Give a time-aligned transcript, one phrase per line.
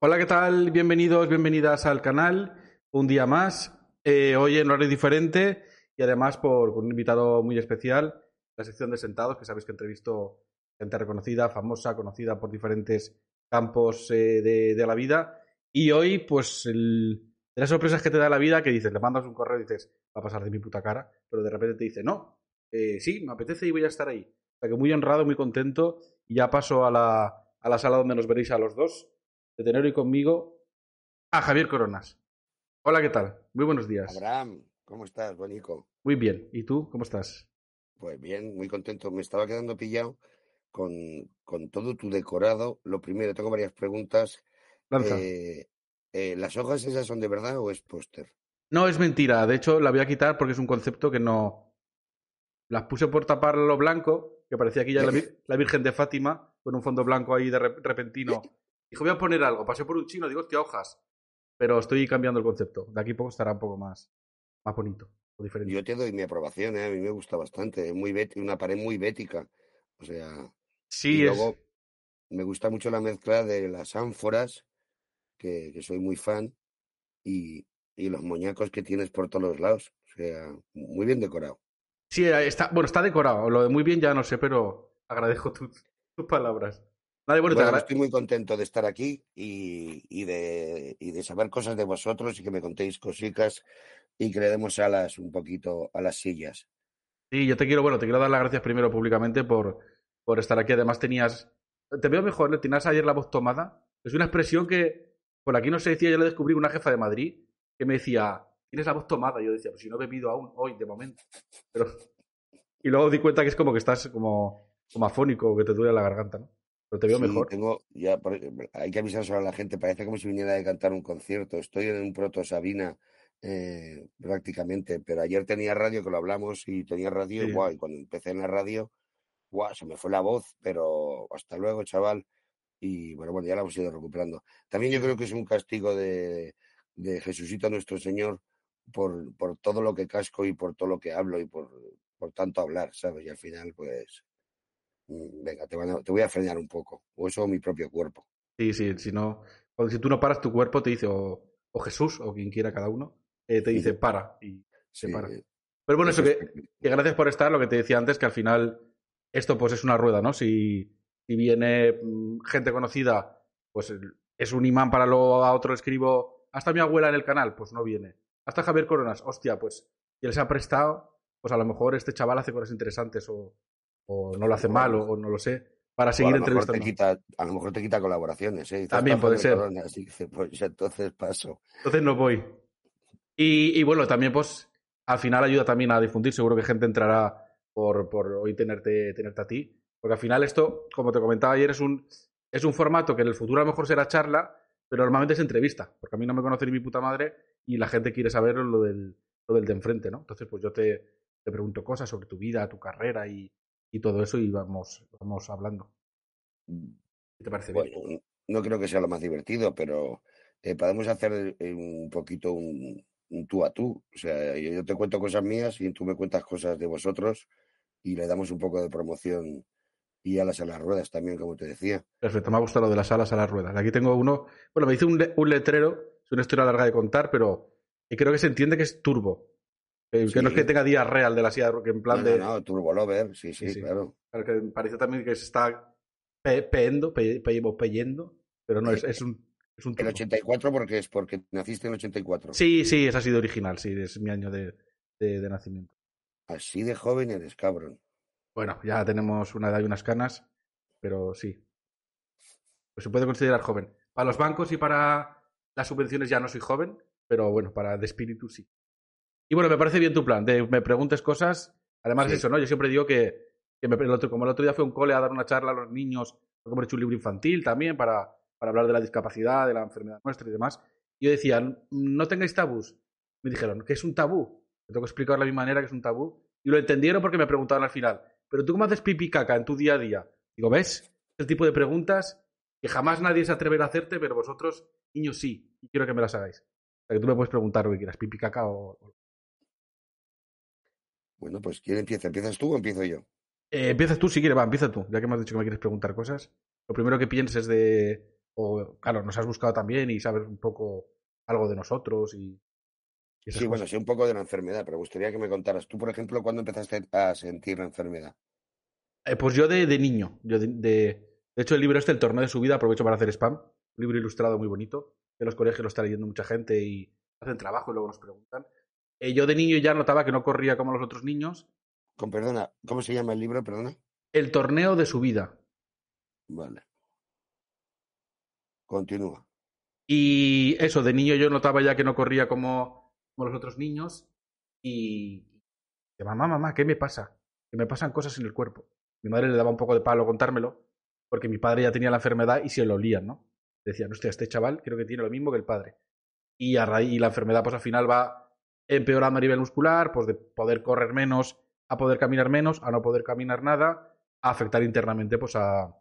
[0.00, 0.70] Hola, ¿qué tal?
[0.70, 2.54] Bienvenidos, bienvenidas al canal.
[2.92, 3.76] Un día más.
[4.04, 5.64] Eh, hoy en horario diferente
[5.96, 8.14] y además por un invitado muy especial,
[8.56, 10.44] la sección de sentados, que sabéis que entrevisto
[10.78, 15.42] gente reconocida, famosa, conocida por diferentes campos eh, de, de la vida.
[15.72, 17.20] Y hoy, pues, el,
[17.56, 19.62] de las sorpresas que te da la vida, que dices, le mandas un correo y
[19.62, 22.38] dices, va a pasar de mi puta cara, pero de repente te dice, no,
[22.70, 24.22] eh, sí, me apetece y voy a estar ahí.
[24.22, 25.98] O sea que muy honrado, muy contento.
[26.28, 27.26] Y ya paso a la,
[27.58, 29.08] a la sala donde nos veréis a los dos,
[29.58, 30.56] de tener hoy conmigo
[31.32, 32.16] a Javier Coronas.
[32.82, 33.36] Hola, ¿qué tal?
[33.52, 34.16] Muy buenos días.
[34.16, 35.88] Abraham, ¿cómo estás, Bonico?
[36.04, 36.48] Muy bien.
[36.52, 37.48] ¿Y tú, cómo estás?
[37.98, 39.10] Pues bien, muy contento.
[39.10, 40.16] Me estaba quedando pillado
[40.70, 40.92] con,
[41.44, 42.78] con todo tu decorado.
[42.84, 44.44] Lo primero, tengo varias preguntas.
[44.90, 45.16] Lanza.
[45.16, 45.66] Eh,
[46.12, 48.32] eh, ¿Las hojas esas son de verdad o es póster?
[48.70, 49.44] No, es mentira.
[49.48, 51.74] De hecho, la voy a quitar porque es un concepto que no.
[52.68, 55.90] Las puse por tapar lo blanco, que parecía aquí ya la, vir- la Virgen de
[55.90, 58.40] Fátima, con un fondo blanco ahí de rep- repentino.
[58.90, 59.64] Dijo, voy a poner algo.
[59.64, 61.00] Pasé por un chino, digo, hostia, hojas.
[61.56, 62.86] Pero estoy cambiando el concepto.
[62.88, 64.10] De aquí a poco estará un poco más,
[64.64, 65.72] más bonito o diferente.
[65.72, 66.86] Yo te doy mi aprobación, ¿eh?
[66.86, 67.88] a mí me gusta bastante.
[67.88, 69.48] Es muy una pared muy bética.
[70.00, 70.52] O sea,
[70.88, 71.36] Sí, y es.
[71.36, 71.56] luego
[72.30, 74.64] me gusta mucho la mezcla de las ánforas,
[75.36, 76.54] que, que soy muy fan,
[77.24, 79.92] y, y los moñacos que tienes por todos los lados.
[80.04, 81.60] O sea, muy bien decorado.
[82.10, 83.50] Sí, está, bueno, está decorado.
[83.50, 85.84] Lo de muy bien ya no sé, pero agradezco tus,
[86.16, 86.82] tus palabras.
[87.28, 91.76] Vale, bueno, estoy muy contento de estar aquí y, y de, y de saber cosas
[91.76, 93.62] de vosotros y que me contéis cositas
[94.16, 96.66] y que le demos alas un poquito a las sillas.
[97.30, 99.78] Sí, yo te quiero, bueno, te quiero dar las gracias primero públicamente por,
[100.24, 100.72] por estar aquí.
[100.72, 101.52] Además tenías,
[102.00, 102.60] te veo mejor, ¿no?
[102.60, 103.86] tenías ayer la voz tomada.
[104.02, 105.12] Es una expresión que
[105.44, 107.44] por aquí no se decía, yo la descubrí una jefa de Madrid
[107.78, 109.42] que me decía, tienes la voz tomada.
[109.42, 111.22] Y yo decía, pues si no he bebido aún, hoy, de momento.
[111.72, 111.88] Pero...
[112.82, 115.92] Y luego di cuenta que es como que estás como, como afónico, que te duele
[115.92, 116.48] la garganta, ¿no?
[116.88, 117.48] Pero te veo Sí, mejor.
[117.48, 118.38] tengo, ya, por-
[118.72, 121.56] hay que avisar solo a la gente, parece como si viniera de cantar un concierto.
[121.56, 122.98] Estoy en un proto Sabina
[123.42, 127.46] eh, prácticamente, pero ayer tenía radio, que lo hablamos, y tenía radio, Sí.
[127.46, 128.92] y guau, y cuando empecé en la radio,
[129.50, 132.26] guau, se me fue la voz, pero hasta luego, chaval.
[132.80, 134.44] Y bueno, bueno, ya la hemos ido recuperando.
[134.68, 136.56] También yo creo que es un castigo de,
[136.96, 138.42] de Jesucito nuestro Señor
[138.92, 141.70] por, por todo lo que casco y por todo lo que hablo y por,
[142.18, 143.26] por tanto hablar, ¿sabes?
[143.26, 144.24] Y al final, pues,
[145.08, 147.90] venga, te, van a- te voy a frenar un poco, o eso o mi propio
[147.90, 148.26] cuerpo.
[148.56, 149.42] Sí, sí, si no,
[149.74, 151.42] cuando si tú no paras tu cuerpo te dice, o,
[151.72, 153.16] o Jesús, o quien quiera cada uno,
[153.46, 155.28] eh, te dice, para, y se Sí, para.
[155.28, 156.38] Pero bueno, eso que, es-
[156.80, 158.80] que gracias por estar, lo que te decía antes, que al final
[159.32, 160.32] esto pues es una rueda, ¿no?
[160.32, 160.92] Si,
[161.26, 163.42] si viene mm, gente conocida,
[163.72, 163.92] pues
[164.36, 167.72] es un imán para luego a otro escribo, hasta mi abuela en el canal, pues
[167.72, 168.16] no viene.
[168.44, 169.86] Hasta Javier Coronas, hostia, pues
[170.20, 173.54] si él se ha prestado, pues a lo mejor este chaval hace cosas interesantes o,
[174.10, 175.64] o no lo hace mal o, o no lo sé,
[175.94, 176.84] para o seguir a te entrevistando.
[176.84, 178.86] quita, a lo mejor te quita colaboraciones, ¿eh?
[178.88, 179.54] También "Está puede ser.
[179.56, 181.60] Corona", así que pues entonces paso.
[181.78, 182.42] Entonces no voy.
[183.36, 184.68] Y, y bueno, también pues
[185.06, 186.32] al final ayuda también a difundir.
[186.32, 187.34] Seguro que gente entrará
[187.72, 189.74] por, por hoy tenerte, tenerte a ti.
[190.00, 192.06] Porque al final esto, como te comentaba ayer, es un,
[192.52, 194.54] es un formato que en el futuro a lo mejor será charla,
[194.88, 195.92] pero normalmente es entrevista.
[196.00, 197.34] Porque a mí no me conoce ni mi puta madre
[197.66, 199.16] y la gente quiere saber lo del,
[199.48, 200.18] lo del de enfrente, ¿no?
[200.18, 201.04] Entonces pues yo te,
[201.42, 203.50] te pregunto cosas sobre tu vida, tu carrera y,
[203.90, 205.90] y todo eso y vamos, vamos hablando.
[207.38, 208.22] ¿Qué te parece bien?
[208.48, 210.22] No creo que sea lo más divertido, pero
[210.62, 214.02] eh, podemos hacer eh, un poquito un, un tú a tú.
[214.14, 217.46] O sea, yo, yo te cuento cosas mías y tú me cuentas cosas de vosotros
[218.02, 219.64] y le damos un poco de promoción
[220.22, 222.04] y alas a las ruedas también, como te decía.
[222.20, 223.76] Perfecto, me ha gustado lo de las alas a las ruedas.
[223.76, 224.46] Aquí tengo uno.
[224.74, 227.70] Bueno, me hice un, le- un letrero, es una historia larga de contar, pero
[228.08, 229.46] que creo que se entiende que es turbo.
[230.12, 232.30] Eh, Que no es que tenga diarrea real de la silla, que en plan No,
[232.30, 232.38] de.
[232.38, 233.80] no, no, Turbo Lover, sí, sí, Sí, sí.
[233.80, 234.16] claro.
[234.30, 235.94] Claro, que parece también que se está
[236.42, 238.36] pe peendo, pe pe peyendo,
[238.66, 240.10] pero no, es, es un, es un El turbo.
[240.10, 242.54] 84 porque es porque naciste en el 84.
[242.54, 244.74] Sí, sí, esa ha sido original, sí, es mi año de,
[245.20, 245.92] de, de nacimiento.
[246.48, 248.00] Así de joven eres, cabrón.
[248.54, 250.42] Bueno, ya tenemos una edad y unas canas,
[251.00, 251.62] pero sí.
[252.94, 253.92] Pues se puede considerar joven.
[254.12, 255.42] Para los bancos y para
[255.76, 256.98] las subvenciones ya no soy joven,
[257.28, 258.66] pero bueno, para de espíritu sí.
[259.48, 261.74] Y bueno, me parece bien tu plan, de me preguntes cosas.
[262.02, 262.30] Además Sí.
[262.32, 262.58] de eso, ¿no?
[262.58, 263.48] Yo siempre digo que,
[263.80, 265.70] que me- el otro, como el otro día fue un cole a dar una charla
[265.72, 269.00] a los niños, porque hemos hecho un libro infantil también para, para hablar de la
[269.00, 270.80] discapacidad, de la enfermedad nuestra y demás.
[271.18, 271.60] Y yo decía,
[271.90, 272.94] no tengáis tabús.
[273.42, 274.64] Me dijeron, ¿qué es un tabú?
[274.88, 276.40] Me tengo que explicarlo a mi manera que es un tabú.
[276.62, 279.64] Y lo entendieron porque me preguntaban al final, ¿pero tú cómo haces pipi caca en
[279.64, 280.28] tu día a día?
[280.56, 281.10] Digo, ¿ves?
[281.38, 282.40] El tipo de preguntas
[282.80, 284.84] que jamás nadie se atreverá a hacerte, pero vosotros,
[285.14, 285.76] niños, sí.
[285.80, 286.60] Y quiero que me las hagáis.
[286.60, 288.90] O sea, que tú me puedes preguntar lo que quieras, pipi caca o...
[289.00, 289.14] o-
[291.38, 292.28] Bueno, pues ¿quién empieza?
[292.28, 293.18] ¿Empiezas tú o empiezo yo?
[293.70, 295.06] Eh, empiezas tú si quieres, va, empieza tú.
[295.10, 296.50] Ya que me has dicho que me quieres preguntar cosas.
[296.88, 298.24] Lo primero que pienses de...
[298.54, 301.06] o, claro, nos has buscado también y sabes un poco
[301.46, 302.60] algo de nosotros y...
[303.44, 305.86] y sí, bueno, sí, un poco de la enfermedad, pero me gustaría que me contaras.
[305.86, 308.34] Tú, por ejemplo, ¿cuándo empezaste a sentir la enfermedad?
[309.24, 310.38] Eh, pues yo de, de niño.
[310.42, 311.26] Yo de, de,
[311.56, 313.54] hecho, el libro este, El torneo de su vida, aprovecho para hacer spam.
[313.54, 315.14] Un libro ilustrado muy bonito.
[315.38, 318.66] En los colegios lo está leyendo mucha gente y hacen trabajo y luego nos preguntan.
[319.20, 321.68] Eh, yo de niño ya notaba que no corría como los otros niños.
[322.16, 323.94] Con perdona, ¿cómo se llama el libro, perdona?
[324.32, 325.58] El torneo de su vida.
[326.48, 326.82] Vale.
[328.86, 329.46] Continúa.
[330.06, 334.26] Y eso, de niño yo notaba ya que no corría como, como los otros niños.
[334.82, 335.44] Y.
[336.20, 337.38] Mamá, mamá, ¿qué me pasa?
[337.70, 338.88] Que me pasan cosas en el cuerpo.
[339.22, 340.84] Mi madre le daba un poco de palo contármelo,
[341.28, 343.46] porque mi padre ya tenía la enfermedad y se lo olían, ¿no?
[343.84, 345.96] Decían, hostia, este chaval creo que tiene lo mismo que el padre.
[346.58, 348.47] Y, a raíz, y la enfermedad, pues al final va
[348.88, 351.56] empeorando a nivel muscular, pues de poder correr menos
[351.88, 355.94] a poder caminar menos, a no poder caminar nada, a afectar internamente, pues a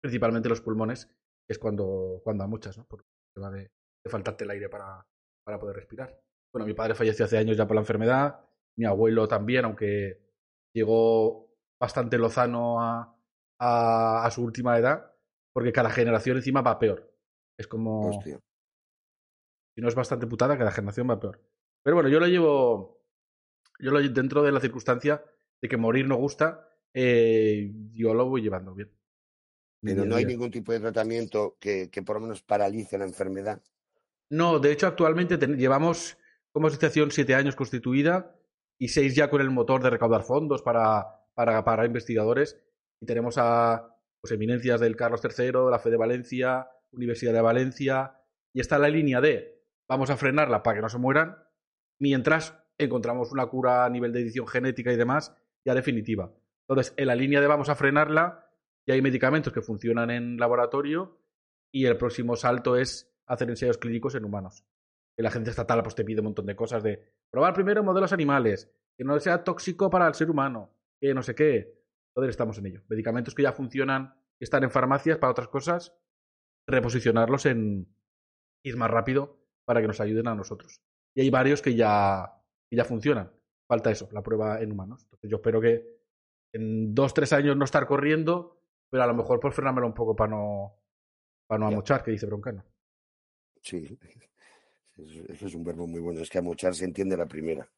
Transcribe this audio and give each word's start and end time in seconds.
principalmente 0.00 0.48
los 0.48 0.60
pulmones, 0.60 1.06
que 1.06 1.52
es 1.52 1.58
cuando, 1.58 2.20
cuando 2.22 2.44
a 2.44 2.46
muchas, 2.46 2.78
¿no? 2.78 2.84
Por 2.84 3.00
el 3.00 3.06
tema 3.34 3.50
de, 3.50 3.62
de 3.62 4.10
faltarte 4.10 4.44
el 4.44 4.50
aire 4.50 4.68
para, 4.68 5.04
para 5.44 5.58
poder 5.58 5.76
respirar. 5.76 6.20
Bueno, 6.52 6.66
mi 6.66 6.74
padre 6.74 6.94
falleció 6.94 7.24
hace 7.24 7.36
años 7.36 7.56
ya 7.56 7.66
por 7.66 7.74
la 7.74 7.82
enfermedad, 7.82 8.40
mi 8.78 8.86
abuelo 8.86 9.26
también, 9.26 9.64
aunque 9.64 10.22
llegó 10.72 11.52
bastante 11.80 12.16
lozano 12.16 12.80
a, 12.80 13.16
a, 13.60 14.24
a 14.24 14.30
su 14.30 14.44
última 14.44 14.78
edad, 14.78 15.14
porque 15.52 15.72
cada 15.72 15.90
generación 15.90 16.36
encima 16.36 16.62
va 16.62 16.78
peor. 16.78 17.12
Es 17.58 17.66
como... 17.66 18.10
Hostia. 18.10 18.38
Si 19.74 19.82
no 19.82 19.88
es 19.88 19.94
bastante 19.94 20.26
putada, 20.26 20.56
cada 20.56 20.70
generación 20.70 21.10
va 21.10 21.20
peor. 21.20 21.40
Pero 21.88 21.96
bueno, 21.96 22.10
yo 22.10 22.20
lo 22.20 22.26
llevo... 22.26 23.02
Yo 23.78 23.90
lo 23.92 23.98
dentro 24.10 24.42
de 24.42 24.52
la 24.52 24.60
circunstancia 24.60 25.24
de 25.58 25.68
que 25.70 25.78
morir 25.78 26.06
no 26.06 26.16
gusta, 26.16 26.68
eh, 26.92 27.72
yo 27.94 28.12
lo 28.12 28.28
voy 28.28 28.42
llevando 28.42 28.74
bien. 28.74 28.92
Pero 29.80 30.04
no 30.04 30.16
hay 30.16 30.26
ningún 30.26 30.50
tipo 30.50 30.70
de 30.70 30.80
tratamiento 30.80 31.56
que, 31.58 31.88
que 31.88 32.02
por 32.02 32.16
lo 32.16 32.20
menos 32.20 32.42
paralice 32.42 32.98
la 32.98 33.06
enfermedad. 33.06 33.62
No, 34.28 34.58
de 34.58 34.70
hecho 34.70 34.86
actualmente 34.86 35.38
ten, 35.38 35.56
llevamos 35.56 36.18
como 36.52 36.66
asociación 36.66 37.10
siete 37.10 37.34
años 37.34 37.56
constituida 37.56 38.36
y 38.78 38.88
seis 38.88 39.14
ya 39.14 39.30
con 39.30 39.40
el 39.40 39.48
motor 39.48 39.82
de 39.82 39.88
recaudar 39.88 40.24
fondos 40.24 40.60
para, 40.60 41.06
para, 41.32 41.64
para 41.64 41.86
investigadores. 41.86 42.60
Y 43.00 43.06
tenemos 43.06 43.36
a 43.38 43.96
pues, 44.20 44.30
eminencias 44.32 44.78
del 44.78 44.94
Carlos 44.94 45.22
III, 45.24 45.46
de 45.46 45.70
la 45.70 45.78
Fe 45.78 45.88
de 45.88 45.96
Valencia, 45.96 46.68
Universidad 46.90 47.32
de 47.32 47.40
Valencia. 47.40 48.20
Y 48.52 48.60
está 48.60 48.78
la 48.78 48.90
línea 48.90 49.22
de 49.22 49.64
vamos 49.88 50.10
a 50.10 50.18
frenarla 50.18 50.62
para 50.62 50.76
que 50.76 50.82
no 50.82 50.90
se 50.90 50.98
mueran, 50.98 51.47
mientras 51.98 52.58
encontramos 52.78 53.32
una 53.32 53.46
cura 53.46 53.84
a 53.84 53.90
nivel 53.90 54.12
de 54.12 54.20
edición 54.20 54.46
genética 54.46 54.92
y 54.92 54.96
demás 54.96 55.34
ya 55.64 55.74
definitiva. 55.74 56.32
Entonces, 56.68 56.94
en 56.96 57.06
la 57.06 57.14
línea 57.14 57.40
de 57.40 57.46
vamos 57.46 57.68
a 57.68 57.74
frenarla, 57.74 58.50
ya 58.86 58.94
hay 58.94 59.02
medicamentos 59.02 59.52
que 59.52 59.62
funcionan 59.62 60.10
en 60.10 60.38
laboratorio 60.38 61.20
y 61.72 61.86
el 61.86 61.96
próximo 61.96 62.36
salto 62.36 62.76
es 62.76 63.12
hacer 63.26 63.50
ensayos 63.50 63.78
clínicos 63.78 64.14
en 64.14 64.24
humanos. 64.24 64.64
Que 65.16 65.22
la 65.22 65.28
agencia 65.28 65.50
estatal 65.50 65.82
pues, 65.82 65.94
te 65.94 66.04
pide 66.04 66.20
un 66.20 66.26
montón 66.26 66.46
de 66.46 66.56
cosas 66.56 66.82
de 66.82 67.12
probar 67.30 67.52
primero 67.52 67.82
modelos 67.82 68.12
animales, 68.12 68.70
que 68.96 69.04
no 69.04 69.18
sea 69.20 69.44
tóxico 69.44 69.90
para 69.90 70.06
el 70.06 70.14
ser 70.14 70.30
humano, 70.30 70.74
que 71.00 71.12
no 71.12 71.22
sé 71.22 71.34
qué. 71.34 71.78
Entonces 72.10 72.30
estamos 72.30 72.58
en 72.58 72.66
ello. 72.66 72.82
Medicamentos 72.88 73.34
que 73.34 73.42
ya 73.42 73.52
funcionan, 73.52 74.14
que 74.38 74.44
están 74.44 74.62
en 74.62 74.70
farmacias 74.70 75.18
para 75.18 75.32
otras 75.32 75.48
cosas, 75.48 75.94
reposicionarlos 76.66 77.46
en 77.46 77.94
ir 78.62 78.76
más 78.76 78.90
rápido 78.90 79.38
para 79.64 79.80
que 79.80 79.86
nos 79.86 80.00
ayuden 80.00 80.28
a 80.28 80.34
nosotros. 80.34 80.80
Y 81.14 81.20
hay 81.22 81.30
varios 81.30 81.60
que 81.62 81.74
ya, 81.74 82.32
que 82.68 82.76
ya 82.76 82.84
funcionan. 82.84 83.30
Falta 83.66 83.90
eso, 83.90 84.08
la 84.12 84.22
prueba 84.22 84.60
en 84.60 84.72
humanos. 84.72 85.02
Entonces 85.04 85.30
yo 85.30 85.36
espero 85.36 85.60
que 85.60 85.98
en 86.52 86.94
dos, 86.94 87.12
tres 87.12 87.32
años 87.32 87.56
no 87.56 87.64
estar 87.64 87.86
corriendo, 87.86 88.60
pero 88.90 89.02
a 89.02 89.06
lo 89.06 89.14
mejor 89.14 89.40
por 89.40 89.52
frenármelo 89.52 89.86
un 89.86 89.94
poco 89.94 90.16
para 90.16 90.30
no, 90.30 90.74
para 91.46 91.58
no 91.58 91.66
amochar, 91.66 92.02
que 92.02 92.10
dice 92.12 92.26
Broncano. 92.26 92.64
Sí, 93.60 93.98
eso 95.28 95.46
es 95.46 95.54
un 95.54 95.64
verbo 95.64 95.86
muy 95.86 96.00
bueno. 96.00 96.20
Es 96.20 96.30
que 96.30 96.38
amochar 96.38 96.74
se 96.74 96.84
entiende 96.84 97.16
la 97.16 97.26
primera. 97.26 97.68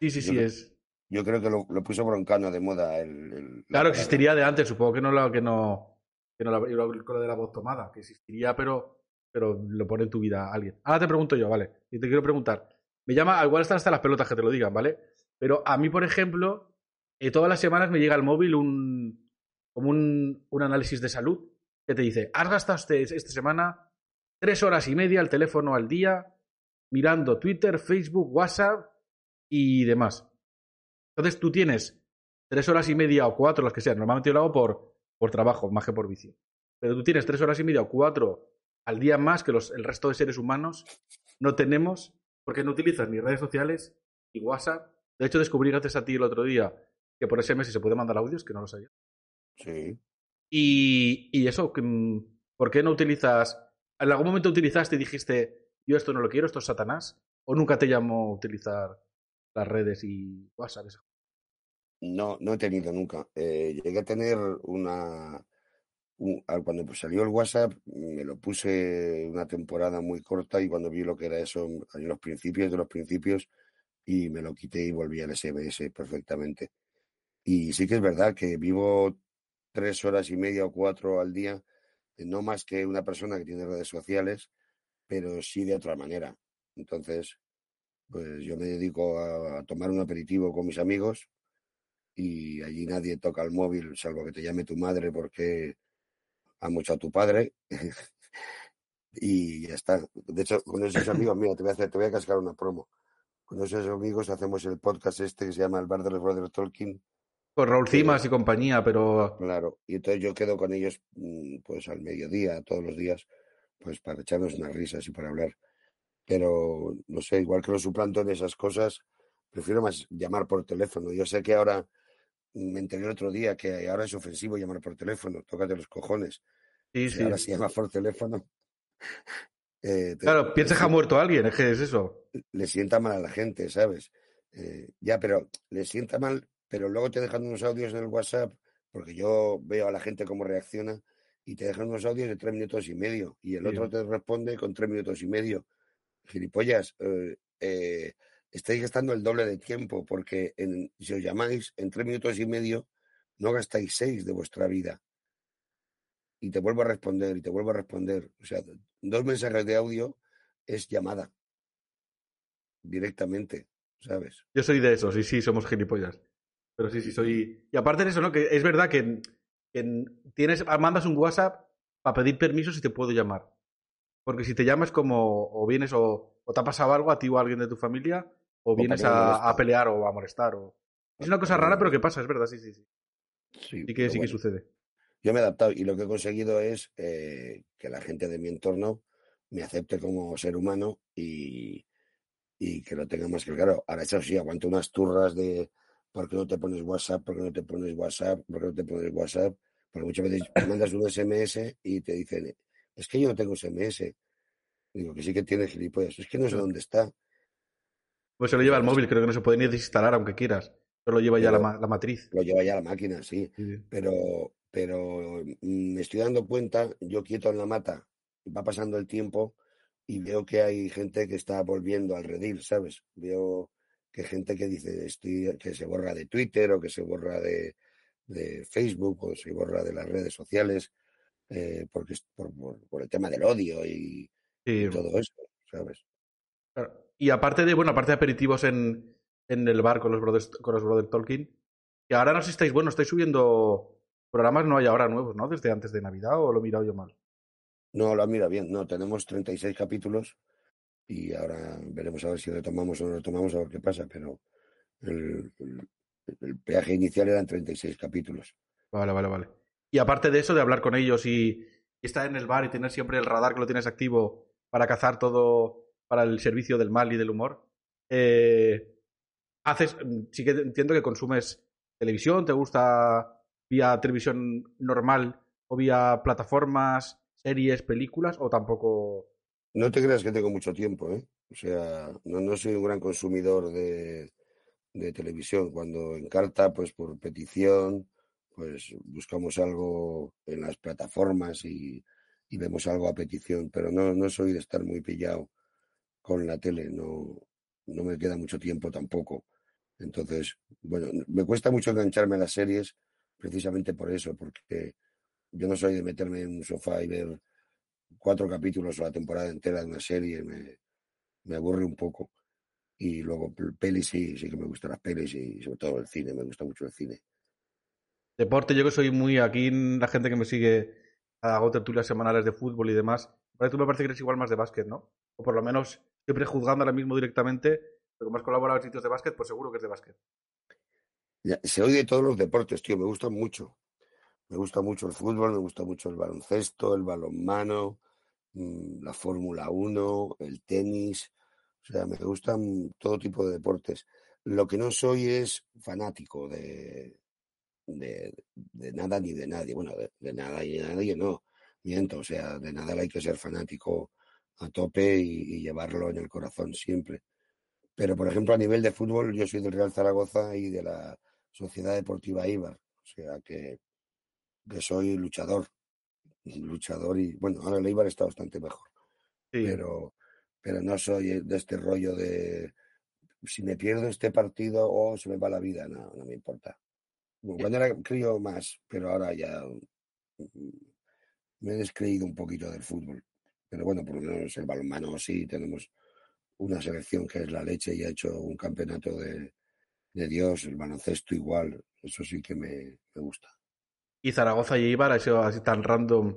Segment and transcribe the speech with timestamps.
[0.00, 0.74] Sí, sí, Yo sí, creo- es.
[1.10, 2.98] Yo creo que lo, lo puso Broncano de moda.
[2.98, 5.98] El, el- la Claro, existiría de antes, supongo que no lo, que no,
[6.36, 8.98] que no la- con lo de la voz tomada, que existiría, pero,
[9.32, 10.78] pero lo pone en tu vida alguien.
[10.84, 11.70] Ahora te pregunto yo, ¿vale?
[11.90, 12.68] Y te quiero preguntar.
[13.08, 14.98] Me llama, igual están hasta las pelotas que te lo digan, ¿vale?
[15.38, 16.74] Pero a mí, por ejemplo,
[17.18, 19.32] eh, todas las semanas me llega al móvil un,
[19.72, 21.50] como un, un análisis de salud
[21.86, 23.90] que te dice, has gastado este, esta semana
[24.38, 26.34] tres horas y media al teléfono al día
[26.90, 28.90] mirando Twitter, Facebook, WhatsApp
[29.50, 30.28] y demás.
[31.16, 31.98] Entonces tú tienes
[32.50, 33.96] tres horas y media o cuatro, las que sean.
[33.96, 36.34] Normalmente yo lo hago por, por trabajo, más que por vicio.
[36.78, 38.50] Pero tú tienes tres horas y media o cuatro
[38.84, 40.84] al día más que los, el resto de seres humanos
[41.40, 42.17] no tenemos
[42.48, 43.94] porque no utilizas ni redes sociales
[44.32, 44.90] ni WhatsApp.
[45.18, 46.74] De hecho, descubrí gracias a ti el otro día
[47.20, 48.90] que por SMS se puede mandar audios, que no lo sabía.
[49.58, 50.00] Sí.
[50.48, 52.18] Y, y eso, mm,
[52.56, 53.62] ¿por qué no utilizas?
[53.98, 57.20] ¿En algún momento utilizaste y dijiste, yo esto no lo quiero, esto es Satanás?
[57.44, 58.98] ¿O nunca te llamó utilizar
[59.54, 60.86] las redes y WhatsApp?
[62.00, 63.28] No, no he tenido nunca.
[63.34, 65.46] Eh, llegué a tener una...
[66.64, 71.16] cuando salió el WhatsApp, me lo puse una temporada muy corta y cuando vi lo
[71.16, 73.48] que era eso en los principios de los principios,
[74.04, 76.70] y me lo quité y volví al SMS perfectamente.
[77.44, 79.16] Y sí que es verdad que vivo
[79.72, 81.62] tres horas y media o cuatro al día,
[82.16, 84.50] eh, no más que una persona que tiene redes sociales,
[85.06, 86.34] pero sí de otra manera.
[86.76, 87.38] Entonces,
[88.10, 91.28] pues yo me dedico a tomar un aperitivo con mis amigos
[92.14, 95.76] y allí nadie toca el móvil, salvo que te llame tu madre porque
[96.60, 97.54] ha mucho a tu padre.
[99.12, 100.00] y ya está.
[100.14, 102.54] De hecho, con esos amigos, mira, te voy a hacer, te voy a cascar una
[102.54, 102.88] promo.
[103.44, 106.52] Con esos amigos hacemos el podcast este que se llama El Bar de los Brothers
[106.52, 107.00] Tolkien.
[107.54, 111.88] Con Raúl Cimas y compañía, pero Claro, y entonces yo quedo con ellos mm, pues
[111.88, 113.26] al mediodía, todos los días,
[113.80, 115.56] pues para echarnos unas risas y para hablar.
[116.24, 119.00] Pero no sé, igual que lo suplanto en esas cosas,
[119.50, 121.10] prefiero más llamar por teléfono.
[121.10, 121.86] Yo sé que ahora
[122.54, 126.42] me enteré el otro día que ahora es ofensivo llamar por teléfono, tócate los cojones.
[126.92, 127.22] sí, sí.
[127.22, 128.46] ahora se llama por teléfono,
[129.82, 132.14] eh, te- Claro, piensa que ha muerto alguien, es que es eso.
[132.52, 134.10] le sienta mal a la gente, ¿sabes?
[134.52, 138.52] Eh, ya, pero le sienta mal, pero luego te dejan unos audios en el WhatsApp,
[138.90, 141.00] porque yo veo a la gente cómo reacciona
[141.44, 144.56] y te dejan unos audios de tres minutos y medio y el otro te responde
[144.56, 145.66] con tres minutos y medio.
[146.26, 148.14] Gilipollas, eh, eh,
[148.50, 152.46] estáis gastando el doble de tiempo porque en, si os llamáis en tres minutos y
[152.46, 152.86] medio
[153.38, 155.00] no gastáis seis de vuestra vida.
[156.40, 158.30] Y te vuelvo a responder y te vuelvo a responder.
[158.40, 158.62] O sea,
[159.00, 160.16] dos mensajes de audio
[160.66, 161.32] es llamada
[162.82, 163.66] directamente,
[164.00, 164.44] ¿sabes?
[164.54, 166.20] Yo soy de esos, y sí, somos gilipollas.
[166.76, 167.66] Pero sí, sí, soy.
[167.70, 168.30] Y aparte de eso, ¿no?
[168.32, 169.20] Que es verdad que,
[170.34, 171.66] tienes, mandas un WhatsApp
[172.02, 173.52] para pedir permiso si te puedo llamar.
[174.24, 177.38] Porque si te llamas como o vienes o, te ha pasado algo a ti o
[177.38, 178.30] a alguien de tu familia,
[178.70, 180.54] o, vienes a, pelear o a molestar.
[180.54, 180.76] O...
[181.18, 182.86] Es una cosa rara, pero que pasa, es verdad, sí, sí, sí.
[183.52, 184.66] Sí, que, sí que sucede.
[185.22, 188.38] Yo me he adaptado y lo que he conseguido es eh, que la gente de
[188.38, 189.02] mi entorno
[189.50, 191.84] me acepte como ser humano y,
[192.58, 193.82] y que lo tenga más que claro.
[193.86, 195.70] Ahora, eso sí, aguanto unas turras de
[196.12, 197.24] ¿por qué no te pones WhatsApp?
[197.24, 198.40] ¿Por qué no te pones WhatsApp?
[198.46, 199.56] ¿Por qué no te pones WhatsApp?
[199.90, 202.54] Porque muchas veces mandas un SMS y te dicen,
[202.94, 204.14] es que yo no tengo SMS.
[204.92, 206.18] Digo, que sí que tienes gilipollas.
[206.18, 207.10] Es que no sé dónde está.
[208.38, 210.72] Pues se lo lleva el móvil, creo que no se puede ni desinstalar aunque quieras.
[211.04, 212.28] Solo lleva ya la, matriz.
[212.32, 213.50] Lo lleva ya la máquina, sí.
[213.88, 218.06] Pero, pero mm, me estoy dando cuenta, yo quieto en la mata,
[218.56, 219.56] va pasando el tiempo
[220.06, 223.02] y veo que hay gente que está volviendo al redil, ¿sabes?
[223.16, 223.70] Veo
[224.12, 227.74] que gente que dice estoy, que se borra de Twitter o que se borra de,
[228.70, 230.92] Facebook o se borra de las redes sociales
[231.48, 232.52] eh, porque por,
[232.88, 234.30] por, el tema del odio y,
[234.92, 235.32] todo eso,
[235.70, 236.04] ¿sabes?
[237.18, 239.16] Y aparte de, bueno, aparte de aperitivos en,
[239.48, 241.50] en el bar con los brothers, con los brothers Tolkien,
[242.08, 245.48] que ahora no sé si estáis, bueno, estáis subiendo programas, no hay ahora nuevos, ¿no?
[245.48, 247.14] Desde antes de Navidad o lo he mirado yo mal.
[247.92, 248.70] No, lo mira bien.
[248.70, 250.36] No, tenemos 36 capítulos
[251.06, 254.40] y ahora veremos a ver si retomamos o no retomamos, a ver qué pasa, pero
[255.00, 255.52] el,
[256.62, 258.54] peaje inicial eran 36 capítulos.
[258.92, 259.48] Vale, vale, vale.
[259.90, 261.66] Y aparte de eso, de hablar con ellos y,
[262.00, 265.18] estar en el bar y tener siempre el radar que lo tienes activo para cazar
[265.18, 267.64] todo para el servicio del mal y del humor,
[268.08, 268.94] eh,
[269.64, 269.96] haces,
[270.32, 271.62] sí que entiendo que consumes
[271.98, 279.28] televisión, te gusta vía televisión normal o vía plataformas series, películas o tampoco?
[279.74, 281.24] No te creas que tengo mucho tiempo, ¿eh?
[281.50, 284.32] O sea, no, no soy un gran consumidor de,
[284.92, 285.70] de televisión.
[285.70, 288.08] Cuando encarta, pues por petición,
[288.54, 292.04] pues buscamos algo en las plataformas y,
[292.48, 295.48] y, vemos algo a petición, pero no, no soy de estar muy pillado
[296.28, 297.40] con la tele, no,
[297.86, 299.46] no me queda mucho tiempo tampoco.
[299.98, 302.94] Entonces, bueno, me cuesta mucho engancharme a las series
[303.38, 304.94] precisamente por eso, porque
[305.52, 307.40] yo no soy de meterme en un sofá y ver
[308.18, 310.76] cuatro capítulos o la temporada entera de una serie, me,
[311.44, 312.30] me aburre un poco.
[312.98, 316.34] Y luego pelis sí, sí que me gustan las pelis y sobre todo el cine,
[316.34, 317.22] me gusta mucho el cine.
[318.36, 320.94] Deporte, yo que soy muy aquí, la gente que me sigue,
[321.40, 323.32] hago tertulias semanales de fútbol y demás.
[323.70, 325.10] Tú me parece que eres igual más de básquet, ¿no?
[325.36, 327.80] O por lo menos siempre juzgando ahora mismo directamente,
[328.18, 330.14] pero como has colaborado en sitios de básquet, pues seguro que es de básquet.
[331.62, 333.78] se oye de todos los deportes, tío, me gustan mucho.
[334.50, 338.00] Me gusta mucho el fútbol, me gusta mucho el baloncesto, el balonmano,
[338.52, 341.32] mm, la Fórmula 1, el tenis.
[341.88, 344.04] O sea, me gustan todo tipo de deportes.
[344.44, 347.16] Lo que no soy es fanático de,
[347.86, 348.34] de,
[348.92, 349.72] nada ni de nadie.
[349.72, 351.44] Bueno, de, nada y de nadie no.
[351.84, 354.10] Miento, o sea, de nada hay que ser fanático
[354.60, 357.22] a tope y, y, llevarlo en el corazón siempre.
[357.94, 361.18] Pero, por ejemplo, a nivel de fútbol, yo soy del Real Zaragoza y de la
[361.50, 362.74] Sociedad Deportiva Ibar.
[362.74, 363.78] O sea que
[364.68, 365.66] que soy luchador,
[366.44, 368.88] luchador y bueno, ahora el Eibar está bastante mejor,
[369.50, 370.14] pero,
[370.60, 372.74] pero no soy de este rollo de
[373.44, 376.78] si me pierdo este partido o se me va la vida, no, no me importa.
[377.40, 379.62] cuando era crío más, pero ahora ya
[380.38, 380.68] mm,
[381.60, 383.24] me he descreído un poquito del fútbol.
[383.68, 385.90] Pero bueno, por lo menos el balonmano sí, tenemos
[386.58, 389.54] una selección que es la leche y ha hecho un campeonato de,
[390.12, 393.48] de Dios, el baloncesto igual, eso sí que me, me gusta.
[394.22, 396.34] Y Zaragoza y Ibar ha sido así tan random.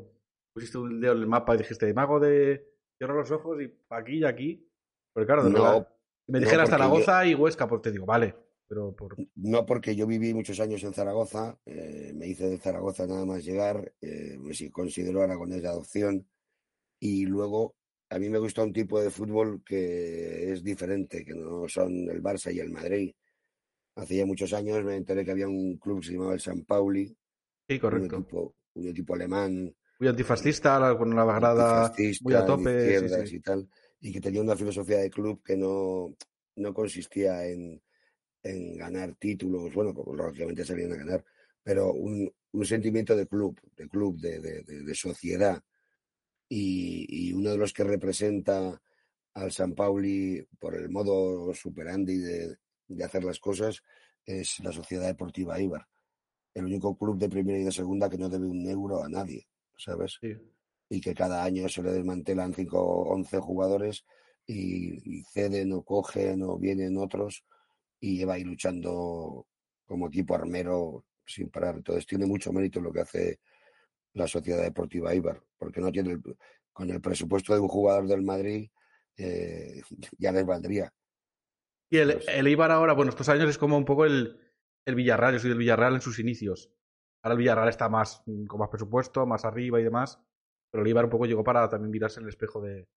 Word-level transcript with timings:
Pusiste 0.53 0.77
un 0.77 0.99
dedo 0.99 1.13
en 1.13 1.19
el 1.19 1.27
mapa 1.27 1.55
y 1.55 1.59
dijiste, 1.59 1.93
mago 1.93 2.19
de. 2.19 2.67
Cierro 2.97 3.15
los 3.15 3.31
ojos 3.31 3.59
y 3.61 3.73
aquí 3.89 4.17
y 4.17 4.23
aquí. 4.23 4.69
Porque 5.13 5.25
claro, 5.25 5.49
no, 5.49 5.87
me 6.27 6.39
dijeras 6.39 6.69
Zaragoza 6.69 7.25
y 7.25 7.33
Huesca, 7.33 7.67
pues 7.67 7.81
te 7.81 7.91
digo, 7.91 8.05
vale. 8.05 8.35
Pero 8.67 8.95
por... 8.95 9.17
No, 9.35 9.65
porque 9.65 9.95
yo 9.95 10.07
viví 10.07 10.33
muchos 10.33 10.59
años 10.59 10.83
en 10.83 10.93
Zaragoza, 10.93 11.59
eh, 11.65 12.13
me 12.15 12.27
hice 12.27 12.47
de 12.47 12.57
Zaragoza 12.57 13.05
nada 13.05 13.25
más 13.25 13.43
llegar, 13.43 13.91
eh, 13.99 14.37
me 14.39 14.53
considero 14.71 15.21
aragonés 15.21 15.61
de 15.61 15.67
adopción 15.67 16.25
y 17.01 17.25
luego 17.25 17.75
a 18.09 18.19
mí 18.19 18.29
me 18.29 18.37
gusta 18.39 18.63
un 18.63 18.71
tipo 18.71 19.01
de 19.01 19.09
fútbol 19.09 19.61
que 19.65 20.51
es 20.53 20.63
diferente, 20.63 21.25
que 21.25 21.33
no 21.33 21.67
son 21.67 21.91
el 22.09 22.21
Barça 22.21 22.53
y 22.53 22.59
el 22.59 22.69
Madrid. 22.69 23.11
Hace 23.95 24.17
ya 24.17 24.25
muchos 24.25 24.53
años 24.53 24.83
me 24.85 24.95
enteré 24.95 25.25
que 25.25 25.31
había 25.31 25.47
un 25.47 25.77
club 25.77 25.99
que 25.99 26.07
se 26.07 26.13
llamaba 26.13 26.33
el 26.33 26.39
San 26.39 26.63
Pauli, 26.63 27.13
Sí, 27.67 27.79
correcto. 27.79 28.17
Un 28.17 28.21
equipo, 28.23 28.55
un 28.75 28.87
equipo 28.87 29.15
alemán. 29.15 29.75
Muy 29.99 30.09
antifascista, 30.09 30.95
con 30.97 31.13
una 31.13 31.23
bagrada 31.23 31.93
muy 32.21 32.33
a 32.33 32.45
tope. 32.45 32.99
y 33.31 33.39
tal. 33.39 33.69
Y 34.01 34.11
que 34.11 34.19
tenía 34.19 34.41
una 34.41 34.57
filosofía 34.57 34.97
de 34.97 35.09
club 35.09 35.41
que 35.43 35.55
no, 35.55 36.15
no 36.57 36.73
consistía 36.73 37.45
en, 37.47 37.81
en 38.43 38.77
ganar 38.77 39.15
títulos. 39.15 39.73
Bueno, 39.73 39.93
lógicamente 40.13 40.65
salían 40.65 40.91
a 40.93 40.97
ganar, 40.97 41.23
pero 41.63 41.93
un, 41.93 42.29
un 42.51 42.65
sentimiento 42.65 43.15
de 43.15 43.27
club, 43.27 43.57
de 43.77 43.87
club, 43.87 44.19
de, 44.19 44.39
de, 44.39 44.63
de 44.63 44.95
sociedad. 44.95 45.63
Y, 46.53 47.05
y, 47.07 47.33
uno 47.33 47.51
de 47.51 47.57
los 47.57 47.71
que 47.71 47.85
representa 47.85 48.81
al 49.35 49.51
San 49.53 49.73
Pauli 49.73 50.45
por 50.59 50.75
el 50.75 50.89
modo 50.89 51.53
superandi 51.53 52.17
de, 52.17 52.57
de 52.89 53.03
hacer 53.05 53.23
las 53.23 53.39
cosas 53.39 53.81
es 54.25 54.59
la 54.59 54.73
Sociedad 54.73 55.07
Deportiva 55.07 55.61
Ibar. 55.61 55.87
El 56.53 56.65
único 56.65 56.97
club 56.97 57.17
de 57.17 57.29
primera 57.29 57.57
y 57.57 57.63
de 57.63 57.71
segunda 57.71 58.09
que 58.09 58.17
no 58.17 58.27
debe 58.27 58.47
un 58.47 58.67
euro 58.67 59.01
a 59.01 59.07
nadie, 59.07 59.47
¿sabes? 59.77 60.17
Sí. 60.19 60.33
Y 60.89 60.99
que 60.99 61.13
cada 61.13 61.41
año 61.41 61.69
se 61.69 61.81
le 61.81 61.93
desmantelan 61.93 62.53
5 62.53 62.77
o 62.77 63.13
11 63.13 63.39
jugadores 63.39 64.03
y, 64.45 65.19
y, 65.19 65.23
ceden 65.23 65.71
o 65.71 65.83
cogen 65.83 66.43
o 66.43 66.57
vienen 66.57 66.97
otros 66.97 67.45
y 68.01 68.17
lleva 68.17 68.33
ahí 68.33 68.43
luchando 68.43 69.47
como 69.85 70.07
equipo 70.07 70.35
armero 70.35 71.05
sin 71.25 71.49
parar. 71.49 71.75
Entonces 71.75 72.05
tiene 72.05 72.25
mucho 72.25 72.51
mérito 72.51 72.81
lo 72.81 72.91
que 72.91 72.99
hace 72.99 73.39
la 74.13 74.27
Sociedad 74.27 74.61
Deportiva 74.61 75.13
Ibar, 75.13 75.41
porque 75.57 75.81
no 75.81 75.91
tiene 75.91 76.11
el, 76.11 76.21
con 76.73 76.89
el 76.89 77.01
presupuesto 77.01 77.53
de 77.53 77.59
un 77.59 77.67
jugador 77.67 78.07
del 78.07 78.23
Madrid 78.23 78.69
eh, 79.17 79.81
ya 80.17 80.31
les 80.31 80.45
valdría. 80.45 80.91
Y 81.89 81.97
el, 81.97 82.21
el, 82.27 82.47
Ibar 82.47 82.71
ahora, 82.71 82.93
bueno, 82.93 83.09
estos 83.09 83.29
años 83.29 83.49
es 83.49 83.57
como 83.57 83.77
un 83.77 83.85
poco 83.85 84.05
el, 84.05 84.39
el 84.85 84.95
Villarreal, 84.95 85.33
yo 85.33 85.39
soy 85.39 85.49
del 85.49 85.59
Villarreal 85.59 85.95
en 85.95 86.01
sus 86.01 86.19
inicios. 86.19 86.71
Ahora 87.23 87.33
el 87.33 87.39
Villarreal 87.39 87.69
está 87.69 87.89
más 87.89 88.23
con 88.47 88.59
más 88.59 88.69
presupuesto, 88.69 89.25
más 89.25 89.45
arriba 89.45 89.79
y 89.79 89.83
demás, 89.83 90.19
pero 90.71 90.83
el 90.83 90.89
Ibar 90.89 91.05
un 91.05 91.11
poco 91.11 91.25
llegó 91.25 91.43
para 91.43 91.69
también 91.69 91.91
mirarse 91.91 92.19
en 92.19 92.23
el 92.23 92.29
espejo 92.29 92.61
de 92.61 92.87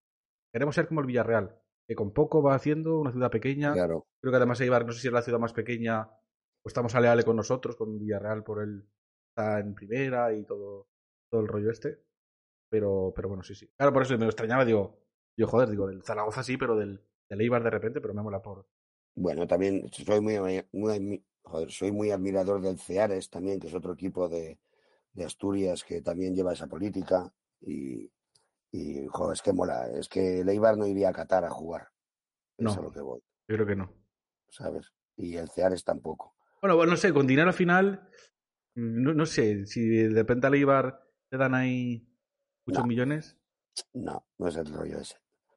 queremos 0.53 0.75
ser 0.77 0.87
como 0.87 1.01
el 1.01 1.07
Villarreal, 1.07 1.59
que 1.87 1.97
con 1.97 2.13
poco 2.13 2.43
va 2.43 2.55
haciendo 2.55 3.01
una 3.01 3.11
ciudad 3.11 3.31
pequeña. 3.31 3.73
Claro. 3.73 4.07
Creo 4.21 4.31
que 4.33 4.37
además 4.37 4.61
Ibar, 4.61 4.87
no 4.87 4.93
sé 4.93 5.01
si 5.01 5.09
es 5.09 5.13
la 5.13 5.23
ciudad 5.23 5.41
más 5.41 5.53
pequeña 5.53 6.03
o 6.03 6.69
estamos 6.69 6.95
aleales 6.95 7.25
con 7.25 7.37
nosotros, 7.37 7.77
con 7.77 7.99
Villarreal 7.99 8.45
por 8.45 8.63
él 8.63 8.89
está 9.31 9.59
en 9.59 9.75
primera 9.75 10.33
y 10.33 10.45
todo, 10.45 10.87
todo 11.35 11.43
el 11.43 11.49
rollo 11.49 11.73
este. 11.73 11.99
Pero, 12.69 13.13
pero 13.15 13.29
bueno, 13.29 13.43
sí, 13.43 13.57
sí. 13.57 13.69
Claro, 13.77 13.93
por 13.93 14.03
eso 14.03 14.17
me 14.17 14.25
lo 14.25 14.31
extrañaba, 14.31 14.65
digo, 14.65 15.01
yo 15.37 15.49
joder, 15.49 15.69
digo, 15.69 15.89
del 15.89 16.05
Zaragoza 16.05 16.45
sí, 16.45 16.57
pero 16.57 16.77
del, 16.77 17.03
del 17.29 17.41
Eibar 17.41 17.65
de 17.65 17.71
repente, 17.71 18.01
pero 18.01 18.15
me 18.15 18.23
mola 18.23 18.41
por. 18.41 18.69
Bueno, 19.17 19.45
también 19.49 19.91
soy 19.91 20.21
muy, 20.21 20.65
muy, 20.73 21.25
joder, 21.43 21.73
soy 21.73 21.91
muy 21.91 22.13
admirador 22.13 22.61
del 22.61 22.79
Ceares 22.79 23.31
también, 23.31 23.59
que 23.59 23.67
es 23.67 23.75
otro 23.75 23.95
equipo 23.95 24.29
de, 24.29 24.61
de 25.13 25.25
Asturias 25.25 25.83
que 25.83 26.03
también 26.03 26.37
lleva 26.37 26.53
esa 26.53 26.69
política 26.69 27.33
y, 27.61 28.13
y 28.71 29.07
joder, 29.09 29.35
es 29.35 29.43
que 29.43 29.53
mola, 29.53 29.89
es 29.91 30.09
que 30.09 30.41
el 30.41 30.49
Eibar 30.49 30.79
no 30.79 30.87
iría 30.87 31.09
a 31.09 31.13
Qatar 31.13 31.45
a 31.45 31.51
jugar. 31.51 31.89
No, 32.59 32.71
es 32.71 32.77
a 32.77 32.81
lo 32.81 32.93
que 32.93 33.01
voy. 33.01 33.21
Yo 33.49 33.57
creo 33.57 33.67
que 33.67 33.77
no. 33.77 33.93
¿Sabes? 34.49 34.93
Y 35.17 35.35
el 35.35 35.49
Ceares 35.49 35.83
tampoco. 35.83 36.37
Bueno, 36.61 36.77
bueno, 36.77 36.93
no 36.93 36.97
sé, 36.97 37.13
con 37.13 37.27
dinero 37.27 37.49
al 37.49 37.55
final, 37.55 38.09
no, 38.77 39.15
no 39.15 39.27
sé, 39.27 39.67
si 39.67 39.89
de 39.89 40.11
repente 40.11 40.47
al 40.47 40.55
Eibar 40.55 41.04
te 41.35 41.39
dan 41.39 41.55
ahí 41.57 42.07
muchos 42.65 42.85
No. 42.85 42.87
millones. 42.87 43.37
No, 43.93 44.25
no 44.39 44.49
es 44.49 44.55
el 44.55 44.73
rollo 44.73 45.01
ese. 45.01 45.17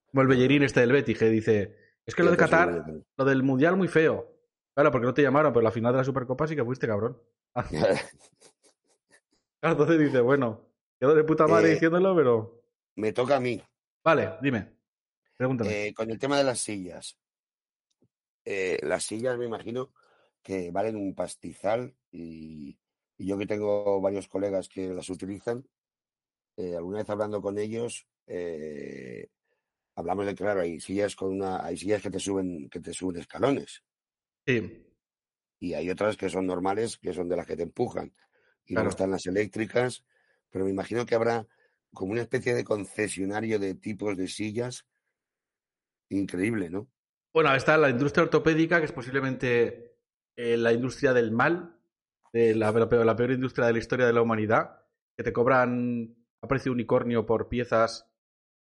Como 0.10 0.24
el 0.24 0.28
Bellerín 0.28 0.64
este 0.64 0.80
del 0.80 0.92
Betis, 0.92 1.20
que 1.20 1.30
dice, 1.30 1.78
es 2.04 2.16
que 2.16 2.24
lo 2.24 2.32
de 2.32 2.38
Qatar, 2.38 2.84
lo 3.16 3.26
del 3.26 3.44
Mundial 3.44 3.78
muy 3.78 3.88
feo. 3.88 4.40
Claro, 4.74 4.92
porque 4.92 5.06
no 5.06 5.14
te 5.14 5.22
llamaron, 5.22 5.54
pero 5.54 5.62
la 5.62 5.70
final 5.70 5.94
de 5.94 6.00
la 6.00 6.04
Supercopa 6.04 6.48
sí 6.48 6.56
que 6.56 6.66
fuiste, 6.66 6.88
cabrón. 6.88 7.22
Entonces 9.62 10.00
dice, 10.00 10.20
bueno, 10.22 10.68
quedo 11.00 11.14
de 11.14 11.24
puta 11.24 11.46
madre 11.46 11.70
Eh, 11.70 11.74
diciéndolo, 11.74 12.16
pero... 12.16 12.64
Me 12.96 13.14
toca 13.14 13.36
a 13.36 13.40
mí. 13.40 13.62
Vale, 14.04 14.34
dime. 14.42 14.74
Pregúntame. 15.36 15.90
Eh, 15.90 15.94
con 15.94 16.10
el 16.10 16.18
tema 16.18 16.40
de 16.40 16.44
las 16.44 16.58
sillas. 16.60 17.20
Eh, 18.46 18.80
las 18.82 19.04
sillas 19.04 19.38
me 19.38 19.46
imagino 19.46 19.94
que 20.42 20.72
valen 20.72 20.96
un 20.96 21.14
pastizal 21.14 21.96
y, 22.12 22.80
y 23.18 23.28
yo 23.28 23.38
que 23.38 23.48
tengo 23.48 24.00
varios 24.02 24.28
colegas 24.28 24.70
que 24.70 24.90
las 24.90 25.10
utilizan, 25.10 25.68
eh, 26.58 26.76
alguna 26.76 27.00
vez 27.00 27.10
hablando 27.10 27.42
con 27.42 27.58
ellos, 27.60 28.08
eh, 28.28 29.30
hablamos 29.96 30.26
de 30.28 30.36
claro, 30.36 30.62
hay 30.62 30.80
sillas 30.82 31.16
con 31.16 31.34
una, 31.34 31.66
hay 31.66 31.78
sillas 31.78 32.02
que 32.04 32.12
te 32.12 32.20
suben, 32.20 32.70
que 32.70 32.80
te 32.82 32.94
suben 32.94 33.22
escalones 33.22 33.84
Sí, 34.48 34.88
y 35.60 35.74
hay 35.74 35.90
otras 35.90 36.18
que 36.18 36.30
son 36.30 36.46
normales, 36.48 36.98
que 36.98 37.14
son 37.14 37.30
de 37.30 37.36
las 37.36 37.46
que 37.46 37.56
te 37.56 37.64
empujan. 37.64 38.14
Y 38.66 38.74
Claro. 38.74 38.76
luego 38.76 38.90
están 38.90 39.12
las 39.12 39.26
eléctricas, 39.26 40.04
pero 40.50 40.66
me 40.66 40.72
imagino 40.72 41.06
que 41.06 41.16
habrá 41.16 41.48
como 41.94 42.12
una 42.12 42.22
especie 42.22 42.54
de 42.54 42.64
concesionario 42.64 43.60
de 43.60 43.76
tipos 43.76 44.18
de 44.18 44.28
sillas 44.28 44.86
increíble, 46.10 46.70
¿no? 46.70 46.90
Bueno, 47.34 47.54
está 47.54 47.78
la 47.78 47.90
industria 47.90 48.24
ortopédica, 48.24 48.80
que 48.80 48.86
es 48.86 48.92
posiblemente 48.92 49.98
eh, 50.36 50.58
la 50.58 50.74
industria 50.74 51.14
del 51.14 51.32
mal, 51.32 51.77
de 52.34 52.56
la, 52.56 52.72
peor, 52.90 53.32
industria 53.32 53.68
de 53.68 53.74
la 53.74 53.80
historia 53.80 54.06
de 54.06 54.14
la 54.14 54.22
humanidad, 54.22 54.82
que 55.18 55.24
te 55.24 55.34
cobran 55.34 56.16
a 56.42 56.48
precio 56.48 56.72
unicornio 56.72 57.26
por 57.26 57.50
piezas, 57.50 58.12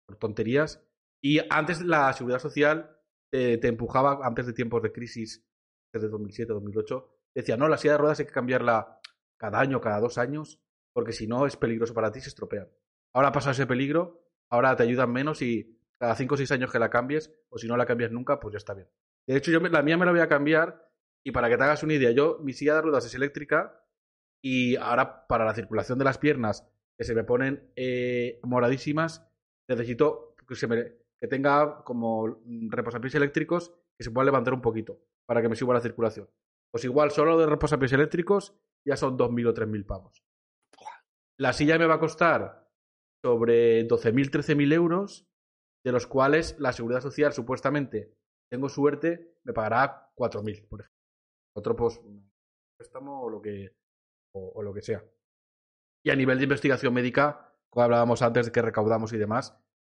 por 0.06 0.16
tonterías. 0.16 0.84
Y 1.22 1.40
antes 1.50 1.82
la 1.82 2.12
seguridad 2.12 2.38
social 2.38 2.98
eh, 3.32 3.58
te 3.58 3.68
empujaba, 3.68 4.26
antes 4.26 4.46
de 4.46 4.52
tiempos 4.52 4.82
de 4.82 4.92
crisis, 4.92 5.44
desde 5.92 6.08
2007, 6.08 6.52
2008, 6.52 7.08
decía, 7.34 7.56
no, 7.56 7.68
la 7.68 7.76
silla 7.76 7.92
de 7.92 7.98
ruedas 7.98 8.20
hay 8.20 8.26
que 8.26 8.32
cambiarla 8.32 9.00
cada 9.38 9.60
año, 9.60 9.80
cada 9.80 10.00
dos 10.00 10.18
años, 10.18 10.60
porque 10.92 11.12
si 11.12 11.26
no 11.26 11.46
es 11.46 11.56
peligroso 11.56 11.94
para 11.94 12.12
ti, 12.12 12.20
se 12.20 12.28
estropean. 12.28 12.68
Ahora 13.12 13.28
ha 13.28 13.32
pasado 13.32 13.52
ese 13.52 13.66
peligro, 13.66 14.24
ahora 14.50 14.76
te 14.76 14.82
ayudan 14.82 15.12
menos 15.12 15.42
y 15.42 15.78
cada 15.98 16.14
cinco 16.14 16.34
o 16.34 16.36
seis 16.36 16.50
años 16.52 16.70
que 16.70 16.78
la 16.78 16.90
cambies, 16.90 17.32
o 17.48 17.58
si 17.58 17.66
no 17.66 17.76
la 17.76 17.86
cambias 17.86 18.12
nunca, 18.12 18.40
pues 18.40 18.52
ya 18.52 18.58
está 18.58 18.74
bien. 18.74 18.88
De 19.26 19.36
hecho, 19.36 19.50
yo 19.50 19.60
la 19.60 19.82
mía 19.82 19.96
me 19.96 20.04
la 20.04 20.12
voy 20.12 20.20
a 20.20 20.28
cambiar 20.28 20.84
y 21.24 21.32
para 21.32 21.48
que 21.48 21.56
te 21.56 21.64
hagas 21.64 21.82
una 21.82 21.94
idea, 21.94 22.10
yo, 22.10 22.38
mi 22.42 22.52
silla 22.52 22.74
de 22.74 22.82
ruedas 22.82 23.06
es 23.06 23.14
eléctrica 23.14 23.82
y 24.42 24.76
ahora 24.76 25.26
para 25.26 25.46
la 25.46 25.54
circulación 25.54 25.98
de 25.98 26.04
las 26.04 26.18
piernas, 26.18 26.68
que 26.98 27.04
se 27.04 27.14
me 27.14 27.24
ponen 27.24 27.72
eh, 27.76 28.38
moradísimas, 28.42 29.26
necesito 29.66 30.36
que, 30.46 30.54
se 30.54 30.66
me, 30.66 30.92
que 31.18 31.26
tenga 31.26 31.82
como 31.82 32.42
reposapiés 32.68 33.14
eléctricos 33.14 33.72
que 33.96 34.04
se 34.04 34.10
puedan 34.10 34.26
levantar 34.26 34.52
un 34.52 34.60
poquito 34.60 35.00
para 35.26 35.40
que 35.40 35.48
me 35.48 35.56
suba 35.56 35.74
la 35.74 35.80
circulación. 35.80 36.28
Pues 36.70 36.84
igual, 36.84 37.10
solo 37.10 37.38
de 37.38 37.46
reposapiés 37.46 37.92
eléctricos 37.94 38.54
ya 38.86 38.96
son 38.96 39.16
2.000 39.16 39.48
o 39.48 39.54
3.000 39.54 39.86
pavos. 39.86 40.22
La 41.38 41.52
silla 41.52 41.78
me 41.78 41.86
va 41.86 41.94
a 41.94 42.00
costar 42.00 42.68
sobre 43.24 43.88
12.000, 43.88 44.30
13.000 44.30 44.72
euros, 44.74 45.26
de 45.82 45.92
los 45.92 46.06
cuales 46.06 46.56
la 46.58 46.72
Seguridad 46.72 47.00
Social 47.00 47.32
supuestamente, 47.32 48.14
tengo 48.50 48.68
suerte, 48.68 49.38
me 49.44 49.54
pagará 49.54 50.10
4.000, 50.16 50.68
por 50.68 50.80
ejemplo. 50.80 50.93
Otro, 51.54 51.76
un 52.04 52.30
préstamo 52.76 53.22
o 53.22 53.30
lo 53.30 53.40
que, 53.40 53.74
o, 54.32 54.62
lo 54.62 54.74
que 54.74 54.82
sea. 54.82 55.04
Y 56.02 56.10
a 56.10 56.16
nivel 56.16 56.38
de 56.38 56.44
investigación 56.44 56.92
médica, 56.92 57.54
como 57.70 57.84
hablábamos 57.84 58.22
antes 58.22 58.46
de 58.46 58.52
que 58.52 58.62
recaudamos 58.62 59.12
y 59.12 59.18
demás, 59.18 59.56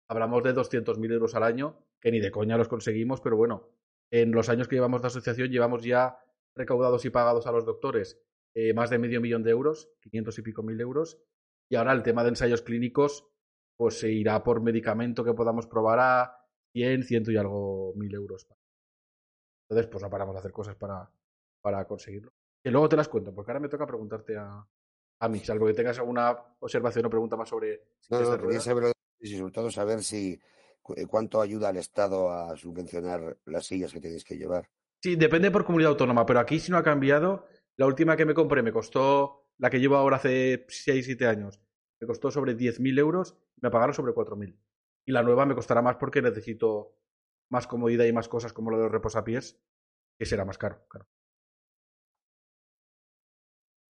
hablamos 0.08 0.42
de 0.42 0.54
200.000 0.54 1.12
euros 1.12 1.34
al 1.34 1.42
año, 1.42 1.78
que 2.00 2.12
ni 2.12 2.20
de 2.20 2.30
coña 2.30 2.56
los 2.56 2.68
conseguimos, 2.68 3.20
pero 3.20 3.36
bueno, 3.36 3.70
en 4.10 4.32
los 4.32 4.48
años 4.48 4.68
que 4.68 4.76
llevamos 4.76 5.02
de 5.02 5.08
asociación 5.08 5.50
llevamos 5.50 5.82
ya 5.82 6.18
recaudados 6.54 7.04
y 7.04 7.10
pagados 7.10 7.46
a 7.46 7.52
los 7.52 7.64
doctores 7.64 8.20
eh, 8.54 8.72
más 8.72 8.90
de 8.90 8.98
medio 8.98 9.20
millón 9.20 9.42
de 9.42 9.50
euros, 9.50 9.90
500 10.00 10.38
y 10.38 10.42
pico 10.42 10.62
mil 10.62 10.80
euros, 10.80 11.18
y 11.68 11.76
ahora 11.76 11.92
el 11.92 12.02
tema 12.02 12.22
de 12.22 12.30
ensayos 12.30 12.62
clínicos, 12.62 13.26
pues 13.76 13.98
se 13.98 14.10
irá 14.10 14.42
por 14.42 14.62
medicamento 14.62 15.24
que 15.24 15.34
podamos 15.34 15.66
probar 15.66 15.98
a 16.00 16.46
100, 16.72 17.02
100 17.02 17.24
y 17.32 17.36
algo 17.36 17.92
mil 17.96 18.14
euros. 18.14 18.46
Entonces, 19.68 19.90
pues 19.90 20.02
no 20.02 20.10
paramos 20.10 20.34
de 20.34 20.38
hacer 20.38 20.52
cosas 20.52 20.76
para, 20.76 21.10
para 21.66 21.84
conseguirlo. 21.84 22.32
Y 22.62 22.70
luego 22.70 22.88
te 22.88 22.94
las 22.94 23.08
cuento, 23.08 23.34
porque 23.34 23.50
ahora 23.50 23.58
me 23.58 23.68
toca 23.68 23.84
preguntarte 23.88 24.36
a, 24.36 24.64
a 25.18 25.28
mí, 25.28 25.40
salvo 25.40 25.66
que 25.66 25.74
tengas 25.74 25.98
alguna 25.98 26.30
observación 26.60 27.06
o 27.06 27.10
pregunta 27.10 27.34
más 27.34 27.48
sobre 27.48 27.88
No, 28.08 28.20
no, 28.20 28.38
quería 28.38 28.60
saber 28.60 28.92
y 29.18 29.36
sobre 29.36 29.52
todo 29.52 29.68
saber 29.72 30.04
si 30.04 30.40
eh, 30.94 31.06
cuánto 31.08 31.40
ayuda 31.40 31.70
al 31.70 31.76
Estado 31.76 32.30
a 32.30 32.56
subvencionar 32.56 33.38
las 33.46 33.66
sillas 33.66 33.92
que 33.92 34.00
tenéis 34.00 34.22
que 34.22 34.36
llevar. 34.36 34.70
Sí, 35.02 35.16
depende 35.16 35.50
por 35.50 35.64
comunidad 35.64 35.90
autónoma, 35.90 36.24
pero 36.24 36.38
aquí 36.38 36.60
si 36.60 36.70
no 36.70 36.78
ha 36.78 36.84
cambiado. 36.84 37.48
La 37.76 37.86
última 37.86 38.16
que 38.16 38.26
me 38.26 38.34
compré 38.34 38.62
me 38.62 38.70
costó, 38.70 39.48
la 39.58 39.68
que 39.68 39.80
llevo 39.80 39.96
ahora 39.96 40.18
hace 40.18 40.66
6, 40.68 41.04
7 41.04 41.26
años, 41.26 41.60
me 42.00 42.06
costó 42.06 42.30
sobre 42.30 42.56
10.000 42.56 42.96
euros, 43.00 43.36
me 43.60 43.72
pagaron 43.72 43.92
sobre 43.92 44.12
4.000. 44.12 44.56
Y 45.04 45.10
la 45.10 45.24
nueva 45.24 45.46
me 45.46 45.56
costará 45.56 45.82
más 45.82 45.96
porque 45.96 46.22
necesito 46.22 46.94
más 47.50 47.66
comodidad 47.66 48.04
y 48.04 48.12
más 48.12 48.28
cosas 48.28 48.52
como 48.52 48.70
lo 48.70 48.76
de 48.76 48.84
los 48.84 48.92
reposapiés, 48.92 49.60
que 50.16 50.26
será 50.26 50.44
más 50.44 50.58
caro. 50.58 50.86
claro. 50.88 51.08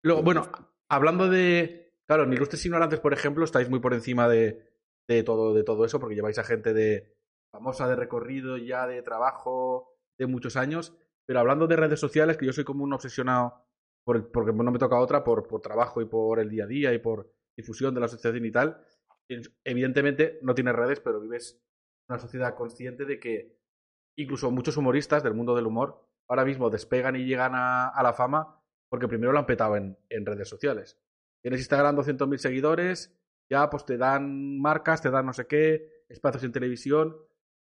Luego, 0.06 0.22
bueno, 0.22 0.48
hablando 0.88 1.28
de. 1.28 1.92
Claro, 2.06 2.22
en 2.22 2.32
Ilustres 2.32 2.64
Ignorantes, 2.64 3.00
por 3.00 3.12
ejemplo, 3.12 3.44
estáis 3.44 3.68
muy 3.68 3.80
por 3.80 3.92
encima 3.92 4.28
de, 4.28 4.64
de 5.08 5.22
todo, 5.24 5.52
de 5.52 5.64
todo 5.64 5.84
eso, 5.84 5.98
porque 5.98 6.14
lleváis 6.14 6.38
a 6.38 6.44
gente 6.44 6.72
de 6.72 7.12
famosa 7.50 7.88
de 7.88 7.96
recorrido, 7.96 8.56
ya 8.56 8.86
de 8.86 9.02
trabajo, 9.02 9.90
de 10.16 10.26
muchos 10.26 10.56
años. 10.56 10.96
Pero 11.26 11.40
hablando 11.40 11.66
de 11.66 11.74
redes 11.74 11.98
sociales, 11.98 12.36
que 12.36 12.46
yo 12.46 12.52
soy 12.52 12.62
como 12.62 12.84
un 12.84 12.92
obsesionado, 12.92 13.66
por 14.04 14.14
el- 14.16 14.24
porque 14.26 14.52
no 14.52 14.70
me 14.70 14.78
toca 14.78 15.00
otra, 15.00 15.24
por, 15.24 15.48
por 15.48 15.60
trabajo 15.60 16.00
y 16.00 16.04
por 16.04 16.38
el 16.38 16.48
día 16.50 16.64
a 16.64 16.68
día 16.68 16.92
y 16.94 16.98
por 16.98 17.32
difusión 17.56 17.92
de 17.92 18.00
la 18.00 18.06
asociación 18.06 18.44
y 18.44 18.52
tal. 18.52 18.80
Evidentemente 19.64 20.38
no 20.42 20.54
tienes 20.54 20.74
redes, 20.76 21.00
pero 21.00 21.20
vives 21.20 21.60
una 22.08 22.18
sociedad 22.20 22.54
consciente 22.54 23.04
de 23.04 23.18
que 23.18 23.58
incluso 24.16 24.50
muchos 24.52 24.76
humoristas 24.76 25.24
del 25.24 25.34
mundo 25.34 25.56
del 25.56 25.66
humor 25.66 26.06
ahora 26.28 26.44
mismo 26.44 26.70
despegan 26.70 27.16
y 27.16 27.24
llegan 27.24 27.54
a, 27.54 27.88
a 27.88 28.02
la 28.04 28.12
fama 28.12 28.62
porque 28.96 29.08
primero 29.08 29.30
lo 29.30 29.38
han 29.38 29.44
petado 29.44 29.76
en, 29.76 29.98
en 30.08 30.24
redes 30.24 30.48
sociales. 30.48 30.98
tienes 31.42 31.60
Instagram 31.60 31.96
200.000 31.96 32.38
seguidores, 32.38 33.14
ya 33.46 33.68
pues 33.68 33.84
te 33.84 33.98
dan 33.98 34.58
marcas, 34.58 35.02
te 35.02 35.10
dan 35.10 35.26
no 35.26 35.34
sé 35.34 35.46
qué, 35.46 36.06
espacios 36.08 36.44
en 36.44 36.52
televisión. 36.52 37.14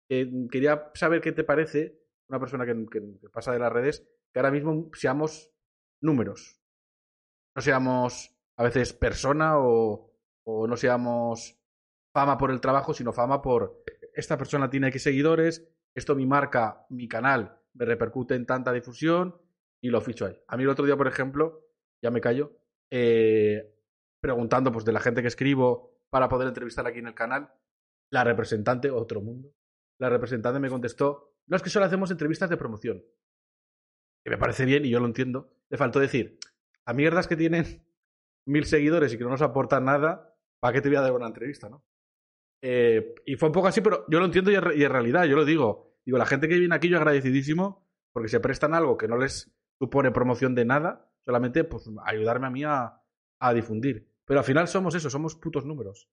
Eh, 0.07 0.31
quería 0.49 0.93
saber 0.93 1.19
qué 1.19 1.33
te 1.33 1.43
parece, 1.43 1.99
una 2.29 2.39
persona 2.39 2.65
que, 2.65 2.85
que, 2.89 3.01
pasa 3.33 3.51
de 3.51 3.59
las 3.59 3.69
redes, 3.69 4.07
que 4.31 4.39
ahora 4.39 4.49
mismo 4.49 4.89
seamos 4.93 5.51
números. 5.99 6.57
No 7.53 7.61
seamos 7.61 8.33
a 8.55 8.63
veces 8.63 8.93
persona 8.93 9.59
o, 9.59 10.13
o 10.45 10.67
no 10.67 10.77
seamos 10.77 11.59
fama 12.13 12.37
por 12.37 12.49
el 12.49 12.61
trabajo, 12.61 12.93
sino 12.93 13.11
fama 13.11 13.41
por 13.41 13.83
esta 14.13 14.37
persona 14.37 14.69
tiene 14.69 14.87
X 14.87 15.03
seguidores, 15.03 15.67
esto 15.93 16.15
mi 16.15 16.25
marca, 16.25 16.85
mi 16.91 17.09
canal, 17.09 17.59
me 17.73 17.83
repercute 17.83 18.35
en 18.35 18.45
tanta 18.45 18.71
difusión 18.71 19.35
y 19.85 19.89
lo 19.89 20.01
ficho 20.01 20.25
ahí. 20.25 20.35
A 20.47 20.57
mí 20.57 20.63
el 20.63 20.69
otro 20.69 20.83
día, 20.83 20.97
por 20.97 21.07
ejemplo, 21.07 21.63
ya 22.01 22.09
me 22.09 22.19
callo, 22.19 22.57
eh, 22.89 23.71
preguntando 24.19 24.71
pues 24.71 24.83
de 24.83 24.91
la 24.91 24.99
gente 24.99 25.21
que 25.21 25.27
escribo 25.27 25.99
para 26.09 26.27
poder 26.27 26.47
entrevistar 26.47 26.87
aquí 26.87 26.97
en 26.97 27.05
el 27.05 27.13
canal, 27.13 27.53
la 28.09 28.23
representante, 28.23 28.89
otro 28.89 29.21
mundo, 29.21 29.53
la 29.99 30.09
representante 30.09 30.59
me 30.59 30.69
contestó, 30.69 31.35
no 31.45 31.55
es 31.55 31.61
que 31.61 31.69
solo 31.69 31.85
hacemos 31.85 32.09
entrevistas 32.09 32.49
de 32.49 32.57
promoción. 32.57 33.03
Que 34.23 34.31
me 34.31 34.39
parece 34.39 34.65
bien 34.65 34.85
y 34.85 34.89
yo 34.89 34.99
lo 34.99 35.05
entiendo. 35.05 35.53
Le 35.69 35.77
faltó 35.77 35.99
decir, 35.99 36.39
a 36.85 36.93
mierdas 36.93 37.27
que 37.27 37.35
tienen 37.35 37.85
mil 38.47 38.65
seguidores 38.65 39.13
y 39.13 39.19
que 39.19 39.23
no 39.23 39.29
nos 39.29 39.43
aportan 39.43 39.85
nada, 39.85 40.35
¿para 40.59 40.73
qué 40.73 40.81
te 40.81 40.89
voy 40.89 40.97
a 40.97 41.01
dar 41.01 41.11
una 41.11 41.27
entrevista, 41.27 41.69
no? 41.69 41.85
Eh, 42.63 43.13
y 43.27 43.35
fue 43.35 43.49
un 43.49 43.53
poco 43.53 43.67
así, 43.67 43.81
pero 43.81 44.03
yo 44.09 44.17
lo 44.17 44.25
entiendo 44.25 44.49
y 44.49 44.55
en 44.55 44.91
realidad, 44.91 45.25
yo 45.25 45.35
lo 45.35 45.45
digo. 45.45 45.99
Digo, 46.03 46.17
la 46.17 46.25
gente 46.25 46.47
que 46.47 46.57
viene 46.57 46.73
aquí, 46.73 46.89
yo 46.89 46.97
agradecidísimo 46.97 47.85
porque 48.15 48.29
se 48.29 48.39
prestan 48.39 48.73
algo 48.73 48.97
que 48.97 49.07
no 49.07 49.17
les 49.17 49.54
supone 49.79 50.11
promoción 50.11 50.55
de 50.55 50.65
nada, 50.65 51.09
solamente 51.25 51.63
pues 51.63 51.89
ayudarme 52.05 52.47
a 52.47 52.49
mí 52.49 52.63
a, 52.63 53.01
difundir. 53.53 54.07
Pero 54.25 54.39
al 54.39 54.45
final 54.45 54.67
somos 54.67 54.95
eso, 54.95 55.09
somos 55.09 55.35
putos 55.35 55.65
números. 55.65 56.09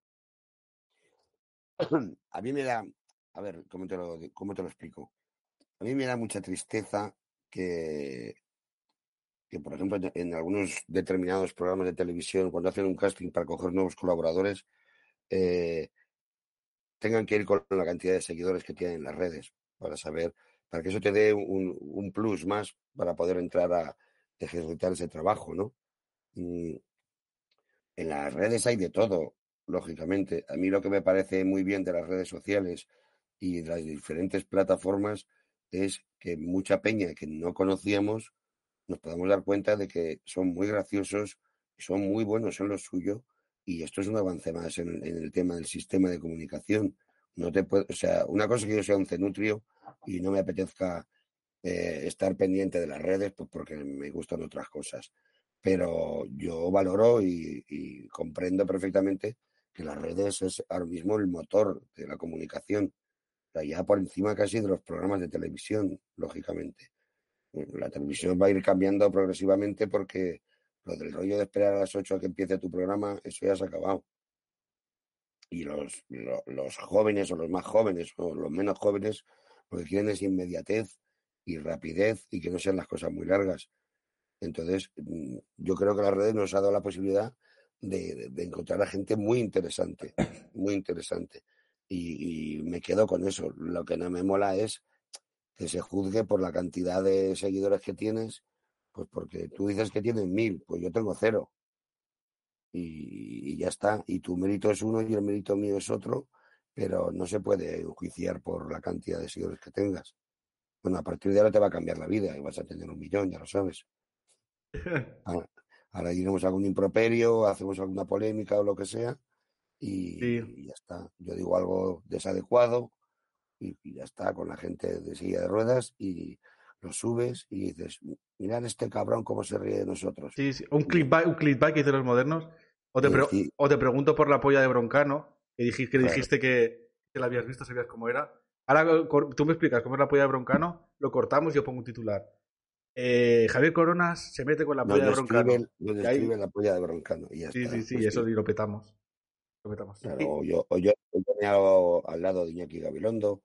A 2.31 2.41
mí 2.43 2.53
me 2.53 2.63
da, 2.63 2.85
a 3.33 3.41
ver, 3.41 3.65
¿cómo 3.69 3.87
te 3.87 3.97
lo, 3.97 4.19
cómo 4.35 4.55
te 4.55 4.63
lo 4.63 4.69
explico? 4.69 5.13
A 5.81 5.85
mí 5.85 5.95
me 5.95 6.05
da 6.05 6.17
mucha 6.17 6.41
tristeza 6.41 7.15
que, 7.49 8.37
que, 9.49 9.61
por 9.61 9.75
ejemplo, 9.75 9.99
en 10.15 10.35
algunos 10.35 10.83
determinados 10.87 11.55
programas 11.55 11.87
de 11.87 11.95
televisión, 11.95 12.51
cuando 12.51 12.69
hacen 12.69 12.87
un 12.87 12.97
casting 12.97 13.31
para 13.31 13.47
coger 13.47 13.73
nuevos 13.73 13.97
colaboradores, 13.97 14.67
eh, 15.29 15.91
tengan 16.99 17.27
que 17.27 17.37
ir 17.37 17.45
con 17.45 17.65
la 17.71 17.85
cantidad 17.85 18.15
de 18.15 18.23
seguidores 18.23 18.65
que 18.65 18.75
tienen 18.75 18.97
en 18.97 19.05
las 19.05 19.15
redes 19.15 19.53
para 19.77 19.97
saber, 19.97 20.35
para 20.73 20.83
que 20.83 20.89
eso 20.89 21.03
te 21.03 21.13
dé 21.13 21.35
un, 21.35 22.13
plus 22.15 22.47
más 22.47 22.75
para 22.97 23.15
poder 23.15 23.37
entrar 23.37 23.71
a 23.75 23.95
ejecutar 24.39 24.93
ese 24.93 25.07
trabajo, 25.07 25.55
¿no? 25.55 25.75
En 26.35 26.81
las 28.09 28.33
redes 28.33 28.67
hay 28.67 28.77
de 28.77 28.89
todo, 28.89 29.35
lógicamente. 29.67 30.47
A 30.49 30.57
mí 30.57 30.71
lo 30.71 30.81
que 30.81 30.89
me 30.89 31.03
parece 31.03 31.45
muy 31.45 31.63
bien 31.63 31.85
de 31.85 31.93
las 31.93 32.09
redes 32.09 32.29
sociales 32.29 32.89
y 33.39 33.61
de 33.61 33.69
las 33.69 33.85
diferentes 33.85 34.45
plataformas 34.45 35.27
es 35.71 36.07
que 36.19 36.39
mucha 36.39 36.81
peña 36.81 37.13
que 37.13 37.27
no 37.27 37.53
conocíamos 37.53 38.33
nos 38.89 38.99
podemos 38.99 39.29
dar 39.29 39.45
cuenta 39.45 39.77
de 39.77 39.89
que 39.89 40.23
son 40.25 40.55
muy 40.55 40.69
graciosos, 40.69 41.39
son 41.77 42.01
muy 42.01 42.25
buenos 42.25 42.59
en 42.61 42.69
lo 42.69 42.79
suyo 42.79 43.25
y 43.67 43.83
esto 43.83 44.01
es 44.01 44.07
un 44.07 44.17
avance 44.17 44.55
más 44.55 44.79
en, 44.79 45.05
el 45.05 45.31
tema 45.33 45.55
del 45.55 45.67
sistema 45.67 46.09
de 46.09 46.19
comunicación. 46.19 46.97
No 47.37 47.51
te 47.51 47.65
puedo, 47.65 47.87
o 47.89 47.93
sea, 47.93 48.27
una 48.27 48.47
cosa 48.47 48.67
que 48.67 48.77
yo 48.77 48.83
sea 48.83 48.97
un 48.97 49.07
cenutrio 49.07 49.63
y 50.07 50.21
no 50.21 50.31
me 50.31 50.41
apetezca 50.41 51.07
eh, 51.63 52.03
estar 52.07 52.37
pendiente 52.37 52.81
de 52.81 52.87
las 52.87 53.01
redes, 53.01 53.33
pues 53.33 53.49
porque 53.51 53.77
me 53.77 54.11
gustan 54.11 54.43
otras 54.43 54.69
cosas. 54.69 55.13
Pero 55.61 56.25
yo 56.27 56.71
valoro 56.71 57.23
y, 57.23 58.09
comprendo 58.09 58.67
perfectamente 58.67 59.37
que 59.73 59.85
las 59.85 59.97
redes 59.97 60.43
es 60.43 60.63
ahora 60.69 60.87
mismo 60.87 61.17
el 61.17 61.29
motor 61.29 61.83
de 61.95 62.07
la 62.09 62.17
comunicación, 62.17 62.93
ya 63.65 63.85
por 63.85 63.99
encima 63.99 64.35
casi 64.35 64.61
de 64.61 64.69
los 64.69 64.83
programas 64.83 65.21
de 65.21 65.29
televisión, 65.29 66.01
lógicamente. 66.17 66.91
La 67.53 67.91
televisión 67.91 68.39
va 68.41 68.47
a 68.47 68.51
ir 68.51 68.63
cambiando 68.63 69.11
progresivamente 69.11 69.87
porque 69.87 70.43
lo 70.85 70.97
del 70.97 71.13
rollo 71.13 71.37
de 71.37 71.45
esperar 71.45 71.75
a 71.75 71.81
las 71.81 71.95
8 71.95 72.17
a 72.17 72.21
que 72.21 72.27
empiece 72.27 72.59
tu 72.59 72.71
programa, 72.71 73.21
eso 73.23 73.47
ya 73.47 73.55
se 73.55 73.65
ha 73.65 73.69
acabado. 73.69 74.05
Y 75.53 75.65
los, 75.65 76.05
los, 76.09 76.77
jóvenes 76.79 77.31
o 77.31 77.37
los 77.37 77.51
más 77.51 77.65
jóvenes 77.65 78.13
o 78.17 78.35
los 78.35 78.51
menos 78.51 78.79
jóvenes 78.79 79.25
lo 79.71 79.79
que 79.79 79.85
quieren 79.85 80.09
es 80.09 80.23
inmediatez 80.23 80.99
y 81.45 81.59
rapidez 81.59 82.27
y 82.31 82.41
que 82.41 82.51
no 82.51 82.59
sean 82.59 82.77
las 82.77 82.87
cosas 82.87 83.13
muy 83.13 83.27
largas. 83.27 83.69
Entonces, 84.41 84.91
mm, 84.97 85.39
yo 85.59 85.75
creo 85.75 85.95
que 85.95 86.03
las 86.03 86.15
redes 86.15 86.35
nos 86.35 86.55
ha 86.55 86.61
dado 86.61 86.73
la 86.73 86.83
posibilidad 86.83 87.35
de, 87.81 88.31
encontrar 88.39 88.83
a 88.83 88.87
gente 88.87 89.17
muy 89.17 89.41
interesante, 89.41 90.15
muy 90.55 90.75
interesante. 90.75 91.45
Y, 91.89 92.59
y, 92.59 92.63
me 92.63 92.81
quedo 92.81 93.07
con 93.07 93.27
eso. 93.27 93.51
Lo 93.57 93.85
que 93.85 93.97
no 93.97 94.09
me 94.11 94.23
mola 94.23 94.57
es 94.57 94.83
que 95.57 95.69
se 95.69 95.81
juzgue 95.81 96.25
por 96.25 96.41
la 96.41 96.53
cantidad 96.53 97.03
de 97.03 97.37
seguidores 97.37 97.81
que 97.81 97.95
tienes 97.95 98.43
pues 98.93 99.09
porque 99.11 99.49
tú 99.49 99.69
dices 99.69 99.91
que 99.91 100.03
tienes 100.03 100.27
mil, 100.27 100.63
pues 100.67 100.83
yo 100.83 100.93
tengo 100.93 101.15
cero. 101.15 101.51
Y, 102.73 103.57
ya 103.57 103.69
está. 103.69 104.03
Y 104.07 104.21
tu 104.21 104.37
mérito 104.37 104.71
es 104.71 104.83
uno 104.83 105.03
y 105.03 105.13
el 105.15 105.23
mérito 105.23 105.57
mío 105.57 105.77
es 105.77 105.91
otro, 105.91 106.29
pero 106.75 107.11
no 107.13 107.27
se 107.27 107.41
puede 107.41 107.81
enjuiciar 107.81 108.41
por 108.41 108.73
la 108.73 108.81
cantidad 108.81 109.21
de 109.21 109.29
seguidores 109.29 109.61
que 109.61 109.71
tengas. 109.71 110.15
Bueno, 110.83 110.99
a 110.99 111.03
partir 111.03 111.33
de 111.33 111.39
ahora 111.39 111.53
te 111.53 111.59
va 111.59 111.67
a 111.69 111.71
cambiar 111.71 111.99
la 111.99 112.07
vida 112.07 112.37
y 112.37 112.41
vas 112.41 112.59
a 112.59 112.65
tener 112.65 112.89
un 112.91 112.99
millón, 112.99 113.31
ya 113.31 113.39
lo 113.39 113.47
sabes. 113.47 113.87
Ahora, 115.95 116.09
diremos 116.11 116.43
algún 116.45 116.65
improperio, 116.65 117.47
hacemos 117.47 117.79
alguna 117.79 118.07
polémica 118.07 118.59
o 118.59 118.65
lo 118.65 118.75
que 118.75 118.87
sea, 118.87 119.17
y, 119.79 120.65
ya 120.65 120.73
está. 120.73 121.13
Yo 121.19 121.35
digo 121.35 121.57
algo 121.57 122.03
desadecuado 122.07 122.91
y, 123.61 123.77
y, 123.83 123.95
ya 123.97 124.05
está 124.05 124.33
con 124.33 124.49
la 124.49 124.57
gente 124.57 125.01
de 125.01 125.15
silla 125.15 125.43
de 125.43 125.49
ruedas 125.49 125.95
y 125.99 126.39
lo 126.83 126.93
subes 126.93 127.47
y 127.49 127.73
dices, 127.73 128.01
mirad 128.39 128.65
este 128.65 128.91
cabrón 128.91 129.23
cómo 129.23 129.45
se 129.45 129.57
ríe 129.57 129.79
de 129.79 129.87
nosotros. 129.87 130.33
Sí, 130.37 130.53
sí. 130.53 130.65
Un 130.71 130.83
clickbait, 130.83 131.27
un 131.27 131.35
clickbait 131.35 131.73
que 131.73 131.81
dicen 131.81 131.95
los 131.95 132.05
modernos. 132.05 132.49
O 132.93 133.01
te, 133.01 133.09
o 133.57 133.69
te 133.69 133.79
pregunto 133.79 134.15
por 134.15 134.29
la 134.29 134.41
polla 134.41 134.61
de 134.61 134.67
Broncano, 134.67 135.39
que 135.57 135.65
dijiste, 135.65 135.99
que, 135.99 136.05
dijiste 136.05 136.39
que, 136.39 136.91
la 137.15 137.27
habías 137.27 137.47
visto, 137.47 137.65
sabías 137.65 137.87
cómo 137.87 138.09
era. 138.09 138.33
Ahora 138.67 139.09
tú 139.35 139.45
me 139.45 139.53
explicas 139.53 139.83
cómo 139.83 139.95
es 139.95 139.99
la 139.99 140.09
polla 140.09 140.23
de 140.23 140.29
Broncano, 140.29 140.89
lo 140.99 141.11
cortamos 141.11 141.53
y 141.53 141.57
yo 141.57 141.65
pongo 141.65 141.79
un 141.79 141.85
titular. 141.85 142.31
Eh, 142.95 143.47
Javier 143.51 143.73
Coronas 143.73 144.35
se 144.35 144.45
mete 144.45 144.67
con 144.67 144.77
la 144.77 144.85
polla 144.85 145.07
de 145.07 145.11
Broncano. 145.11 145.67
lo 145.79 145.95
describe 145.95 146.37
la 146.37 146.49
polla 146.49 146.75
de 146.75 146.81
Broncano. 146.81 147.29
Y 147.31 147.41
sí, 147.47 147.67
sí, 147.67 147.83
sí, 147.83 147.95
pues 147.95 148.07
eso 148.07 148.29
y 148.29 148.33
lo 148.33 148.45
petamos. 148.45 148.95
Lo 149.65 149.71
petamos. 149.71 149.99
Claro, 149.99 150.19
o 150.21 150.45
yo, 150.45 150.67
o 150.69 150.79
yo, 150.79 150.93
yo 151.13 152.09
al 152.09 152.21
lado 152.21 152.45
de 152.45 152.51
Iñaki 152.51 152.81
Gabilondo, 152.81 153.43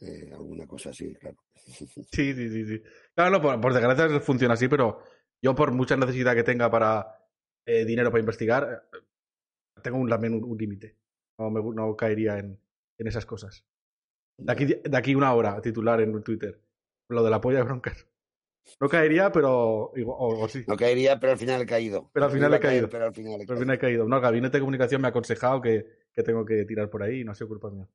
eh, 0.00 0.30
alguna 0.32 0.66
cosa 0.66 0.90
así, 0.90 1.14
claro. 1.14 1.38
Sí, 2.12 2.34
sí, 2.34 2.48
sí, 2.48 2.64
sí. 2.66 2.82
Claro, 3.14 3.40
por, 3.40 3.60
por, 3.60 3.72
desgracia 3.72 4.20
funciona 4.20 4.54
así, 4.54 4.68
pero 4.68 5.02
yo 5.42 5.54
por 5.54 5.72
mucha 5.72 5.96
necesidad 5.96 6.34
que 6.34 6.42
tenga 6.42 6.70
para 6.70 7.19
eh, 7.70 7.84
dinero 7.84 8.10
para 8.10 8.20
investigar, 8.20 8.88
eh, 8.92 8.98
tengo 9.82 9.98
un, 9.98 10.08
también 10.08 10.34
un, 10.34 10.56
límite. 10.58 10.96
No, 11.38 11.50
no 11.50 11.96
caería 11.96 12.38
en, 12.38 12.58
en 12.98 13.06
esas 13.06 13.26
cosas. 13.26 13.64
De 14.36 14.52
aquí, 14.52 14.64
de 14.66 14.96
aquí 14.96 15.14
una 15.14 15.34
hora, 15.34 15.60
titular 15.60 16.00
en 16.00 16.22
Twitter. 16.22 16.60
Lo 17.08 17.22
de 17.22 17.30
la 17.30 17.40
polla 17.40 17.58
de 17.58 17.64
broncas. 17.64 18.06
No 18.80 18.88
caería, 18.88 19.32
pero. 19.32 19.92
O, 20.06 20.48
sí. 20.48 20.64
No 20.66 20.76
caería, 20.76 21.18
pero 21.18 21.32
al 21.32 21.38
final 21.38 21.62
he 21.62 21.66
caído. 21.66 22.10
Pero 22.12 22.26
al 22.26 22.32
final 22.32 22.54
he 22.54 22.60
caído. 22.60 22.88
pero 22.88 23.06
al 23.06 23.14
final 23.14 23.32
he 23.32 23.38
caído. 23.38 23.52
al 23.52 23.58
final 23.58 23.74
he 23.74 23.78
caído. 23.78 24.08
No, 24.08 24.16
el 24.16 24.22
gabinete 24.22 24.58
de 24.58 24.60
comunicación 24.60 25.00
me 25.00 25.08
ha 25.08 25.10
aconsejado 25.10 25.60
que, 25.60 25.86
que 26.12 26.22
tengo 26.22 26.44
que 26.44 26.64
tirar 26.64 26.88
por 26.88 27.02
ahí 27.02 27.20
y 27.20 27.24
no 27.24 27.32
ha 27.32 27.34
sido 27.34 27.48
culpa 27.48 27.70
mía. 27.70 27.88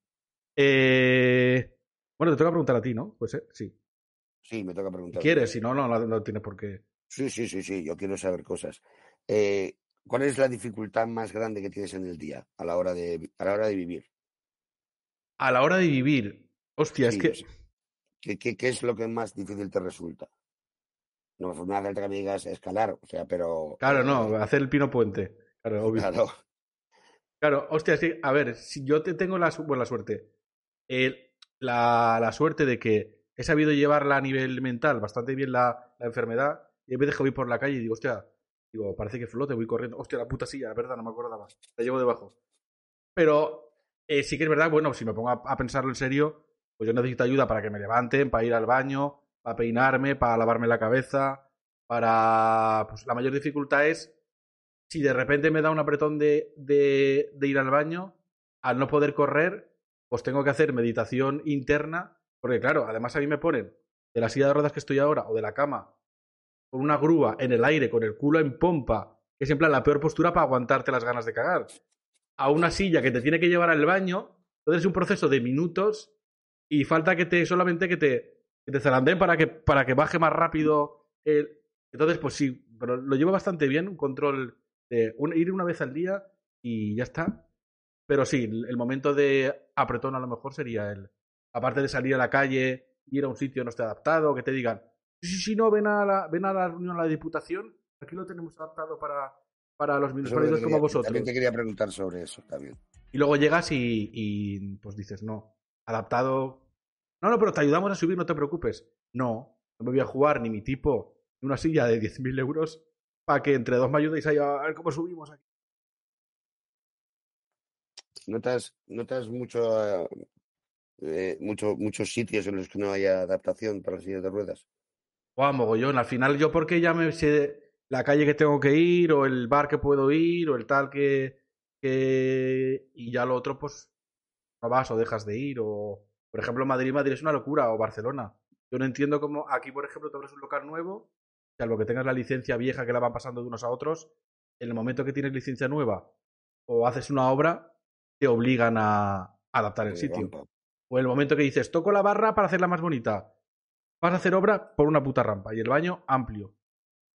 Eh, 0.55 1.71
bueno, 2.17 2.33
te 2.33 2.37
toca 2.37 2.49
preguntar 2.49 2.75
a 2.75 2.81
ti, 2.81 2.93
¿no? 2.93 3.15
Pues 3.17 3.37
sí. 3.51 3.73
Sí, 4.41 4.63
me 4.63 4.73
toca 4.73 4.91
preguntar. 4.91 5.21
¿Quieres? 5.21 5.51
Si 5.51 5.59
no, 5.59 5.73
no, 5.73 5.87
no, 5.87 6.23
tienes 6.23 6.43
por 6.43 6.55
qué. 6.55 6.83
Sí, 7.07 7.29
sí, 7.29 7.47
sí, 7.47 7.61
sí, 7.63 7.83
yo 7.83 7.95
quiero 7.95 8.17
saber 8.17 8.43
cosas. 8.43 8.81
Eh, 9.27 9.77
¿Cuál 10.07 10.23
es 10.23 10.37
la 10.37 10.47
dificultad 10.47 11.07
más 11.07 11.33
grande 11.33 11.61
que 11.61 11.69
tienes 11.69 11.93
en 11.93 12.05
el 12.05 12.17
día 12.17 12.47
a 12.57 12.65
la 12.65 12.77
hora 12.77 12.93
de, 12.93 13.31
a 13.37 13.45
la 13.45 13.53
hora 13.53 13.67
de 13.67 13.75
vivir? 13.75 14.05
A 15.37 15.51
la 15.51 15.63
hora 15.63 15.77
de 15.77 15.87
vivir. 15.87 16.49
Hostia, 16.75 17.09
es 17.09 17.17
que... 17.17 17.33
¿Qué, 18.21 18.39
qué, 18.39 18.57
qué 18.57 18.69
es 18.69 18.81
lo 18.81 18.95
que 18.95 19.07
más 19.07 19.35
difícil 19.35 19.69
te 19.69 19.79
resulta? 19.79 20.27
No 21.37 21.53
me 21.53 21.75
hace 21.75 21.83
falta 21.83 22.01
que 22.01 22.09
me 22.09 22.15
digas 22.15 22.45
escalar, 22.45 22.97
o 22.99 23.05
sea, 23.05 23.25
pero. 23.25 23.75
Claro, 23.79 24.03
no, 24.03 24.35
hacer 24.37 24.61
el 24.61 24.69
pino 24.69 24.89
puente. 24.89 25.35
Claro, 25.61 25.85
obvio. 25.85 26.01
Claro. 26.01 26.27
Claro, 27.39 27.67
hostia, 27.69 27.97
sí, 27.97 28.13
a 28.23 28.31
ver, 28.31 28.55
si 28.55 28.83
yo 28.83 29.03
te 29.03 29.13
tengo 29.13 29.37
la, 29.37 29.49
buena 29.49 29.85
suerte. 29.85 30.31
El, 30.87 31.31
la, 31.59 32.17
la, 32.21 32.31
suerte 32.31 32.65
de 32.65 32.79
que 32.79 33.25
he 33.35 33.43
sabido 33.43 33.71
llevarla 33.71 34.17
a 34.17 34.21
nivel 34.21 34.61
mental 34.61 34.99
bastante 34.99 35.35
bien 35.35 35.51
la, 35.51 35.93
la 35.99 36.05
enfermedad 36.05 36.63
y 36.87 36.95
vez 36.95 37.09
de 37.09 37.15
que 37.15 37.23
voy 37.23 37.31
por 37.31 37.49
la 37.49 37.59
calle 37.59 37.75
y 37.75 37.79
digo, 37.79 37.93
hostia, 37.93 38.25
digo, 38.75 38.95
parece 38.95 39.19
que 39.19 39.27
flote, 39.27 39.53
voy 39.53 39.65
corriendo, 39.65 39.97
hostia, 39.97 40.17
la 40.17 40.27
puta 40.27 40.45
silla, 40.45 40.67
la 40.67 40.73
verdad, 40.73 40.97
no 40.97 41.03
me 41.03 41.09
acordaba, 41.09 41.47
la 41.77 41.83
llevo 41.83 41.99
debajo. 41.99 42.35
Pero 43.13 43.73
eh, 44.07 44.23
sí 44.23 44.37
que 44.37 44.43
es 44.43 44.49
verdad, 44.49 44.69
bueno, 44.69 44.93
si 44.93 45.05
me 45.05 45.13
pongo 45.13 45.29
a, 45.29 45.57
pensarlo 45.57 45.89
en 45.89 45.95
serio, 45.95 46.45
pues 46.77 46.87
yo 46.87 46.93
necesito 46.93 47.23
ayuda 47.23 47.47
para 47.47 47.61
que 47.61 47.69
me 47.69 47.79
levanten, 47.79 48.29
para 48.29 48.43
ir 48.43 48.53
al 48.53 48.65
baño, 48.65 49.21
para 49.41 49.55
peinarme, 49.55 50.15
para 50.15 50.37
lavarme 50.37 50.67
la 50.67 50.79
cabeza, 50.79 51.49
para... 51.87 52.85
Pues 52.89 53.05
la 53.07 53.15
mayor 53.15 53.31
dificultad 53.31 53.87
es 53.87 54.13
si 54.89 55.01
de 55.01 55.13
repente 55.13 55.51
me 55.51 55.61
da 55.61 55.71
un 55.71 55.79
apretón 55.79 56.19
de, 56.19 56.53
de, 56.57 57.31
de 57.33 57.47
ir 57.47 57.57
al 57.57 57.69
baño, 57.69 58.15
al 58.61 58.77
no 58.77 58.87
poder 58.87 59.13
correr, 59.13 59.73
pues 60.09 60.21
tengo 60.21 60.43
que 60.43 60.49
hacer 60.49 60.73
meditación 60.73 61.41
interna, 61.45 62.19
porque 62.41 62.59
claro, 62.59 62.85
además 62.87 63.15
a 63.15 63.19
mí 63.19 63.27
me 63.27 63.37
ponen 63.37 63.73
de 64.13 64.21
la 64.21 64.29
silla 64.29 64.47
de 64.47 64.53
ruedas 64.53 64.73
que 64.73 64.79
estoy 64.79 64.99
ahora 64.99 65.25
o 65.27 65.33
de 65.33 65.41
la 65.41 65.53
cama 65.53 65.95
con 66.75 66.83
una 66.83 66.97
grúa 66.97 67.37
en 67.39 67.53
el 67.53 67.63
aire, 67.63 67.89
con 67.89 68.03
el 68.03 68.17
culo 68.17 68.37
en 68.37 68.59
pompa, 68.59 69.17
que 69.39 69.45
es 69.45 69.49
en 69.49 69.57
plan 69.57 69.71
la 69.71 69.81
peor 69.81 70.01
postura 70.01 70.33
para 70.33 70.45
aguantarte 70.45 70.91
las 70.91 71.05
ganas 71.05 71.25
de 71.25 71.31
cagar, 71.31 71.67
a 72.35 72.49
una 72.49 72.69
silla 72.69 73.01
que 73.01 73.11
te 73.11 73.21
tiene 73.21 73.39
que 73.39 73.47
llevar 73.47 73.69
al 73.69 73.85
baño, 73.85 74.35
entonces 74.59 74.81
es 74.81 74.85
un 74.85 74.91
proceso 74.91 75.29
de 75.29 75.39
minutos 75.39 76.13
y 76.69 76.83
falta 76.83 77.15
que 77.15 77.27
te 77.27 77.45
solamente 77.45 77.87
que 77.87 77.95
te, 77.95 78.43
que 78.65 78.73
te 78.73 79.15
para 79.15 79.37
que, 79.37 79.47
para 79.47 79.85
que 79.85 79.93
baje 79.93 80.19
más 80.19 80.33
rápido 80.33 81.07
el... 81.23 81.61
Entonces, 81.93 82.17
pues 82.17 82.33
sí, 82.33 82.67
pero 82.77 82.97
lo 82.97 83.15
llevo 83.15 83.31
bastante 83.31 83.69
bien, 83.69 83.87
un 83.87 83.95
control 83.95 84.57
de 84.89 85.15
ir 85.33 85.53
una 85.53 85.63
vez 85.63 85.79
al 85.79 85.93
día 85.93 86.25
y 86.61 86.93
ya 86.97 87.03
está. 87.03 87.47
Pero 88.05 88.25
sí, 88.25 88.43
el 88.67 88.75
momento 88.75 89.13
de 89.13 89.69
apretón 89.77 90.13
a 90.15 90.19
lo 90.19 90.27
mejor 90.27 90.53
sería 90.53 90.91
el, 90.91 91.09
aparte 91.53 91.81
de 91.81 91.87
salir 91.87 92.15
a 92.15 92.17
la 92.17 92.29
calle, 92.29 92.97
ir 93.05 93.23
a 93.23 93.29
un 93.29 93.37
sitio 93.37 93.63
no 93.63 93.69
esté 93.69 93.83
adaptado, 93.83 94.35
que 94.35 94.43
te 94.43 94.51
digan, 94.51 94.81
sí, 95.21 95.37
sí, 95.37 95.55
no, 95.55 95.71
ven 95.71 95.87
a 95.87 96.05
la, 96.05 96.27
ven 96.27 96.45
a 96.45 96.53
la 96.53 96.67
reunión 96.67 96.97
a 96.97 97.03
la 97.03 97.07
Diputación, 97.07 97.75
aquí 97.99 98.15
lo 98.15 98.25
tenemos 98.25 98.57
adaptado 98.59 98.97
para, 98.99 99.33
para 99.77 99.99
los 99.99 100.13
minusválidos 100.13 100.61
como 100.61 100.79
vosotros. 100.79 101.05
También 101.05 101.25
te 101.25 101.33
quería 101.33 101.51
preguntar 101.51 101.91
sobre 101.91 102.23
eso, 102.23 102.43
también. 102.43 102.77
Y 103.11 103.17
luego 103.17 103.35
llegas 103.35 103.71
y, 103.71 104.09
y 104.13 104.75
pues 104.77 104.95
dices, 104.95 105.23
no, 105.23 105.55
adaptado. 105.85 106.61
No, 107.21 107.29
no, 107.29 107.39
pero 107.39 107.53
te 107.53 107.61
ayudamos 107.61 107.91
a 107.91 107.95
subir, 107.95 108.17
no 108.17 108.25
te 108.25 108.35
preocupes. 108.35 108.87
No, 109.13 109.57
no 109.79 109.85
me 109.85 109.91
voy 109.91 109.99
a 109.99 110.05
jugar 110.05 110.41
ni 110.41 110.49
mi 110.49 110.61
tipo 110.61 111.15
ni 111.41 111.47
una 111.47 111.57
silla 111.57 111.85
de 111.85 111.99
10.000 111.99 112.39
euros 112.39 112.83
para 113.25 113.41
que 113.41 113.53
entre 113.53 113.77
dos 113.77 113.89
me 113.89 113.97
ayudéis 113.97 114.27
a 114.27 114.31
ver 114.31 114.75
cómo 114.75 114.91
subimos 114.91 115.31
aquí. 115.31 115.43
¿Notas, 118.27 118.75
notas 118.87 119.29
mucho, 119.29 120.07
eh, 121.01 121.37
mucho, 121.39 121.75
muchos 121.75 122.11
sitios 122.11 122.47
en 122.47 122.55
los 122.55 122.67
que 122.67 122.79
no 122.79 122.91
haya 122.91 123.21
adaptación 123.21 123.81
para 123.81 123.97
las 123.97 124.05
sillas 124.05 124.23
de 124.23 124.29
ruedas? 124.29 124.67
Guau, 125.35 125.53
mogollón. 125.53 125.97
Al 125.97 126.05
final 126.05 126.37
yo 126.37 126.51
porque 126.51 126.81
ya 126.81 126.93
me 126.93 127.11
sé 127.11 127.71
la 127.89 128.03
calle 128.03 128.25
que 128.25 128.33
tengo 128.33 128.59
que 128.59 128.75
ir 128.75 129.11
o 129.11 129.25
el 129.25 129.47
bar 129.47 129.67
que 129.67 129.77
puedo 129.77 130.11
ir 130.11 130.49
o 130.49 130.55
el 130.55 130.65
tal 130.65 130.89
que... 130.89 131.41
que... 131.81 132.89
Y 132.93 133.11
ya 133.11 133.25
lo 133.25 133.35
otro 133.35 133.59
pues 133.59 133.91
no 134.61 134.69
vas 134.69 134.89
o 134.91 134.97
dejas 134.97 135.25
de 135.25 135.37
ir 135.37 135.59
o... 135.61 136.01
Por 136.31 136.41
ejemplo, 136.41 136.65
Madrid, 136.65 136.91
Madrid 136.91 137.13
es 137.13 137.21
una 137.21 137.31
locura 137.31 137.71
o 137.71 137.77
Barcelona. 137.77 138.35
Yo 138.71 138.79
no 138.79 138.85
entiendo 138.85 139.21
cómo 139.21 139.45
aquí, 139.49 139.71
por 139.71 139.85
ejemplo, 139.85 140.09
te 140.09 140.17
abres 140.17 140.33
un 140.33 140.41
local 140.41 140.65
nuevo, 140.67 141.09
salvo 141.57 141.77
que 141.77 141.85
tengas 141.85 142.05
la 142.05 142.11
licencia 142.11 142.57
vieja 142.57 142.85
que 142.85 142.91
la 142.91 142.99
van 142.99 143.13
pasando 143.13 143.41
de 143.41 143.47
unos 143.47 143.63
a 143.63 143.69
otros, 143.69 144.11
en 144.59 144.69
el 144.69 144.73
momento 144.73 145.05
que 145.05 145.13
tienes 145.13 145.31
licencia 145.31 145.67
nueva 145.67 146.11
o 146.67 146.87
haces 146.87 147.09
una 147.09 147.29
obra, 147.29 147.73
te 148.19 148.27
obligan 148.27 148.75
a 148.77 149.37
adaptar 149.51 149.87
el 149.87 149.97
sitio. 149.97 150.29
O 150.89 150.99
el 150.99 151.07
momento 151.07 151.35
que 151.35 151.43
dices, 151.43 151.71
toco 151.71 151.91
la 151.91 152.01
barra 152.01 152.35
para 152.35 152.47
hacerla 152.47 152.67
más 152.67 152.81
bonita. 152.81 153.34
Vas 154.05 154.13
a 154.13 154.17
hacer 154.17 154.35
obra 154.35 154.75
por 154.75 154.87
una 154.87 155.01
puta 155.01 155.23
rampa 155.23 155.55
y 155.55 155.59
el 155.59 155.67
baño 155.67 156.03
amplio. 156.05 156.53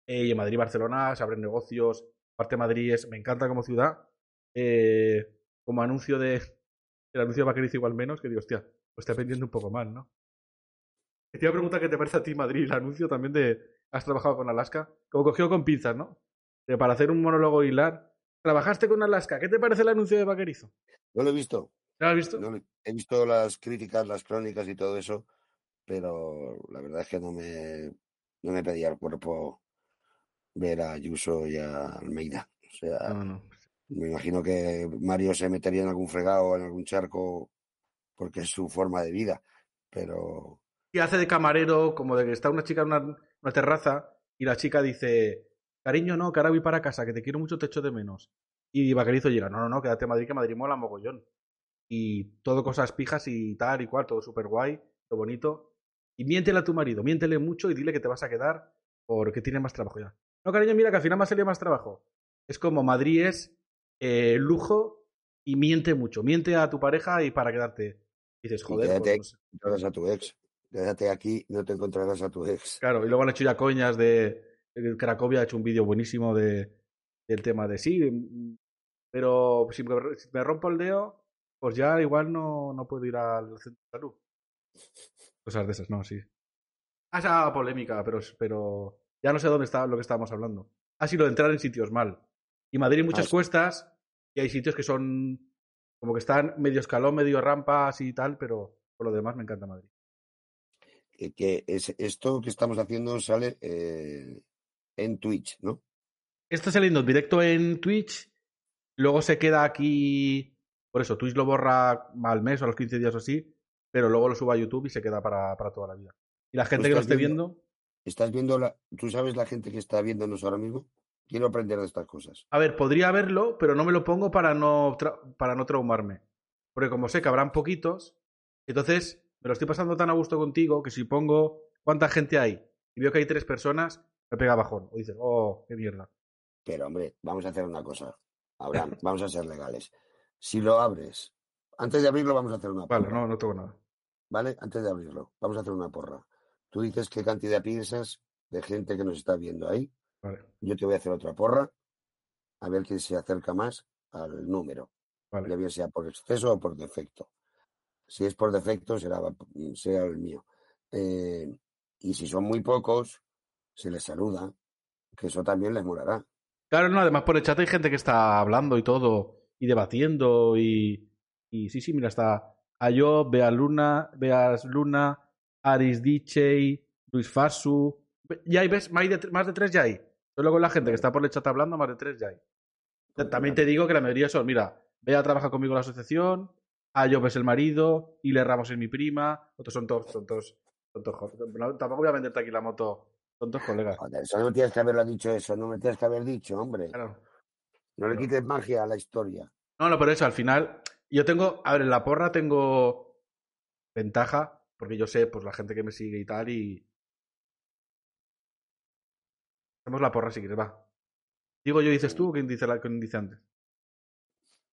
Eh, 0.07 0.25
y 0.25 0.31
en 0.31 0.39
Madrid, 0.39 0.57
Barcelona 0.57 1.15
se 1.15 1.23
abren 1.23 1.39
negocios. 1.39 2.03
Parte 2.35 2.55
de 2.55 2.61
Madrid 2.61 2.95
es, 2.95 3.07
me 3.09 3.19
encanta 3.19 3.47
como 3.47 3.63
ciudad. 3.63 4.09
Eh, 4.55 5.31
como 5.67 5.83
anuncio 5.83 6.19
de. 6.19 6.41
El 7.13 7.21
anuncio 7.21 7.43
de 7.43 7.47
Vaquerizo 7.47 7.77
igual 7.77 7.93
menos, 7.93 8.23
que 8.23 8.29
digo, 8.29 8.39
hostia, 8.39 8.61
lo 8.61 9.01
estoy 9.01 9.13
aprendiendo 9.13 9.45
un 9.45 9.51
poco 9.51 9.71
mal, 9.71 9.93
¿no? 9.93 10.11
Te 11.31 11.39
iba 11.43 11.51
a 11.51 11.53
preguntar 11.53 11.79
qué 11.79 11.91
te 11.91 11.99
parece 11.99 12.17
a 12.17 12.23
ti 12.23 12.35
Madrid, 12.35 12.65
el 12.65 12.73
anuncio 12.73 13.07
también 13.07 13.35
de. 13.35 13.61
Has 13.91 14.07
trabajado 14.07 14.39
con 14.39 14.49
Alaska. 14.49 14.91
Como 15.11 15.25
cogido 15.25 15.51
con 15.51 15.67
pinzas, 15.67 15.95
¿no? 15.95 16.19
para 16.79 16.95
hacer 16.95 17.11
un 17.11 17.21
monólogo 17.21 17.65
hilar. 17.65 18.15
¿Trabajaste 18.43 18.89
con 18.89 19.03
Alaska? 19.03 19.39
¿Qué 19.39 19.51
te 19.51 19.59
parece 19.59 19.83
el 19.83 19.89
anuncio 19.89 20.17
de 20.17 20.25
Vaquerizo? 20.25 20.73
No 21.13 21.23
lo 21.23 21.29
he 21.29 21.35
visto. 21.35 21.71
¿No 21.99 22.07
lo 22.07 22.11
has 22.13 22.17
visto? 22.17 22.41
No, 22.41 22.59
he 22.85 22.93
visto 22.95 23.27
las 23.27 23.59
críticas, 23.59 24.07
las 24.07 24.25
crónicas 24.25 24.67
y 24.69 24.75
todo 24.75 24.97
eso, 24.97 25.27
pero 25.89 26.59
la 26.71 26.81
verdad 26.83 27.03
es 27.03 27.09
que 27.09 27.21
no 27.21 27.33
me, 27.33 27.93
no 28.43 28.53
me 28.53 28.65
pedía 28.65 28.91
el 28.91 28.99
cuerpo 28.99 29.63
ver 30.55 30.83
a 30.83 30.93
Ayuso 30.93 31.47
y 31.49 31.57
a 31.59 31.87
Almeida. 31.87 32.51
O 32.63 32.77
sea, 32.77 32.99
No, 33.07 33.25
no. 33.25 33.43
me 33.91 34.09
imagino 34.09 34.43
que 34.43 34.89
Mario 35.01 35.35
se 35.35 35.49
metería 35.51 35.83
en 35.85 35.89
algún 35.91 36.09
fregado, 36.09 36.57
en 36.57 36.63
algún 36.65 36.85
charco, 36.85 37.51
porque 38.17 38.41
es 38.43 38.51
su 38.51 38.69
forma 38.69 39.03
de 39.03 39.13
vida, 39.13 39.43
pero 39.91 40.61
Y 40.93 40.99
hace 41.01 41.19
de 41.19 41.27
camarero, 41.27 41.95
como 41.95 42.17
de 42.17 42.25
que 42.25 42.33
está 42.33 42.51
una 42.51 42.63
chica 42.65 42.81
en 42.83 42.89
una, 42.89 43.01
una 43.43 43.53
terraza 43.53 44.11
y 44.39 44.45
la 44.45 44.57
chica 44.57 44.83
dice, 44.83 45.47
cariño, 45.83 46.17
no, 46.17 46.33
que 46.33 46.41
ahora 46.41 46.51
voy 46.51 46.61
para 46.61 46.81
casa, 46.83 47.05
que 47.05 47.13
te 47.13 47.23
quiero 47.23 47.39
mucho, 47.39 47.59
te 47.59 47.67
echo 47.67 47.83
de 47.83 47.91
menos. 47.93 48.31
Y 48.73 48.93
Vaquerizo 48.95 49.29
llega, 49.29 49.49
no, 49.51 49.59
no, 49.61 49.69
no, 49.69 49.83
quédate 49.83 50.05
en 50.05 50.09
Madrid, 50.11 50.27
que 50.27 50.35
Madrid 50.35 50.57
mola 50.57 50.77
mogollón. 50.77 51.25
Y 51.89 52.25
todo 52.43 52.65
cosas 52.65 52.93
pijas 52.93 53.29
y 53.29 53.57
tal 53.57 53.83
y 53.83 53.87
cual, 53.87 54.07
todo 54.07 54.23
súper 54.23 54.47
guay, 54.49 54.79
todo 55.09 55.19
bonito. 55.19 55.73
Y 56.19 56.25
miéntele 56.25 56.59
a 56.59 56.65
tu 56.65 56.75
marido, 56.75 57.03
miéntele 57.03 57.39
mucho 57.39 57.71
y 57.71 57.75
dile 57.75 57.93
que 57.93 58.01
te 58.01 58.09
vas 58.09 58.23
a 58.23 58.29
quedar 58.29 58.75
porque 59.07 59.41
tiene 59.41 59.61
más 59.61 59.73
trabajo 59.73 60.01
ya. 60.01 60.15
No, 60.45 60.53
cariño, 60.53 60.75
mira 60.75 60.91
que 60.91 60.97
al 60.97 61.03
final 61.03 61.19
me 61.19 61.25
ha 61.25 61.27
salido 61.27 61.47
más 61.47 61.59
trabajo. 61.59 62.03
Es 62.49 62.59
como 62.59 62.83
Madrid 62.83 63.27
es 63.27 63.55
eh, 64.01 64.37
lujo 64.39 65.07
y 65.45 65.57
miente 65.57 65.95
mucho. 65.95 66.23
Miente 66.23 66.57
a 66.57 66.69
tu 66.69 66.81
pareja 66.81 67.23
y 67.23 67.31
para 67.31 67.53
quedarte. 67.53 68.01
Y 68.43 68.49
dices, 68.49 68.63
y 68.63 68.65
joder, 68.65 68.89
quédate, 68.89 69.17
pues, 69.17 69.37
no 69.63 69.79
sé. 69.79 69.87
a 69.87 69.91
tu 69.91 70.11
ex. 70.11 70.37
Quédate 70.71 71.09
aquí, 71.09 71.45
no 71.49 71.65
te 71.65 71.73
encontrarás 71.73 72.21
a 72.21 72.31
tu 72.31 72.45
ex. 72.47 72.79
Claro, 72.81 73.05
y 73.05 73.09
luego 73.09 73.23
han 73.23 73.31
hecho 73.31 73.45
ya 73.45 73.57
coñas 73.57 73.97
de. 73.97 74.43
de 74.75 74.97
Cracovia 74.97 75.41
ha 75.41 75.45
hecho 75.45 75.57
un 75.57 75.63
vídeo 75.63 75.85
buenísimo 75.85 76.35
de, 76.35 76.71
del 77.29 77.43
tema 77.43 77.69
de 77.69 77.79
sí, 77.79 78.01
mm, 78.11 78.57
pero 79.11 79.69
si 79.71 79.83
me, 79.83 80.17
si 80.17 80.29
me 80.33 80.45
rompo 80.45 80.69
el 80.69 80.79
dedo, 80.79 81.25
pues 81.59 81.77
ya 81.77 82.01
igual 82.01 82.33
no, 82.33 82.73
no 82.73 82.87
puedo 82.87 83.05
ir 83.05 83.17
al 83.17 83.59
centro 83.59 83.83
de 83.85 83.91
salud. 83.91 84.15
Cosas 85.49 85.65
de 85.65 85.73
esas, 85.73 85.89
no, 85.89 86.05
sí. 86.05 86.21
Ah, 87.11 87.21
esa 87.21 87.51
polémica, 87.55 88.05
pero, 88.05 88.21
pero 88.39 89.01
ya 89.25 89.33
no 89.33 89.39
sé 89.39 89.49
dónde 89.49 89.65
está 89.65 89.87
lo 89.87 89.97
que 89.97 90.03
estábamos 90.03 90.31
hablando. 90.31 90.71
Ha 90.99 91.09
sido 91.09 91.25
de 91.25 91.31
entrar 91.31 91.51
en 91.51 91.59
sitios 91.59 91.91
mal. 91.91 92.21
Y 92.71 92.77
Madrid 92.77 92.99
hay 92.99 93.07
muchas 93.07 93.25
Ah, 93.25 93.29
sí. 93.29 93.31
cuestas 93.31 93.91
y 94.35 94.41
hay 94.41 94.51
sitios 94.51 94.75
que 94.75 94.83
son 94.83 95.41
como 95.99 96.13
que 96.13 96.19
están 96.19 96.53
medio 96.59 96.81
escalón, 96.81 97.15
medio 97.15 97.41
rampas 97.41 98.03
y 98.03 98.13
tal, 98.13 98.37
pero 98.37 98.79
por 98.99 99.07
lo 99.07 99.13
demás 99.15 99.37
me 99.37 99.43
encanta 99.45 99.67
Madrid. 99.67 99.89
Que, 101.11 101.33
que 101.33 101.65
es, 101.67 101.95
esto 101.97 102.43
que 102.43 102.51
estamos 102.51 102.77
haciendo 102.77 103.19
sale 103.19 103.57
eh, 103.63 104.43
en 104.99 105.19
Twitch, 105.19 105.57
¿no? 105.63 105.83
Esto 106.51 106.71
saliendo 106.71 107.01
en 107.01 107.07
directo 107.07 107.41
en 107.41 107.81
Twitch, 107.81 108.31
luego 108.99 109.23
se 109.23 109.39
queda 109.39 109.65
aquí. 109.65 110.55
Por 110.93 111.01
eso, 111.01 111.17
Twitch 111.17 111.35
lo 111.35 111.47
borra 111.47 112.11
al 112.23 112.43
mes 112.43 112.61
o 112.61 112.65
a 112.65 112.67
los 112.67 112.77
15 112.77 112.99
días 112.99 113.15
o 113.15 113.19
así, 113.19 113.51
pero 113.91 114.09
luego 114.09 114.29
lo 114.29 114.35
suba 114.35 114.55
a 114.55 114.57
YouTube 114.57 114.87
y 114.87 114.91
se 114.91 115.03
queda 115.03 115.21
para, 115.23 115.57
para 115.57 115.71
toda 115.73 115.89
la 115.89 115.95
vida. 115.95 116.15
Y 116.53 116.57
la 116.57 116.65
gente 116.67 116.89
que 116.89 116.95
lo 116.95 117.01
esté 117.01 117.17
viendo? 117.17 117.49
viendo, 117.49 117.63
¿Estás 118.05 118.31
viendo 118.33 118.59
la, 118.59 118.77
tú 118.97 119.11
sabes 119.11 119.37
la 119.37 119.45
gente 119.47 119.71
que 119.71 119.79
está 119.79 120.01
viéndonos 120.03 120.43
ahora 120.45 120.57
mismo? 120.59 120.89
Quiero 121.27 121.47
aprender 121.49 121.79
de 121.79 121.85
estas 121.85 122.07
cosas. 122.07 122.47
a 122.51 122.59
ver, 122.59 122.75
podría 122.75 123.11
verlo, 123.11 123.59
pero 123.59 123.75
no 123.75 123.85
me 123.85 123.93
lo 123.93 124.03
pongo 124.05 124.31
para 124.31 124.55
no, 124.55 124.97
tra- 124.97 125.37
para 125.37 125.55
no 125.55 125.67
traumarme. 125.67 126.23
Porque 126.73 126.89
como 126.89 127.09
sé 127.09 127.21
que 127.21 127.29
habrán 127.29 127.53
poquitos, 127.53 128.17
entonces 128.67 129.23
me 129.41 129.49
lo 129.49 129.53
estoy 129.53 129.69
pasando 129.69 129.97
tan 129.97 130.09
a 130.11 130.15
gusto 130.15 130.39
contigo 130.39 130.83
que 130.83 130.91
si 130.91 131.05
pongo 131.05 131.61
cuánta 131.83 132.09
gente 132.09 132.39
hay 132.39 132.65
y 132.95 133.01
veo 133.01 133.13
que 133.13 133.19
hay 133.19 133.27
tres 133.27 133.45
personas, 133.45 134.03
me 134.31 134.39
pega 134.39 134.55
bajón. 134.55 134.89
O 134.91 134.97
dices, 134.97 135.17
oh, 135.19 135.65
qué 135.69 135.77
mierda. 135.77 136.11
Pero 136.65 136.87
hombre, 136.87 137.17
vamos 137.23 137.45
a 137.45 137.51
hacer 137.51 137.65
una 137.65 137.83
cosa. 137.83 138.17
Abraham, 138.59 138.93
vamos 139.03 139.21
a 139.23 139.29
ser 139.29 139.45
legales. 139.45 139.93
Si 140.39 140.61
lo 140.63 140.81
abres, 140.81 141.35
antes 141.79 142.03
de 142.03 142.09
abrirlo 142.09 142.35
vamos 142.35 142.53
a 142.53 142.57
hacer 142.57 142.71
una 142.71 142.87
porra. 142.87 143.01
Vale, 143.01 143.13
no, 143.13 143.27
no 143.27 143.39
tengo 143.39 143.55
nada. 143.55 143.75
¿Vale? 144.31 144.57
Antes 144.61 144.83
de 144.83 144.91
abrirlo, 144.91 145.33
vamos 145.41 145.57
a 145.57 145.61
hacer 145.61 145.73
una 145.73 145.89
porra. 145.89 146.25
Tú 146.71 146.83
dices 146.83 147.09
qué 147.09 147.25
cantidad 147.25 147.63
piensas 147.63 148.21
de 148.51 148.63
gente 148.63 148.97
que 148.97 149.05
nos 149.05 149.19
está 149.19 149.37
viendo 149.37 149.69
ahí. 149.69 149.91
Vale, 150.21 150.41
Yo 150.61 150.77
te 150.77 150.85
voy 150.85 150.95
a 150.95 150.99
hacer 150.99 151.13
otra 151.13 151.33
porra, 151.33 151.71
a 152.61 152.69
ver 152.69 152.83
quién 152.83 152.99
se 152.99 153.17
acerca 153.17 153.55
más 153.55 153.87
al 154.11 154.49
número, 154.49 154.91
vale. 155.31 155.49
ya 155.49 155.57
bien 155.57 155.71
sea 155.71 155.89
por 155.89 156.09
exceso 156.09 156.53
o 156.53 156.61
por 156.61 156.77
defecto. 156.77 157.31
Si 158.07 158.25
es 158.25 158.35
por 158.35 158.51
defecto, 158.51 158.99
será, 158.99 159.21
será 159.75 160.05
el 160.05 160.17
mío. 160.17 160.45
Eh, 160.91 161.55
y 162.01 162.15
si 162.15 162.27
son 162.27 162.45
muy 162.45 162.61
pocos, 162.61 163.23
se 163.75 163.91
les 163.91 164.03
saluda, 164.03 164.53
que 165.17 165.29
eso 165.29 165.45
también 165.45 165.75
les 165.75 165.85
molará. 165.85 166.25
Claro, 166.69 166.89
no, 166.89 167.01
además 167.01 167.23
por 167.23 167.37
el 167.37 167.43
chat 167.43 167.59
hay 167.59 167.67
gente 167.67 167.91
que 167.91 167.97
está 167.97 168.41
hablando 168.41 168.77
y 168.77 168.83
todo, 168.83 169.37
y 169.59 169.67
debatiendo, 169.67 170.57
y, 170.57 171.08
y 171.51 171.69
sí, 171.69 171.81
sí, 171.81 171.93
mira, 171.93 172.09
está 172.09 172.55
Ayo, 172.79 173.29
Bea 173.29 173.51
Luna, 173.51 174.11
Beas 174.15 174.65
Luna, 174.65 175.19
Aris 175.63 176.03
DJ, 176.03 176.85
Luis 177.11 177.29
Fasu. 177.29 177.97
Ya 178.45 178.61
hay, 178.61 178.69
¿ves? 178.69 178.91
Más 178.93 179.09
de, 179.09 179.31
más 179.31 179.47
de 179.47 179.53
tres 179.53 179.71
ya 179.71 179.83
hay. 179.83 180.01
Solo 180.35 180.53
con 180.53 180.63
la 180.63 180.71
gente 180.71 180.91
que 180.91 180.95
está 180.95 181.11
por 181.11 181.25
el 181.25 181.31
chat 181.31 181.47
hablando, 181.47 181.77
más 181.77 181.89
de 181.89 181.97
tres 181.97 182.19
ya 182.19 182.29
hay. 182.29 182.37
También 183.31 183.55
te 183.55 183.65
digo 183.65 183.87
que 183.87 183.95
la 183.95 184.01
mayoría 184.01 184.29
son, 184.29 184.47
mira, 184.47 184.81
Bea 185.01 185.23
trabaja 185.23 185.51
conmigo 185.51 185.73
en 185.73 185.77
la 185.77 185.81
asociación, 185.81 186.51
Ayo 186.93 187.25
es 187.27 187.37
el 187.37 187.45
marido, 187.45 188.19
Ile 188.23 188.45
Ramos 188.45 188.71
es 188.71 188.79
mi 188.79 188.89
prima, 188.89 189.53
otros 189.57 189.75
son 189.75 189.87
todos, 189.87 190.11
son 190.11 190.27
todos, 190.27 190.57
son 190.93 191.03
todos 191.03 191.35
no, 191.55 191.77
tampoco 191.77 192.03
voy 192.03 192.09
a 192.09 192.13
venderte 192.13 192.41
aquí 192.41 192.51
la 192.51 192.61
moto, 192.61 193.07
son 193.39 193.51
todos 193.51 193.65
colegas. 193.65 193.97
Joder, 193.97 194.23
eso 194.23 194.39
no 194.39 194.47
me 194.47 194.53
tienes 194.53 194.73
que 194.73 194.81
haberlo 194.81 195.05
dicho 195.05 195.31
eso, 195.31 195.57
no 195.57 195.69
me 195.69 195.79
tienes 195.79 195.99
que 195.99 196.05
haber 196.05 196.25
dicho, 196.25 196.57
hombre. 196.59 196.89
Claro. 196.89 197.17
No 197.97 198.09
le 198.09 198.17
quites 198.17 198.45
magia 198.45 198.85
a 198.85 198.87
la 198.87 198.97
historia. 198.97 199.51
No, 199.81 199.89
no, 199.89 199.99
por 199.99 200.09
eso, 200.09 200.25
al 200.25 200.33
final, 200.33 200.83
yo 201.11 201.25
tengo, 201.25 201.63
a 201.65 201.73
ver, 201.73 201.83
en 201.83 201.91
la 201.91 202.05
porra 202.05 202.33
tengo 202.33 203.17
ventaja, 203.95 204.63
porque 204.77 204.97
yo 204.97 205.07
sé, 205.07 205.27
pues 205.27 205.45
la 205.45 205.53
gente 205.53 205.75
que 205.75 205.83
me 205.83 205.93
sigue 205.93 206.19
y 206.19 206.25
tal, 206.25 206.49
y... 206.49 206.87
Hacemos 209.83 210.01
la 210.01 210.13
porra 210.13 210.31
si 210.31 210.41
quieres, 210.41 210.59
va. 210.59 210.87
Digo 211.65 211.81
yo, 211.83 211.91
dices 211.91 212.15
tú, 212.15 212.29
o 212.29 212.33
quién 212.33 212.47
dice, 212.47 212.67
la, 212.67 212.81
quién 212.81 213.01
dice 213.01 213.17
antes. 213.17 213.39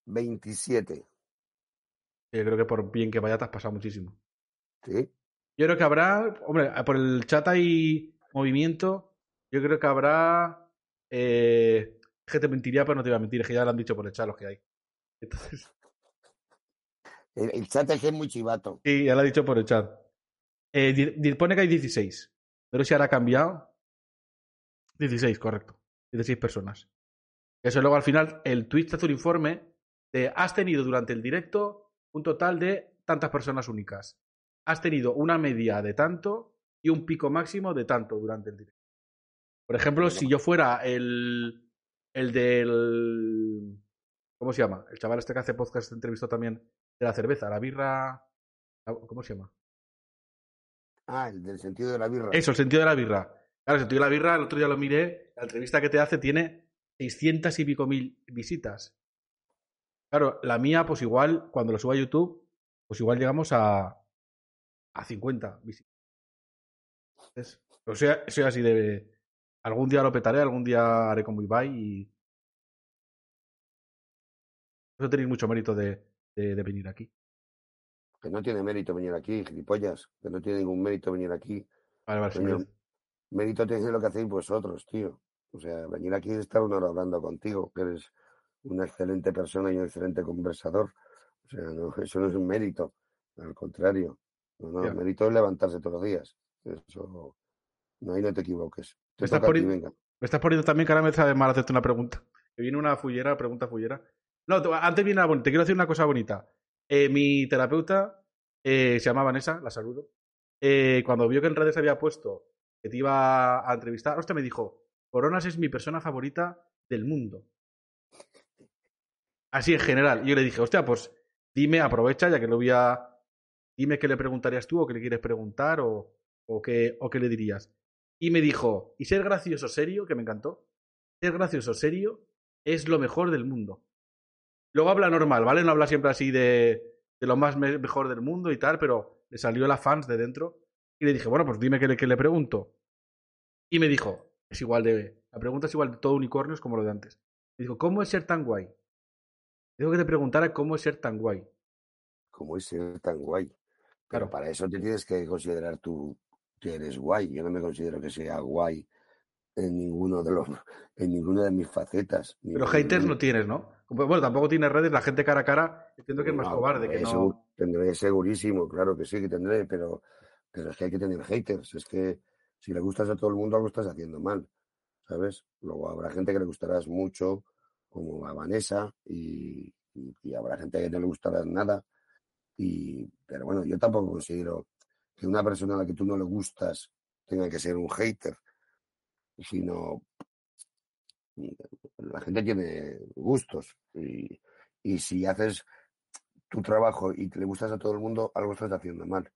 27. 0.05 1.05
Yo 2.31 2.43
creo 2.43 2.57
que 2.57 2.65
por 2.65 2.91
bien 2.91 3.09
que 3.09 3.19
vaya 3.19 3.37
te 3.37 3.45
has 3.45 3.49
pasado 3.49 3.73
muchísimo. 3.73 4.13
¿Sí? 4.83 5.09
Yo 5.57 5.65
creo 5.65 5.77
que 5.77 5.83
habrá, 5.83 6.35
hombre, 6.45 6.71
por 6.85 6.97
el 6.97 7.25
chat 7.25 7.47
hay 7.47 8.13
movimiento, 8.33 9.13
yo 9.51 9.61
creo 9.61 9.79
que 9.79 9.87
habrá... 9.87 10.69
Eh, 11.09 11.99
es 12.25 12.31
que 12.31 12.39
te 12.39 12.47
mentiría, 12.47 12.83
pero 12.83 12.95
no 12.95 13.03
te 13.03 13.09
iba 13.09 13.17
a 13.17 13.21
mentir, 13.21 13.41
es 13.41 13.47
que 13.47 13.53
ya 13.53 13.63
lo 13.63 13.69
han 13.69 13.77
dicho 13.77 13.95
por 13.95 14.05
el 14.05 14.11
chat 14.11 14.27
los 14.27 14.35
que 14.35 14.47
hay. 14.47 14.61
Entonces, 15.21 15.71
El, 17.35 17.51
el 17.53 17.67
chat 17.67 17.89
es 17.89 18.01
que 18.01 18.07
es 18.07 18.13
muy 18.13 18.27
chivato. 18.27 18.81
Sí, 18.83 19.05
ya 19.05 19.13
lo 19.13 19.21
ha 19.21 19.23
dicho 19.23 19.43
por 19.43 19.57
el 19.57 19.65
chat. 19.65 19.89
Eh, 20.73 21.35
pone 21.37 21.55
que 21.55 21.61
hay 21.61 21.67
16. 21.67 22.33
Pero 22.69 22.83
si 22.83 22.93
ahora 22.93 23.05
ha 23.05 23.09
cambiado. 23.09 23.69
16, 24.99 25.37
correcto. 25.39 25.77
16 26.11 26.37
personas. 26.37 26.89
Eso 27.63 27.81
luego 27.81 27.95
al 27.95 28.03
final 28.03 28.41
el 28.45 28.67
Twitch 28.67 28.89
te 28.89 28.95
hace 28.95 29.05
un 29.05 29.11
informe 29.11 29.73
de 30.13 30.31
has 30.35 30.53
tenido 30.53 30.83
durante 30.83 31.13
el 31.13 31.21
directo 31.21 31.93
un 32.13 32.23
total 32.23 32.59
de 32.59 32.99
tantas 33.05 33.29
personas 33.29 33.67
únicas. 33.67 34.19
Has 34.65 34.81
tenido 34.81 35.13
una 35.13 35.37
media 35.37 35.81
de 35.81 35.93
tanto 35.93 36.55
y 36.81 36.89
un 36.89 37.05
pico 37.05 37.29
máximo 37.29 37.73
de 37.73 37.85
tanto 37.85 38.17
durante 38.17 38.49
el 38.51 38.57
directo. 38.57 38.85
Por 39.65 39.75
ejemplo, 39.75 40.09
si 40.09 40.27
yo 40.27 40.39
fuera 40.39 40.77
el, 40.83 41.69
el 42.13 42.31
del... 42.31 43.79
¿Cómo 44.37 44.53
se 44.53 44.61
llama? 44.61 44.85
El 44.91 44.99
chaval 44.99 45.19
este 45.19 45.33
que 45.33 45.39
hace 45.39 45.53
podcast 45.53 45.91
entrevistó 45.91 46.27
también 46.27 46.61
de 46.99 47.05
la 47.05 47.13
cerveza, 47.13 47.49
la 47.49 47.59
birra... 47.59 48.21
¿Cómo 48.85 49.23
se 49.23 49.33
llama? 49.33 49.51
Ah, 51.07 51.29
el 51.29 51.43
del 51.43 51.59
sentido 51.59 51.91
de 51.91 51.99
la 51.99 52.07
birra. 52.07 52.29
Eso, 52.31 52.51
el 52.51 52.57
sentido 52.57 52.81
de 52.81 52.85
la 52.85 52.95
birra. 52.95 53.25
Claro, 53.63 53.75
el 53.75 53.79
sentido 53.81 54.03
de 54.03 54.09
la 54.09 54.15
birra, 54.15 54.35
el 54.35 54.43
otro 54.43 54.57
día 54.57 54.67
lo 54.67 54.77
miré, 54.77 55.33
la 55.35 55.43
entrevista 55.43 55.81
que 55.81 55.89
te 55.89 55.99
hace 55.99 56.17
tiene 56.17 56.67
600 56.99 57.57
y 57.59 57.65
pico 57.65 57.87
mil 57.87 58.23
visitas. 58.27 58.95
Claro, 60.11 60.39
la 60.43 60.57
mía, 60.59 60.85
pues 60.85 61.01
igual, 61.01 61.49
cuando 61.51 61.73
lo 61.73 61.79
suba 61.79 61.95
a 61.95 61.97
YouTube, 61.97 62.47
pues 62.87 62.99
igual 62.99 63.17
llegamos 63.17 63.51
a, 63.51 63.87
a 64.93 65.03
50 65.03 65.59
visitas. 65.63 65.91
Entonces, 67.17 67.61
o 67.85 67.95
sea, 67.95 68.23
soy 68.27 68.43
así 68.43 68.61
de... 68.61 69.11
Algún 69.63 69.89
día 69.89 70.03
lo 70.03 70.11
petaré, 70.11 70.39
algún 70.39 70.63
día 70.63 71.11
haré 71.11 71.23
como 71.23 71.41
Ibai 71.41 71.69
y... 71.69 72.11
Eso 74.97 75.09
tenéis 75.09 75.27
mucho 75.27 75.47
mérito 75.47 75.75
de, 75.75 76.01
de- 76.35 76.55
de 76.55 76.63
venir 76.63 76.87
aquí. 76.87 77.09
Que 78.21 78.29
no 78.29 78.41
tiene 78.41 78.63
mérito 78.63 78.93
venir 78.93 79.13
aquí, 79.13 79.43
gilipollas. 79.45 80.09
Que 80.21 80.29
no 80.29 80.41
tiene 80.41 80.59
ningún 80.59 80.81
mérito 80.81 81.11
venir 81.11 81.31
aquí. 81.31 81.65
Vale, 82.07 82.21
vale, 82.21 82.33
Coño. 82.33 82.57
Mérito 83.31 83.65
tiene 83.67 83.91
lo 83.91 83.99
que 83.99 84.07
hacéis 84.07 84.27
vosotros, 84.27 84.85
tío. 84.85 85.19
O 85.51 85.59
sea, 85.59 85.87
venir 85.87 86.13
aquí 86.13 86.29
y 86.31 86.33
estar 86.35 86.61
una 86.61 86.77
hora 86.77 86.87
hablando 86.87 87.21
contigo, 87.21 87.71
que 87.73 87.81
eres 87.81 88.11
una 88.63 88.85
excelente 88.85 89.31
persona 89.31 89.71
y 89.71 89.77
un 89.77 89.85
excelente 89.85 90.21
conversador. 90.23 90.93
O 91.45 91.49
sea, 91.49 91.61
no, 91.61 91.93
eso 92.03 92.19
no 92.19 92.27
es 92.27 92.35
un 92.35 92.47
mérito. 92.47 92.93
Al 93.37 93.53
contrario. 93.53 94.17
No, 94.59 94.69
no, 94.69 94.83
el 94.85 94.95
mérito 94.95 95.27
es 95.27 95.33
levantarse 95.33 95.79
todos 95.79 95.93
los 95.93 96.03
días. 96.03 96.35
Eso, 96.63 97.35
no, 98.01 98.13
ahí 98.13 98.21
no 98.21 98.33
te 98.33 98.41
equivoques. 98.41 98.97
Te 99.15 99.23
Me 99.23 99.25
estás 99.25 99.39
toca 99.41 99.51
a 99.51 99.53
ti, 99.53 99.59
poni- 99.61 99.67
venga. 99.67 99.89
Me 100.19 100.25
estás 100.25 100.39
poniendo 100.39 100.63
también 100.65 100.89
ahora 100.89 101.01
me 101.03 101.11
sabe 101.11 101.35
mal 101.35 101.51
hacerte 101.51 101.73
una 101.73 101.81
pregunta. 101.81 102.23
Que 102.55 102.61
viene 102.61 102.77
una 102.77 102.95
fullera, 102.95 103.35
pregunta 103.37 103.67
fullera. 103.67 104.01
No, 104.47 104.61
te- 104.61 104.69
antes 104.73 105.05
viene 105.05 105.21
la. 105.21 105.27
Te 105.41 105.49
quiero 105.49 105.61
decir 105.63 105.75
una 105.75 105.87
cosa 105.87 106.05
bonita. 106.05 106.49
Eh, 106.87 107.09
mi 107.09 107.47
terapeuta 107.47 108.23
eh, 108.63 108.99
se 108.99 109.05
llama 109.05 109.23
Vanessa, 109.23 109.59
la 109.61 109.69
saludo. 109.71 110.09
Eh, 110.61 111.03
cuando 111.05 111.27
vio 111.27 111.41
que 111.41 111.47
en 111.47 111.55
redes 111.55 111.77
había 111.77 111.97
puesto 111.99 112.47
que 112.81 112.89
te 112.89 112.97
iba 112.97 113.69
a 113.69 113.73
entrevistar, 113.73 114.17
hostia, 114.19 114.35
me 114.35 114.41
dijo, 114.43 114.83
Coronas 115.09 115.45
es 115.45 115.57
mi 115.57 115.69
persona 115.69 115.99
favorita 115.99 116.63
del 116.87 117.05
mundo. 117.05 117.45
Así 119.51 119.73
en 119.73 119.79
general. 119.79 120.21
Y 120.25 120.29
yo 120.29 120.35
le 120.35 120.43
dije, 120.43 120.61
hostia, 120.61 120.85
pues 120.85 121.11
dime, 121.53 121.79
aprovecha, 121.79 122.29
ya 122.29 122.39
que 122.39 122.47
lo 122.47 122.57
voy 122.57 122.69
a... 122.69 123.09
Dime 123.77 123.99
qué 123.99 124.07
le 124.07 124.17
preguntarías 124.17 124.67
tú 124.67 124.79
o 124.79 124.87
qué 124.87 124.93
le 124.93 125.01
quieres 125.01 125.19
preguntar 125.19 125.79
o, 125.81 126.13
qué, 126.63 126.97
o 126.99 127.09
qué 127.09 127.19
le 127.19 127.27
dirías. 127.29 127.71
Y 128.19 128.31
me 128.31 128.39
dijo, 128.41 128.95
y 128.97 129.05
ser 129.05 129.23
gracioso 129.23 129.67
serio, 129.67 130.05
que 130.05 130.15
me 130.15 130.21
encantó, 130.21 130.65
ser 131.21 131.33
gracioso 131.33 131.73
serio 131.73 132.25
es 132.65 132.87
lo 132.87 132.99
mejor 132.99 133.31
del 133.31 133.45
mundo. 133.45 133.83
Luego 134.75 134.91
habla 134.91 135.09
normal, 135.09 135.45
¿vale? 135.45 135.63
No 135.63 135.71
habla 135.71 135.87
siempre 135.87 136.11
así 136.11 136.31
de, 136.31 136.83
de 137.19 137.27
lo 137.27 137.37
más 137.37 137.57
me- 137.57 137.79
mejor 137.79 138.09
del 138.09 138.21
mundo 138.21 138.51
y 138.51 138.57
tal, 138.59 138.79
pero 138.79 139.23
le 139.29 139.39
salió 139.39 139.67
la 139.67 139.77
fans 139.77 140.07
de 140.07 140.17
dentro. 140.17 140.59
Y 140.99 141.05
le 141.05 141.13
dije, 141.13 141.29
bueno, 141.29 141.45
pues 141.45 141.59
dime 141.59 141.79
qué 141.79 141.87
le, 141.87 141.97
qué 141.97 142.07
le 142.07 142.17
pregunto. 142.17 142.75
Y 143.69 143.79
me 143.79 143.87
dijo, 143.87 144.31
es 144.49 144.61
igual 144.61 144.83
de... 144.83 145.21
La 145.31 145.39
pregunta 145.39 145.67
es 145.67 145.73
igual 145.75 145.91
de 145.91 145.97
todo 145.97 146.15
unicornios 146.15 146.61
como 146.61 146.77
lo 146.77 146.83
de 146.83 146.91
antes. 146.91 147.19
Me 147.57 147.63
dijo, 147.63 147.77
¿cómo 147.77 148.01
es 148.03 148.09
ser 148.09 148.25
tan 148.25 148.43
guay? 148.45 148.69
Tengo 149.77 149.91
que 149.91 149.97
te 149.97 150.03
preguntara 150.05 150.51
cómo 150.53 150.75
es 150.75 150.81
ser 150.81 150.97
tan 150.97 151.17
guay. 151.17 151.47
¿Cómo 152.31 152.57
es 152.57 152.65
ser 152.65 152.99
tan 152.99 153.17
guay? 153.17 153.51
Pero 154.09 154.29
Claro. 154.29 154.29
para 154.29 154.49
eso 154.49 154.69
te 154.69 154.79
tienes 154.79 155.05
que 155.05 155.25
considerar 155.27 155.77
tú 155.79 156.17
que 156.59 156.75
eres 156.75 156.97
guay. 156.97 157.31
Yo 157.33 157.43
no 157.43 157.49
me 157.51 157.61
considero 157.61 158.01
que 158.01 158.09
sea 158.09 158.39
guay 158.39 158.87
en 159.55 159.77
ninguno 159.77 160.23
de 160.23 160.31
los, 160.31 160.47
en 160.95 161.11
ninguna 161.11 161.43
de 161.45 161.51
mis 161.51 161.67
facetas. 161.67 162.37
Pero 162.43 162.67
haters 162.67 163.05
no 163.05 163.17
tienes, 163.17 163.47
¿no? 163.47 163.73
Bueno, 163.89 164.19
tampoco 164.21 164.47
tienes 164.49 164.71
redes, 164.71 164.91
la 164.91 165.01
gente 165.01 165.23
cara 165.23 165.41
a 165.41 165.45
cara, 165.45 165.87
entiendo 165.97 166.23
que 166.23 166.31
es 166.31 166.35
más 166.35 166.47
cobarde, 166.47 166.87
que 166.89 166.95
tendré, 166.97 167.13
no... 167.13 167.45
tendré 167.55 167.93
segurísimo, 167.95 168.67
claro 168.67 168.97
que 168.97 169.05
sí 169.05 169.21
que 169.21 169.29
tendré, 169.29 169.65
pero, 169.65 170.01
pero 170.51 170.71
es 170.71 170.77
que 170.77 170.85
hay 170.85 170.91
que 170.91 170.99
tener 170.99 171.23
haters. 171.23 171.75
Es 171.75 171.85
que 171.85 172.19
si 172.59 172.73
le 172.73 172.79
gustas 172.79 173.09
a 173.09 173.15
todo 173.15 173.29
el 173.29 173.35
mundo, 173.35 173.55
algo 173.55 173.67
estás 173.67 173.85
haciendo 173.87 174.19
mal, 174.19 174.47
¿sabes? 175.07 175.45
Luego 175.61 175.89
habrá 175.89 176.09
gente 176.09 176.33
que 176.33 176.39
le 176.39 176.45
gustarás 176.45 176.87
mucho, 176.87 177.43
como 177.89 178.25
a 178.25 178.33
Vanessa, 178.33 178.93
y, 179.05 179.71
y- 179.93 180.15
y 180.23 180.33
habrá 180.33 180.57
gente 180.57 180.81
que 180.81 180.89
no 180.89 180.99
le 180.99 181.05
gustará 181.05 181.45
nada. 181.45 181.85
Y, 182.57 183.07
pero 183.25 183.45
bueno, 183.45 183.63
yo 183.65 183.77
tampoco 183.77 184.11
considero 184.13 184.67
que 185.15 185.27
una 185.27 185.43
persona 185.43 185.75
a 185.75 185.77
la 185.77 185.85
que 185.85 185.93
tú 185.93 186.05
no 186.05 186.17
le 186.17 186.23
gustas 186.23 186.89
tenga 187.25 187.49
que 187.49 187.59
ser 187.59 187.75
un 187.77 187.89
hater, 187.89 188.35
sino 189.37 190.01
la 191.97 192.21
gente 192.21 192.43
tiene 192.43 192.97
gustos 193.15 193.75
y, 193.93 194.39
y 194.83 194.97
si 194.97 195.25
haces 195.25 195.65
tu 196.49 196.61
trabajo 196.61 197.11
y 197.13 197.29
le 197.29 197.45
gustas 197.45 197.71
a 197.71 197.77
todo 197.77 197.93
el 197.93 197.99
mundo, 197.99 198.31
algo 198.35 198.53
estás 198.53 198.71
haciendo 198.71 199.05
mal. 199.05 199.29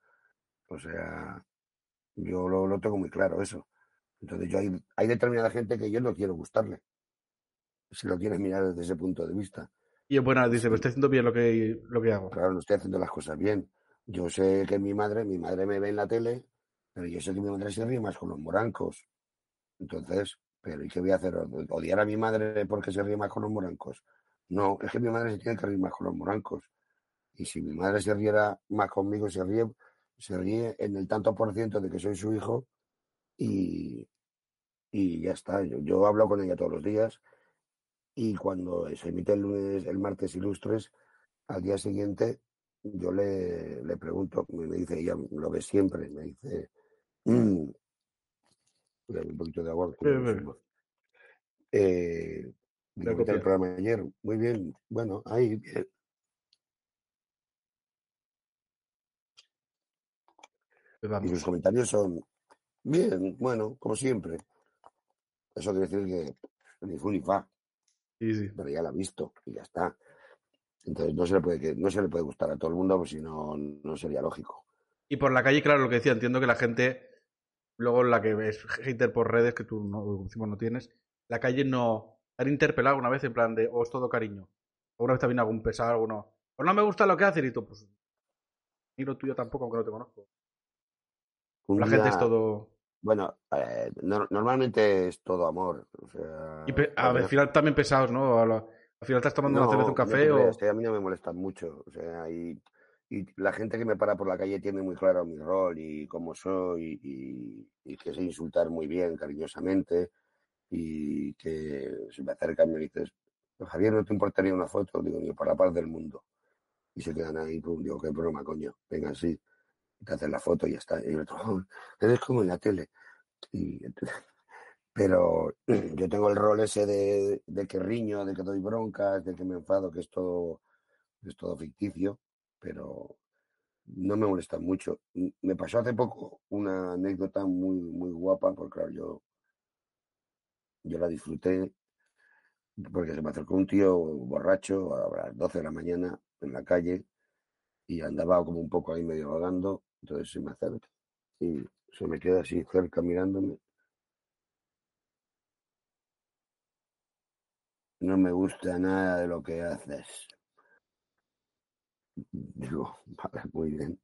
O 0.67 0.79
sea, 0.79 1.43
yo 2.15 2.47
lo, 2.47 2.67
lo 2.67 2.79
tengo 2.79 2.97
muy 2.97 3.09
claro 3.09 3.41
eso. 3.41 3.67
Entonces 4.21 4.49
yo 4.49 4.59
hay, 4.59 4.71
hay 4.95 5.07
determinada 5.07 5.49
gente 5.49 5.77
que 5.77 5.89
yo 5.89 5.99
no 6.01 6.15
quiero 6.15 6.33
gustarle. 6.35 6.81
Si 7.91 8.07
lo 8.07 8.17
quieres 8.17 8.39
mirar 8.39 8.67
desde 8.67 8.81
ese 8.81 8.95
punto 8.95 9.25
de 9.27 9.33
vista. 9.33 9.69
Y 10.07 10.17
es 10.17 10.23
buena, 10.23 10.47
dice, 10.47 10.69
me 10.69 10.75
estoy 10.75 10.89
haciendo 10.89 11.09
bien 11.09 11.25
lo 11.25 11.33
que, 11.33 11.79
lo 11.89 12.01
que 12.01 12.13
hago. 12.13 12.29
Claro, 12.29 12.53
no 12.53 12.59
estoy 12.59 12.77
haciendo 12.77 12.99
las 12.99 13.09
cosas 13.09 13.37
bien. 13.37 13.69
Yo 14.05 14.29
sé 14.29 14.65
que 14.67 14.79
mi 14.79 14.93
madre, 14.93 15.23
mi 15.23 15.37
madre 15.37 15.65
me 15.65 15.79
ve 15.79 15.89
en 15.89 15.95
la 15.95 16.07
tele, 16.07 16.45
pero 16.93 17.07
yo 17.07 17.19
sé 17.21 17.33
que 17.33 17.41
mi 17.41 17.49
madre 17.49 17.71
se 17.71 17.85
ríe 17.85 17.99
más 17.99 18.17
con 18.17 18.29
los 18.29 18.39
morancos. 18.39 19.05
Entonces, 19.79 20.37
pero 20.61 20.83
¿y 20.83 20.89
qué 20.89 20.99
voy 20.99 21.11
a 21.11 21.15
hacer? 21.15 21.35
¿Odiar 21.69 21.99
a 21.99 22.05
mi 22.05 22.17
madre 22.17 22.65
porque 22.65 22.91
se 22.91 23.03
ríe 23.03 23.17
más 23.17 23.29
con 23.31 23.43
los 23.43 23.51
morancos? 23.51 24.03
No, 24.49 24.77
es 24.81 24.91
que 24.91 24.99
mi 24.99 25.09
madre 25.09 25.31
se 25.33 25.39
tiene 25.39 25.57
que 25.57 25.65
reír 25.65 25.79
más 25.79 25.93
con 25.93 26.07
los 26.07 26.15
morancos. 26.15 26.63
Y 27.35 27.45
si 27.45 27.61
mi 27.61 27.75
madre 27.75 28.01
se 28.01 28.13
riera 28.13 28.59
más 28.69 28.89
conmigo, 28.91 29.29
se 29.29 29.43
ríe, 29.43 29.65
se 30.17 30.37
ríe 30.37 30.75
en 30.79 30.97
el 30.97 31.07
tanto 31.07 31.35
por 31.35 31.53
ciento 31.53 31.79
de 31.79 31.89
que 31.89 31.99
soy 31.99 32.15
su 32.15 32.33
hijo 32.33 32.67
y, 33.37 34.07
y 34.91 35.21
ya 35.23 35.33
está. 35.33 35.63
Yo, 35.63 35.79
yo 35.81 36.05
hablo 36.07 36.27
con 36.27 36.41
ella 36.43 36.55
todos 36.55 36.73
los 36.73 36.83
días 36.83 37.19
y 38.15 38.35
cuando 38.35 38.87
se 38.95 39.09
emite 39.09 39.33
el 39.33 39.41
lunes, 39.41 39.85
el 39.85 39.97
martes 39.99 40.35
ilustres, 40.35 40.91
al 41.47 41.61
día 41.61 41.77
siguiente 41.77 42.41
yo 42.83 43.11
le, 43.11 43.83
le 43.83 43.97
pregunto, 43.97 44.45
me 44.49 44.77
dice, 44.77 44.99
ella 44.99 45.15
lo 45.31 45.49
ve 45.49 45.61
siempre, 45.61 46.09
me 46.09 46.23
dice, 46.23 46.69
"Mm". 47.25 47.69
Un 49.09 49.37
poquito 49.37 49.63
de 49.63 49.71
agua. 49.71 49.95
Eh, 51.71 52.51
digo, 52.95 53.17
¿qué 53.17 53.25
tal 53.25 53.35
el 53.35 53.41
programa 53.41 53.69
de 53.69 53.77
ayer? 53.77 54.05
Muy 54.23 54.37
bien, 54.37 54.73
bueno, 54.89 55.21
ahí, 55.25 55.55
bien. 55.55 55.87
Pues 61.01 61.23
Y 61.23 61.27
sus 61.29 61.43
comentarios 61.43 61.89
son, 61.89 62.23
bien, 62.83 63.35
bueno, 63.39 63.75
como 63.79 63.95
siempre. 63.95 64.37
Eso 65.55 65.71
quiere 65.71 65.87
decir 65.87 66.05
que 66.05 66.35
ni 66.85 66.97
fu 66.97 67.11
ni 67.11 67.21
fa, 67.21 67.47
Sí, 68.19 68.33
sí. 68.35 68.49
pero 68.55 68.69
ya 68.69 68.81
la 68.81 68.89
ha 68.89 68.91
visto 68.91 69.33
y 69.45 69.53
ya 69.53 69.61
está. 69.63 69.95
Entonces 70.85 71.15
no 71.15 71.25
se 71.25 71.33
le 71.35 71.41
puede, 71.41 71.59
que- 71.59 71.75
no 71.75 71.89
se 71.89 72.01
le 72.01 72.09
puede 72.09 72.23
gustar 72.23 72.51
a 72.51 72.57
todo 72.57 72.69
el 72.69 72.77
mundo, 72.77 72.97
pues 72.97 73.11
si 73.11 73.21
no, 73.21 73.55
no 73.57 73.97
sería 73.97 74.21
lógico. 74.21 74.65
Y 75.07 75.17
por 75.17 75.31
la 75.31 75.41
calle, 75.43 75.61
claro, 75.63 75.79
lo 75.81 75.89
que 75.89 75.95
decía, 75.95 76.11
entiendo 76.11 76.39
que 76.39 76.47
la 76.47 76.55
gente, 76.55 77.08
luego 77.79 78.03
la 78.03 78.21
que 78.21 78.35
ves 78.35 78.63
hater 78.83 79.11
por 79.11 79.31
redes, 79.31 79.53
que 79.55 79.63
tú 79.63 79.83
no, 79.83 80.23
decimos, 80.23 80.47
no 80.47 80.57
tienes, 80.57 80.89
la 81.27 81.39
calle 81.39 81.65
no, 81.65 82.19
han 82.37 82.47
interpelado 82.47 82.97
una 82.97 83.09
vez 83.09 83.23
en 83.23 83.33
plan 83.33 83.55
de, 83.55 83.67
o 83.71 83.81
es 83.83 83.89
todo 83.89 84.07
cariño. 84.09 84.47
O 84.97 85.05
una 85.05 85.13
vez 85.13 85.21
también 85.21 85.39
algún 85.39 85.63
pesado, 85.63 85.91
alguno. 85.91 86.33
Pues 86.55 86.65
no 86.67 86.73
me 86.73 86.81
gusta 86.81 87.05
lo 87.05 87.15
que 87.17 87.23
haces 87.25 87.43
y 87.43 87.51
tú, 87.51 87.65
pues. 87.65 87.87
Ni 88.97 89.05
lo 89.05 89.15
tuyo 89.17 89.33
tampoco, 89.33 89.63
aunque 89.65 89.77
no 89.77 89.83
te 89.85 89.91
conozco. 89.91 90.27
La 91.69 91.87
gente 91.87 92.09
es 92.09 92.17
todo. 92.17 92.69
Bueno, 93.01 93.37
eh, 93.55 93.91
no- 94.01 94.27
normalmente 94.29 95.07
es 95.07 95.21
todo 95.21 95.47
amor. 95.47 95.87
O 96.01 96.09
sea, 96.09 96.65
Y 96.67 96.73
pe- 96.73 96.93
cuando- 96.93 97.19
al 97.19 97.25
final 97.29 97.51
también 97.53 97.75
pesados, 97.75 98.11
¿no? 98.11 98.39
A 98.39 98.43
Al 98.43 99.05
final 99.07 99.19
estás 99.19 99.33
tomando 99.33 99.59
una 99.59 99.67
No, 99.67 99.71
cerveza, 99.71 99.89
un 99.91 99.93
no 99.93 99.95
café 99.95 100.31
o. 100.31 100.35
creas, 100.35 100.61
eh, 100.63 100.69
a 100.69 100.73
mí 100.73 100.83
no 100.83 100.91
me 100.91 100.99
molestan 100.99 101.35
mucho. 101.37 101.83
O 101.87 101.91
sea, 101.91 102.29
y, 102.29 102.59
y 103.09 103.25
la 103.41 103.51
gente 103.51 103.77
que 103.77 103.85
me 103.85 103.95
para 103.95 104.15
por 104.15 104.27
la 104.27 104.37
calle 104.37 104.59
tiene 104.59 104.81
muy 104.81 104.95
claro 104.95 105.25
mi 105.25 105.37
rol 105.37 105.79
y 105.79 106.07
cómo 106.07 106.35
soy 106.35 106.99
y, 107.03 107.95
que 107.97 108.13
sé 108.13 108.21
insultar 108.21 108.69
muy 108.69 108.85
bien, 108.87 109.15
cariñosamente 109.17 110.11
y 110.69 111.33
que 111.35 111.91
se 112.11 112.23
me 112.23 112.33
acercan 112.33 112.69
y 112.69 112.73
me 112.73 112.79
dices, 112.81 113.11
Javier, 113.59 113.93
¿no 113.93 114.05
te 114.05 114.13
importaría 114.13 114.53
una 114.53 114.67
foto? 114.67 115.01
Digo, 115.01 115.19
ni 115.19 115.33
por 115.33 115.47
la 115.47 115.55
paz 115.55 115.73
del 115.73 115.87
mundo. 115.87 116.23
Y 116.95 117.01
se 117.01 117.13
quedan 117.13 117.37
ahí, 117.37 117.59
pum, 117.59 117.81
digo, 117.83 117.99
qué 117.99 118.09
broma, 118.09 118.43
coño. 118.43 118.75
Venga, 118.89 119.15
sí. 119.15 119.39
Te 120.05 120.13
hacen 120.13 120.31
la 120.31 120.39
foto 120.39 120.67
y 120.67 120.73
ya 120.73 120.77
está. 120.79 121.01
Y 121.03 121.09
el 121.09 121.21
otro, 121.21 121.37
"Oh, 121.45 121.63
eres 121.99 122.19
como 122.21 122.41
en 122.43 122.49
la 122.49 122.57
tele. 122.59 122.89
Y 123.51 123.79
pero 124.93 125.53
yo 125.95 126.09
tengo 126.09 126.29
el 126.29 126.35
rol 126.35 126.61
ese 126.61 126.85
de, 126.85 127.41
de 127.47 127.67
que 127.67 127.79
riño, 127.79 128.25
de 128.25 128.33
que 128.33 128.43
doy 128.43 128.59
broncas, 128.59 129.23
de 129.25 129.35
que 129.35 129.45
me 129.45 129.55
enfado, 129.55 129.91
que 129.91 130.01
es 130.01 130.09
todo, 130.09 130.61
es 131.23 131.35
todo 131.37 131.57
ficticio, 131.57 132.19
pero 132.59 133.17
no 133.87 134.17
me 134.17 134.27
molesta 134.27 134.59
mucho. 134.59 135.01
Me 135.41 135.55
pasó 135.55 135.79
hace 135.79 135.93
poco 135.93 136.41
una 136.49 136.93
anécdota 136.93 137.45
muy, 137.45 137.79
muy 137.79 138.11
guapa, 138.11 138.53
porque 138.55 138.73
claro, 138.79 138.91
yo, 138.91 139.23
yo 140.83 140.97
la 140.99 141.07
disfruté, 141.07 141.71
porque 142.91 143.13
se 143.13 143.21
me 143.21 143.29
acercó 143.29 143.55
un 143.55 143.67
tío 143.67 143.95
borracho 143.97 144.95
a 144.95 145.27
las 145.27 145.37
12 145.37 145.59
de 145.59 145.63
la 145.65 145.71
mañana 145.71 146.19
en 146.41 146.53
la 146.53 146.63
calle 146.63 147.05
y 147.87 148.01
andaba 148.01 148.43
como 148.45 148.59
un 148.61 148.69
poco 148.69 148.93
ahí 148.93 149.03
medio 149.03 149.31
vagando, 149.31 149.83
entonces 150.01 150.31
se 150.31 150.39
me 150.41 150.51
acerca 150.51 150.87
y 151.39 151.63
se 151.91 152.07
me 152.07 152.19
queda 152.19 152.41
así 152.41 152.63
cerca 152.71 153.01
mirándome. 153.01 153.57
No 158.01 158.17
me 158.17 158.33
gusta 158.33 158.77
nada 158.77 159.21
de 159.21 159.27
lo 159.27 159.41
que 159.41 159.61
haces. 159.61 160.27
Digo, 162.31 162.97
vale, 163.05 163.41
muy 163.53 163.69
bien. 163.71 163.99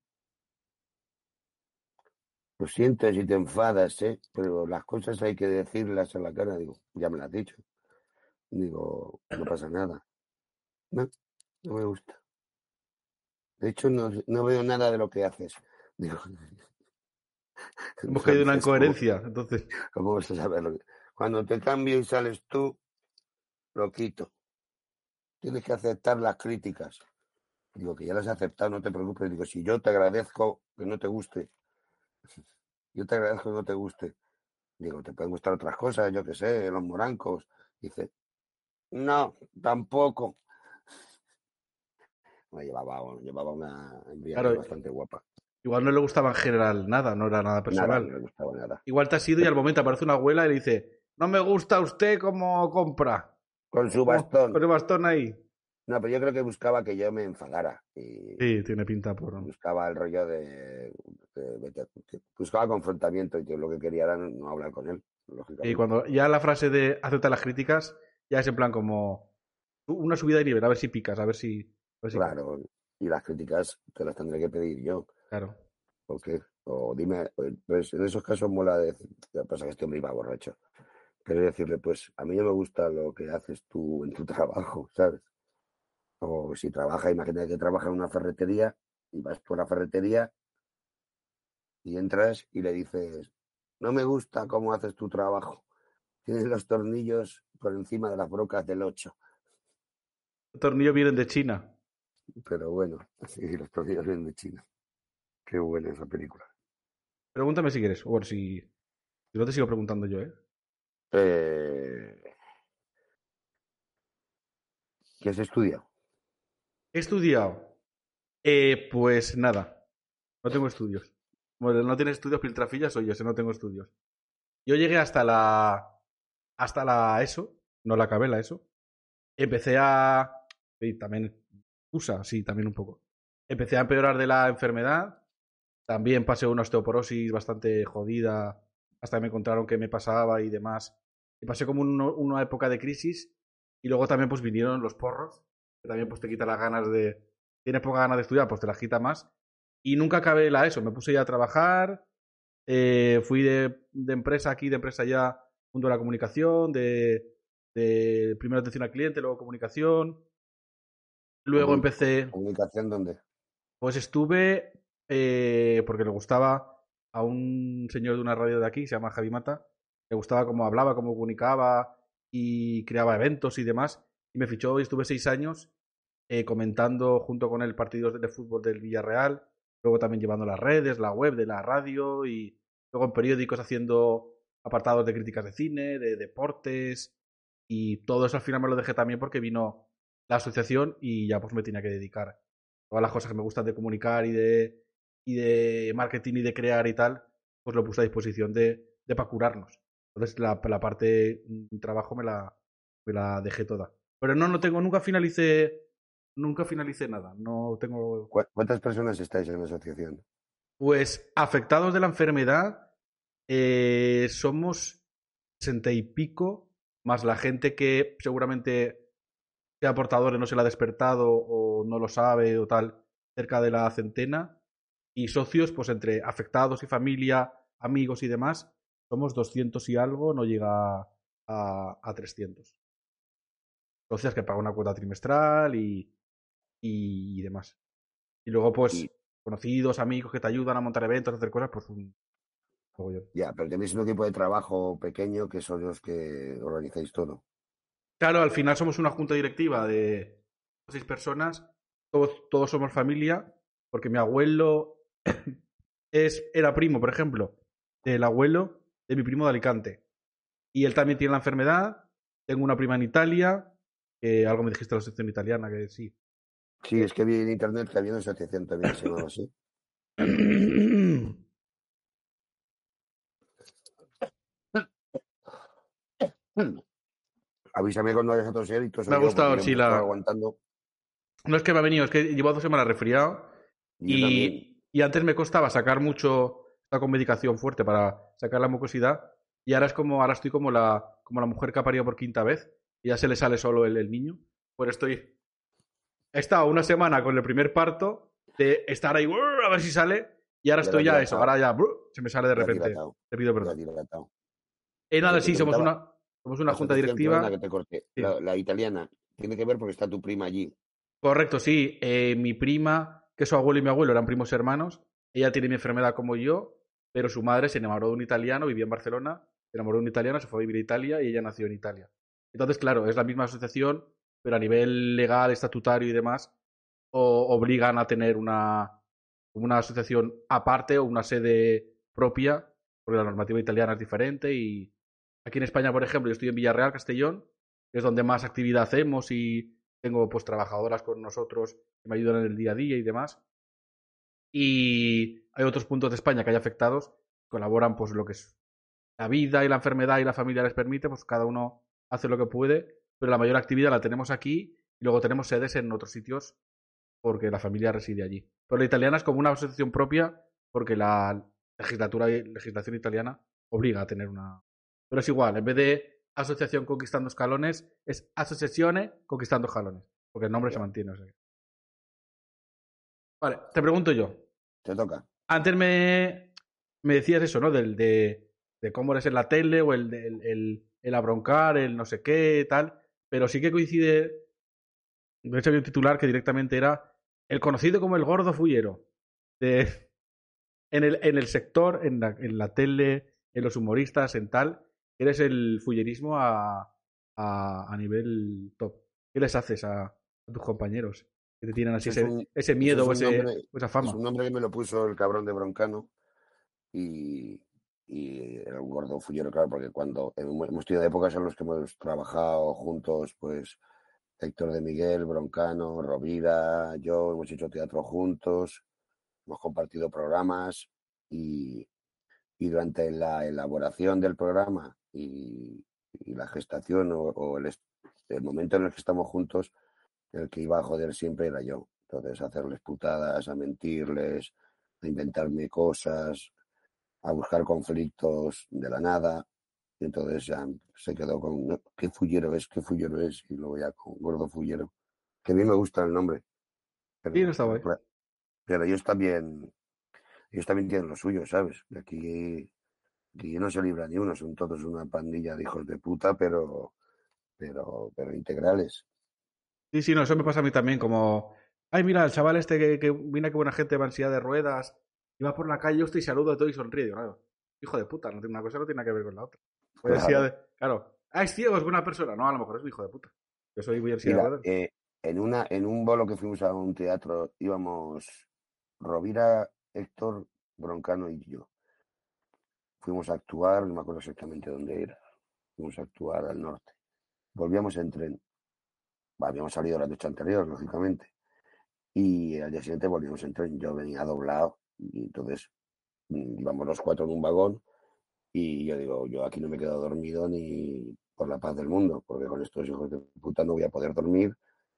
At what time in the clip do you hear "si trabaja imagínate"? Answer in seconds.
86.55-87.47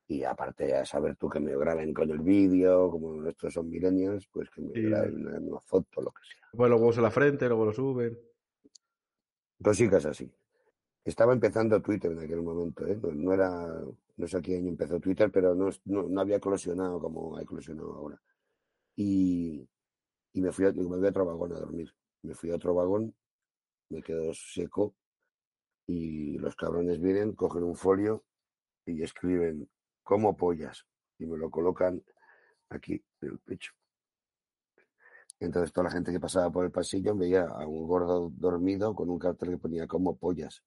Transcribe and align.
y 0.08 0.24
aparte 0.24 0.76
a 0.76 0.86
saber 0.86 1.16
tú 1.16 1.28
que 1.28 1.39
me 1.39 1.58
graben 1.58 1.93
con 1.93 2.10
el 2.10 2.20
vídeo, 2.20 2.89
como 2.89 3.26
estos 3.28 3.54
son 3.54 3.70
millennials, 3.70 4.28
pues 4.32 4.50
que 4.50 4.62
me 4.62 4.74
sí. 4.74 4.84
graben 4.84 5.28
una, 5.28 5.39
una, 5.39 5.60
foto, 5.62 6.02
lo 6.02 6.12
que 6.12 6.22
sea. 6.24 6.48
Pues 6.52 6.70
luego 6.70 6.93
en 6.93 7.02
la 7.02 7.12
frente, 7.12 7.48
luego 7.48 7.66
lo 7.66 7.74
suben. 7.74 8.18
Cositas 9.62 10.06
así. 10.06 10.32
Estaba 11.04 11.34
empezando 11.34 11.82
Twitter 11.82 12.12
en 12.12 12.20
aquel 12.20 12.41
momento, 12.41 12.86
¿eh? 12.86 12.98
no, 13.02 13.12
no 13.12 13.34
era, 13.34 13.82
no 14.18 14.28
sé 14.28 14.38
a 14.38 14.41
qué 14.41 14.58
año 14.58 14.70
empezó 14.70 15.00
Twitter, 15.00 15.32
pero 15.32 15.56
no, 15.56 15.70
no, 15.86 16.04
no 16.04 16.22
había 16.22 16.38
eclosionado 16.38 17.00
como 17.00 17.38
ha 17.38 17.41
eclosionado 17.41 17.93
ahora. 17.95 18.22
Y, 18.95 19.68
y 20.34 20.42
me 20.42 20.52
fui 20.52 20.66
a, 20.66 20.70
otro 20.70 21.26
vagón 21.26 21.54
a 21.54 21.60
dormir. 21.60 21.94
Me 22.24 22.34
fui 22.34 22.52
a 22.52 22.56
otro 22.56 22.74
vagón, 22.74 23.16
me 23.90 24.02
quedo 24.02 24.34
seco 24.34 24.96
y 25.86 26.38
los 26.38 26.56
cabrones 26.56 27.00
vienen, 27.00 27.34
cogen 27.34 27.64
un 27.64 27.76
folio 27.76 28.26
y 28.86 29.02
escriben 29.04 29.70
como 30.04 30.36
pollas 30.36 30.86
y 31.20 31.26
me 31.26 31.38
lo 31.38 31.50
colocan 31.50 32.04
aquí 32.70 33.04
en 33.22 33.30
el 33.30 33.40
pecho. 33.40 33.74
Entonces 35.40 35.72
toda 35.72 35.86
la 35.86 35.92
gente 35.92 36.12
que 36.12 36.20
pasaba 36.20 36.52
por 36.52 36.66
el 36.66 36.72
pasillo 36.72 37.16
veía 37.16 37.44
a 37.44 37.68
un 37.68 37.88
gordo 37.88 38.32
dormido 38.36 38.96
con 38.96 39.10
un 39.10 39.20
cartel 39.20 39.52
que 39.52 39.58
ponía 39.58 39.88
como 39.88 40.18
pollas. 40.18 40.64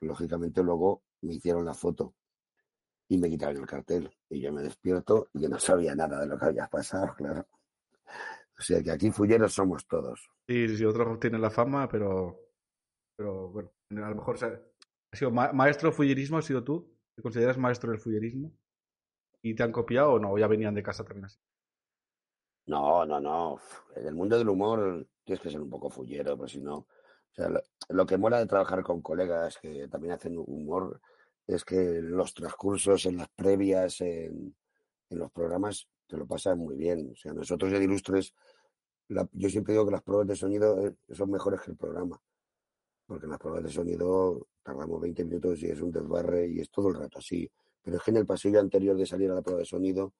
Lógicamente 0.00 0.62
luego 0.62 1.02
me 1.22 1.34
hicieron 1.34 1.64
la 1.64 1.74
foto 1.74 2.14
y 3.08 3.18
me 3.18 3.28
quitaron 3.28 3.58
el 3.58 3.66
cartel. 3.66 4.10
Y 4.30 4.40
yo 4.40 4.52
me 4.52 4.62
despierto 4.62 5.28
y 5.34 5.48
no 5.48 5.58
sabía 5.58 5.94
nada 5.94 6.20
de 6.20 6.26
lo 6.26 6.38
que 6.38 6.46
había 6.46 6.68
pasado, 6.68 7.14
claro. 7.16 7.46
O 8.58 8.62
sea 8.66 8.82
que 8.82 8.90
aquí 8.90 9.10
fulleros 9.10 9.54
somos 9.54 9.86
todos. 9.86 10.18
Sí, 10.48 10.68
sí, 10.68 10.76
sí, 10.78 10.84
otros 10.84 11.18
tienen 11.18 11.40
la 11.40 11.50
fama, 11.50 11.88
pero, 11.88 12.38
pero 13.16 13.48
bueno, 13.50 13.70
a 13.90 14.10
lo 14.10 14.16
mejor 14.16 14.38
se 14.38 14.46
ha, 14.46 14.62
ha 15.12 15.16
sido 15.16 15.30
ma- 15.32 15.52
maestro 15.52 15.92
fullerismo, 15.92 16.38
has 16.38 16.46
sido 16.46 16.64
tú, 16.64 16.96
¿te 17.14 17.22
consideras 17.22 17.58
maestro 17.58 17.90
del 17.92 18.00
fullerismo? 18.00 18.52
¿Y 19.42 19.54
te 19.54 19.62
han 19.64 19.72
copiado 19.72 20.14
o 20.14 20.20
no? 20.20 20.32
¿O 20.32 20.38
ya 20.38 20.48
venían 20.48 20.74
de 20.74 20.82
casa 20.84 21.04
también 21.04 21.26
así? 21.26 21.38
No, 22.66 23.04
no, 23.06 23.20
no. 23.20 23.60
En 23.94 24.06
el 24.06 24.14
mundo 24.14 24.36
del 24.38 24.48
humor 24.48 25.06
tienes 25.24 25.40
que 25.42 25.50
ser 25.50 25.60
un 25.60 25.70
poco 25.70 25.90
fullero, 25.90 26.36
pero 26.36 26.48
si 26.48 26.60
no. 26.60 26.76
O 26.78 26.86
sea, 27.34 27.48
lo, 27.48 27.60
lo 27.90 28.06
que 28.06 28.16
mola 28.18 28.38
de 28.38 28.46
trabajar 28.46 28.82
con 28.82 29.02
colegas 29.02 29.58
que 29.58 29.88
también 29.88 30.14
hacen 30.14 30.36
humor 30.38 31.00
es 31.46 31.64
que 31.64 32.00
los 32.02 32.34
transcursos, 32.34 33.06
en 33.06 33.18
las 33.18 33.28
previas, 33.28 34.00
en, 34.00 34.56
en 35.10 35.18
los 35.18 35.30
programas, 35.32 35.88
te 36.06 36.16
lo 36.16 36.26
pasan 36.26 36.58
muy 36.58 36.76
bien. 36.76 37.10
O 37.12 37.16
sea, 37.16 37.32
nosotros 37.32 37.72
en 37.72 37.82
Ilustres, 37.82 38.34
la- 39.08 39.28
yo 39.32 39.48
siempre 39.50 39.74
digo 39.74 39.86
que 39.86 39.92
las 39.92 40.02
pruebas 40.02 40.28
de 40.28 40.36
sonido 40.36 40.86
eh, 40.86 40.94
son 41.14 41.30
mejores 41.30 41.60
que 41.62 41.72
el 41.72 41.76
programa. 41.76 42.20
Porque 43.06 43.26
en 43.26 43.30
las 43.30 43.40
pruebas 43.40 43.64
de 43.64 43.70
sonido 43.70 44.48
tardamos 44.62 45.00
20 45.00 45.24
minutos 45.24 45.62
y 45.62 45.66
es 45.68 45.80
un 45.80 45.92
desbarre 45.92 46.48
y 46.48 46.60
es 46.60 46.70
todo 46.70 46.88
el 46.90 46.96
rato 46.96 47.18
así. 47.18 47.50
Pero 47.82 47.96
es 47.98 48.02
que 48.02 48.10
en 48.12 48.18
el 48.18 48.26
pasillo 48.26 48.60
anterior 48.60 48.96
de 48.96 49.06
salir 49.06 49.30
a 49.30 49.34
la 49.34 49.42
prueba 49.42 49.60
de 49.60 49.66
sonido 49.66 50.14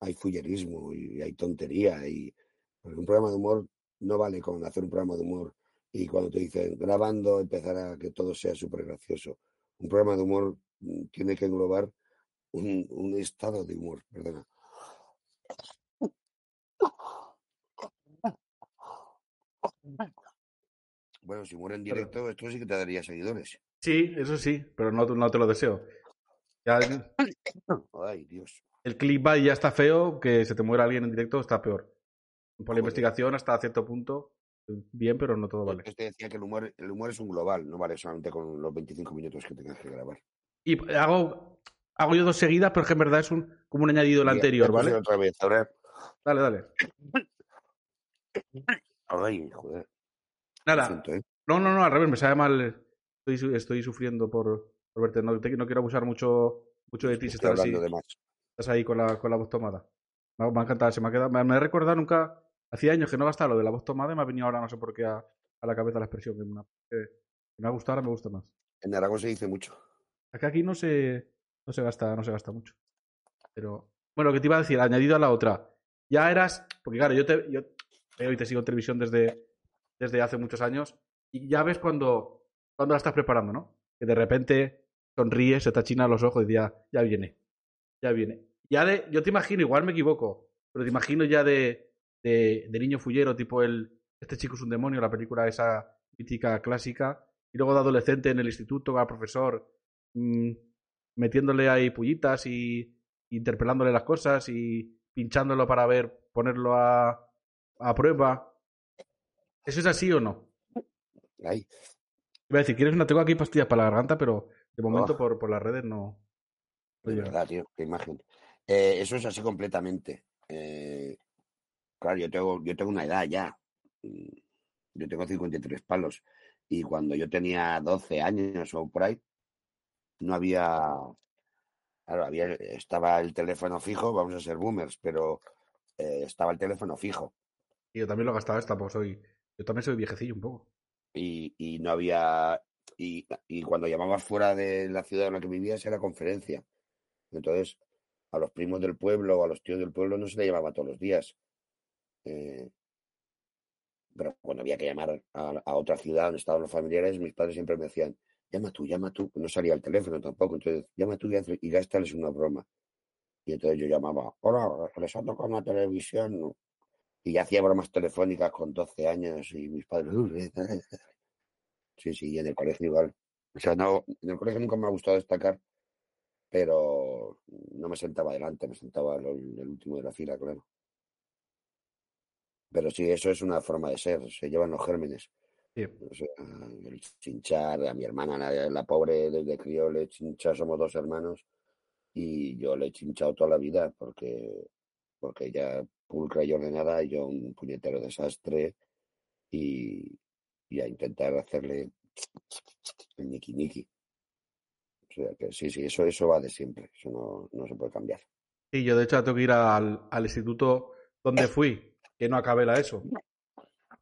hay 0.00 0.14
fullerismo 0.14 0.92
y 0.92 1.22
hay 1.22 1.32
tontería. 1.34 2.06
Y 2.08 2.34
porque 2.80 2.98
un 2.98 3.06
programa 3.06 3.30
de 3.30 3.36
humor 3.36 3.66
no 4.00 4.18
vale 4.18 4.40
con 4.40 4.64
hacer 4.64 4.84
un 4.84 4.90
programa 4.90 5.16
de 5.16 5.22
humor 5.22 5.54
y 5.92 6.06
cuando 6.06 6.30
te 6.30 6.40
dicen 6.40 6.76
grabando 6.78 7.40
empezar 7.40 7.76
a 7.76 7.96
que 7.98 8.10
todo 8.10 8.34
sea 8.34 8.54
súper 8.54 8.84
gracioso. 8.84 9.38
Un 9.78 9.88
programa 9.88 10.16
de 10.16 10.22
humor 10.22 10.56
mm, 10.80 11.04
tiene 11.06 11.36
que 11.36 11.46
englobar 11.46 11.90
un, 12.52 12.86
un 12.90 13.14
estado 13.18 13.64
de 13.64 13.74
humor, 13.76 14.04
perdona. 14.12 14.46
Bueno, 21.22 21.44
si 21.44 21.56
muere 21.56 21.76
en 21.76 21.84
Pero- 21.84 21.94
directo, 21.96 22.28
esto 22.30 22.50
sí 22.50 22.58
que 22.58 22.66
te 22.66 22.76
daría 22.76 23.02
seguidores. 23.02 23.58
Sí, 23.80 24.12
eso 24.16 24.36
sí, 24.36 24.64
pero 24.76 24.92
no, 24.92 25.04
no 25.06 25.30
te 25.30 25.38
lo 25.38 25.46
deseo. 25.46 25.84
Ya 26.64 26.78
Ay, 28.06 28.24
Dios. 28.24 28.62
el 28.84 28.96
clickbait 28.96 29.44
ya 29.44 29.52
está 29.52 29.72
feo, 29.72 30.20
que 30.20 30.44
se 30.44 30.54
te 30.54 30.62
muera 30.62 30.84
alguien 30.84 31.04
en 31.04 31.10
directo 31.10 31.40
está 31.40 31.60
peor. 31.60 31.92
Por 32.64 32.74
la 32.76 32.80
investigación 32.80 33.34
hasta 33.34 33.58
cierto 33.58 33.84
punto, 33.84 34.32
bien, 34.92 35.18
pero 35.18 35.36
no 35.36 35.48
todo 35.48 35.64
vale. 35.64 35.78
Entonces 35.80 35.96
te 35.96 36.04
decía 36.04 36.28
que 36.28 36.36
el 36.36 36.42
humor, 36.44 36.72
el 36.76 36.90
humor 36.90 37.10
es 37.10 37.18
un 37.18 37.28
global, 37.28 37.68
no 37.68 37.78
vale 37.78 37.96
solamente 37.96 38.30
con 38.30 38.60
los 38.60 38.72
25 38.72 39.12
minutos 39.14 39.44
que 39.44 39.54
tengas 39.54 39.78
que 39.80 39.90
grabar. 39.90 40.20
Y 40.64 40.78
hago, 40.94 41.58
hago 42.02 42.14
yo 42.14 42.24
dos 42.24 42.36
seguidas, 42.36 42.70
pero 42.72 42.82
es 42.82 42.86
que 42.88 42.92
en 42.92 42.98
verdad 42.98 43.20
es 43.20 43.30
un, 43.30 43.56
como 43.68 43.84
un 43.84 43.90
añadido 43.90 44.22
el 44.22 44.26
Mira, 44.26 44.34
anterior, 44.34 44.68
a 44.68 44.72
¿vale? 44.72 44.94
Otra 44.94 45.16
vez, 45.16 45.36
ahora. 45.40 45.70
Dale, 46.24 46.40
dale. 46.40 46.64
Ay, 49.08 49.50
joder. 49.50 49.88
Nada, 50.66 50.86
siento, 50.86 51.12
¿eh? 51.14 51.22
no, 51.46 51.60
no, 51.60 51.74
no, 51.74 51.84
al 51.84 51.90
revés, 51.92 52.08
me 52.08 52.16
sabe 52.16 52.34
mal. 52.34 52.84
Estoy, 53.18 53.38
su- 53.38 53.54
estoy 53.54 53.82
sufriendo 53.82 54.30
por, 54.30 54.74
por 54.92 55.02
verte. 55.02 55.22
No, 55.22 55.38
te- 55.40 55.56
no 55.56 55.66
quiero 55.66 55.80
abusar 55.80 56.04
mucho, 56.04 56.64
mucho 56.90 57.08
de 57.08 57.18
ti 57.18 57.28
si 57.28 57.36
Estoy 57.36 57.50
estás 57.50 57.60
así, 57.60 57.70
de 57.72 57.88
más. 57.88 58.02
estás 58.56 58.68
ahí 58.72 58.84
con 58.84 58.98
la, 58.98 59.18
con 59.18 59.30
la 59.30 59.36
voz 59.36 59.48
tomada. 59.48 59.86
Me 60.38 60.46
ha, 60.46 60.50
me 60.50 60.60
ha 60.60 60.62
encantado, 60.62 60.92
se 60.92 61.00
me 61.00 61.08
ha 61.08 61.12
quedado. 61.12 61.30
Me, 61.30 61.44
me 61.44 61.56
he 61.56 61.60
recordado 61.60 61.96
nunca. 61.96 62.38
Hacía 62.70 62.92
años 62.92 63.10
que 63.10 63.18
no 63.18 63.26
gastaba 63.26 63.52
lo 63.52 63.58
de 63.58 63.64
la 63.64 63.70
voz 63.70 63.84
tomada 63.84 64.12
y 64.12 64.16
me 64.16 64.22
ha 64.22 64.24
venido 64.24 64.46
ahora, 64.46 64.60
no 64.60 64.68
sé 64.68 64.78
por 64.78 64.94
qué, 64.94 65.04
a, 65.04 65.16
a 65.18 65.66
la 65.66 65.76
cabeza 65.76 65.98
la 65.98 66.06
expresión. 66.06 66.36
Que 66.38 66.44
me, 66.44 66.62
que 66.88 67.08
me 67.58 67.68
ha 67.68 67.70
gustado, 67.70 67.94
ahora 67.96 68.02
me 68.02 68.08
gusta 68.10 68.30
más. 68.30 68.44
En 68.80 68.94
Aragón 68.94 69.18
se 69.18 69.28
dice 69.28 69.46
mucho. 69.46 69.76
Acá 70.32 70.46
aquí 70.48 70.62
no 70.62 70.74
se, 70.74 71.28
no 71.66 71.72
se 71.72 71.82
gasta, 71.82 72.14
no 72.16 72.24
se 72.24 72.32
gasta 72.32 72.52
mucho. 72.52 72.74
Pero, 73.54 73.90
bueno, 74.14 74.30
lo 74.30 74.34
que 74.34 74.40
te 74.40 74.46
iba 74.46 74.56
a 74.56 74.60
decir, 74.60 74.80
añadido 74.80 75.16
a 75.16 75.18
la 75.18 75.30
otra. 75.30 75.70
Ya 76.10 76.30
eras, 76.30 76.66
porque 76.82 76.98
claro, 76.98 77.14
yo 77.14 77.24
te, 77.24 77.50
yo 77.50 77.62
veo 78.18 78.32
y 78.32 78.36
te 78.36 78.46
sigo 78.46 78.60
en 78.60 78.64
televisión 78.64 78.98
desde, 78.98 79.46
desde 79.98 80.20
hace 80.20 80.36
muchos 80.36 80.60
años, 80.60 80.94
y 81.32 81.48
ya 81.48 81.62
ves 81.62 81.78
cuando, 81.78 82.46
cuando 82.76 82.92
la 82.92 82.98
estás 82.98 83.12
preparando, 83.12 83.52
¿no? 83.52 83.78
Que 83.98 84.06
de 84.06 84.14
repente 84.14 84.84
sonríes, 85.16 85.62
se 85.62 85.72
te 85.72 85.80
achinan 85.80 86.10
los 86.10 86.22
ojos 86.22 86.44
y 86.48 86.52
ya, 86.52 86.74
ya 86.92 87.02
viene, 87.02 87.38
ya 88.02 88.12
viene. 88.12 88.46
Ya 88.68 88.84
de, 88.84 89.06
yo 89.10 89.22
te 89.22 89.30
imagino, 89.30 89.62
igual 89.62 89.84
me 89.84 89.92
equivoco, 89.92 90.50
pero 90.72 90.84
te 90.84 90.90
imagino 90.90 91.24
ya 91.24 91.44
de, 91.44 91.92
de, 92.22 92.66
de 92.68 92.78
niño 92.78 92.98
fullero, 92.98 93.36
tipo 93.36 93.62
el, 93.62 93.98
este 94.20 94.36
chico 94.36 94.54
es 94.54 94.62
un 94.62 94.70
demonio, 94.70 95.00
la 95.00 95.10
película 95.10 95.48
esa 95.48 95.96
mítica 96.16 96.60
clásica, 96.60 97.24
y 97.52 97.58
luego 97.58 97.74
de 97.74 97.80
adolescente 97.80 98.30
en 98.30 98.38
el 98.38 98.46
instituto, 98.46 98.98
al 98.98 99.06
profesor, 99.06 99.70
mm, 100.14 100.52
metiéndole 101.16 101.68
ahí 101.68 101.90
pullitas 101.90 102.46
y 102.46 102.94
interpelándole 103.30 103.92
las 103.92 104.02
cosas 104.04 104.48
y 104.48 104.98
pinchándolo 105.14 105.66
para 105.66 105.86
ver, 105.86 106.20
ponerlo 106.32 106.74
a, 106.74 107.28
a 107.78 107.94
prueba. 107.94 108.54
¿Eso 109.64 109.80
es 109.80 109.86
así 109.86 110.10
o 110.12 110.20
no? 110.20 110.48
Ay, 111.44 111.66
Iba 112.48 112.58
a 112.58 112.62
decir, 112.62 112.76
¿quieres 112.76 112.94
una? 112.94 113.06
Tengo 113.06 113.20
aquí 113.20 113.34
pastillas 113.34 113.66
para 113.66 113.84
la 113.84 113.90
garganta, 113.90 114.18
pero 114.18 114.48
de 114.76 114.82
momento 114.82 115.14
Oh. 115.14 115.16
por, 115.16 115.38
por 115.38 115.50
las 115.50 115.62
redes 115.62 115.84
no. 115.84 116.18
no 117.04 117.10
de 117.12 117.16
verdad, 117.22 117.46
tío, 117.46 117.64
qué 117.76 117.82
imagen. 117.84 118.22
Eh, 118.66 119.00
eso 119.00 119.16
es 119.16 119.24
así 119.24 119.40
completamente. 119.40 120.24
Eh, 120.48 121.16
claro, 121.98 122.18
yo 122.18 122.30
tengo, 122.30 122.62
yo 122.64 122.76
tengo 122.76 122.90
una 122.90 123.04
edad 123.04 123.24
ya. 123.24 123.56
Mm, 124.02 124.28
Yo 124.94 125.08
tengo 125.08 125.26
53 125.26 125.82
palos. 125.82 126.22
Y 126.68 126.82
cuando 126.82 127.14
yo 127.14 127.28
tenía 127.30 127.80
12 127.80 128.20
años 128.20 128.72
o 128.74 128.88
por 128.88 129.02
ahí, 129.04 129.18
no 130.20 130.34
había. 130.34 130.94
Claro, 132.06 132.24
había, 132.24 132.46
estaba 132.54 133.20
el 133.20 133.32
teléfono 133.34 133.80
fijo, 133.80 134.12
vamos 134.12 134.34
a 134.34 134.40
ser 134.40 134.56
boomers, 134.56 134.98
pero 134.98 135.40
eh, 135.98 136.22
estaba 136.26 136.52
el 136.52 136.58
teléfono 136.58 136.96
fijo. 136.96 137.34
Y 137.92 138.00
yo 138.00 138.06
también 138.06 138.26
lo 138.26 138.32
gastaba, 138.34 138.60
tampoco 138.62 138.90
soy. 138.90 139.20
Yo 139.58 139.64
también 139.64 139.82
soy 139.84 139.96
viejecillo 139.96 140.34
un 140.34 140.40
poco. 140.40 140.68
y, 141.14 141.54
y 141.58 141.78
no 141.78 141.90
había 141.90 142.62
y, 142.96 143.26
y 143.48 143.62
cuando 143.62 143.86
llamabas 143.88 144.24
fuera 144.24 144.54
de 144.54 144.88
la 144.88 145.04
ciudad 145.04 145.28
en 145.28 145.34
la 145.34 145.40
que 145.40 145.48
vivías 145.48 145.84
era 145.86 145.98
conferencia 145.98 146.64
entonces 147.32 147.78
a 148.32 148.38
los 148.38 148.50
primos 148.52 148.80
del 148.80 148.96
pueblo 148.96 149.40
o 149.40 149.44
a 149.44 149.48
los 149.48 149.62
tíos 149.62 149.78
del 149.80 149.92
pueblo 149.92 150.18
no 150.18 150.26
se 150.28 150.38
le 150.38 150.46
llamaba 150.46 150.72
todos 150.72 150.88
los 150.90 150.98
días 151.00 151.36
Eh, 152.24 152.70
pero 154.16 154.36
cuando 154.40 154.62
había 154.62 154.76
que 154.76 154.84
llamar 154.86 155.22
a, 155.32 155.62
a 155.64 155.74
otra 155.74 155.96
ciudad 155.96 156.24
donde 156.24 156.38
estaban 156.38 156.62
los 156.62 156.70
familiares 156.70 157.18
mis 157.18 157.34
padres 157.34 157.54
siempre 157.54 157.76
me 157.76 157.84
decían 157.84 158.16
llama 158.52 158.70
tú 158.70 158.86
llama 158.86 159.10
tú 159.10 159.30
no 159.34 159.48
salía 159.48 159.74
el 159.74 159.82
teléfono 159.82 160.20
tampoco 160.20 160.56
entonces 160.56 160.86
llama 160.96 161.16
tú 161.16 161.28
y, 161.30 161.70
gástales 161.70 162.14
una 162.14 162.28
broma 162.30 162.66
y 163.46 163.54
entonces 163.54 163.78
yo 163.80 163.86
llamaba 163.86 164.34
hola 164.40 164.90
les 164.96 165.16
ha 165.16 165.22
tocado 165.22 165.48
una 165.48 165.64
televisión 165.64 166.38
¿no?". 166.40 166.56
y 167.24 167.36
hacía 167.38 167.62
bromas 167.62 167.90
telefónicas 167.90 168.50
con 168.52 168.72
12 168.72 169.08
años 169.08 169.52
y 169.52 169.68
mis 169.68 169.86
padres 169.86 170.14
Sí, 171.96 172.12
sí, 172.12 172.30
y 172.32 172.38
en 172.38 172.48
el 172.48 172.54
colegio 172.54 172.86
igual. 172.86 173.14
O 173.54 173.60
sea, 173.60 173.74
no, 173.76 174.04
en 174.22 174.30
el 174.30 174.38
colegio 174.38 174.60
nunca 174.60 174.76
me 174.76 174.86
ha 174.86 174.90
gustado 174.90 175.16
destacar, 175.16 175.60
pero 176.50 177.38
no 177.72 177.88
me 177.88 177.96
sentaba 177.96 178.30
adelante, 178.30 178.68
me 178.68 178.74
sentaba 178.74 179.16
el, 179.16 179.26
el 179.26 179.68
último 179.68 179.96
de 179.96 180.02
la 180.04 180.12
fila, 180.12 180.38
claro. 180.38 180.66
Pero 182.72 182.90
sí, 182.90 183.08
eso 183.10 183.30
es 183.30 183.42
una 183.42 183.60
forma 183.60 183.90
de 183.90 183.98
ser, 183.98 184.20
se 184.30 184.48
llevan 184.50 184.70
los 184.70 184.84
gérmenes. 184.84 185.30
Sí. 185.74 185.84
O 185.84 186.14
sea, 186.14 186.28
el 186.84 187.00
chinchar, 187.18 187.86
a 187.86 187.94
mi 187.94 188.04
hermana, 188.04 188.36
la, 188.36 188.68
la 188.68 188.84
pobre 188.84 189.30
desde 189.30 189.56
crío 189.56 189.90
le 189.90 190.08
chincha, 190.08 190.54
somos 190.54 190.78
dos 190.78 190.94
hermanos, 190.94 191.44
y 192.14 192.56
yo 192.58 192.76
le 192.76 192.86
he 192.86 192.92
chinchado 192.92 193.34
toda 193.34 193.50
la 193.50 193.56
vida 193.58 193.90
porque, 193.96 194.66
porque 195.18 195.46
ella 195.46 195.82
pulcra 196.06 196.44
y 196.44 196.52
ordenada, 196.52 197.02
y 197.02 197.08
yo 197.08 197.26
un 197.26 197.54
puñetero 197.54 198.00
desastre, 198.00 198.74
y, 199.50 200.18
y 200.68 200.80
a 200.80 200.88
intentar 200.88 201.36
hacerle 201.38 201.90
el 203.16 203.30
niki 203.30 203.54
niki. 203.54 203.86
O 205.10 205.14
sea 205.14 205.34
que 205.38 205.52
sí, 205.52 205.70
sí, 205.70 205.84
eso, 205.84 206.04
eso 206.04 206.28
va 206.28 206.40
de 206.40 206.48
siempre, 206.50 206.90
eso 206.94 207.10
no, 207.10 207.48
no 207.52 207.66
se 207.66 207.74
puede 207.74 207.92
cambiar. 207.92 208.20
Sí, 208.70 208.82
yo 208.84 208.96
de 208.96 209.04
hecho 209.04 209.22
tengo 209.22 209.36
que 209.36 209.42
ir 209.42 209.50
al, 209.50 210.00
al 210.10 210.24
instituto 210.24 210.92
donde 211.22 211.48
fui, 211.48 211.94
que 212.16 212.28
no 212.28 212.36
acabé 212.36 212.64
la 212.64 212.80
ESO, 212.80 213.02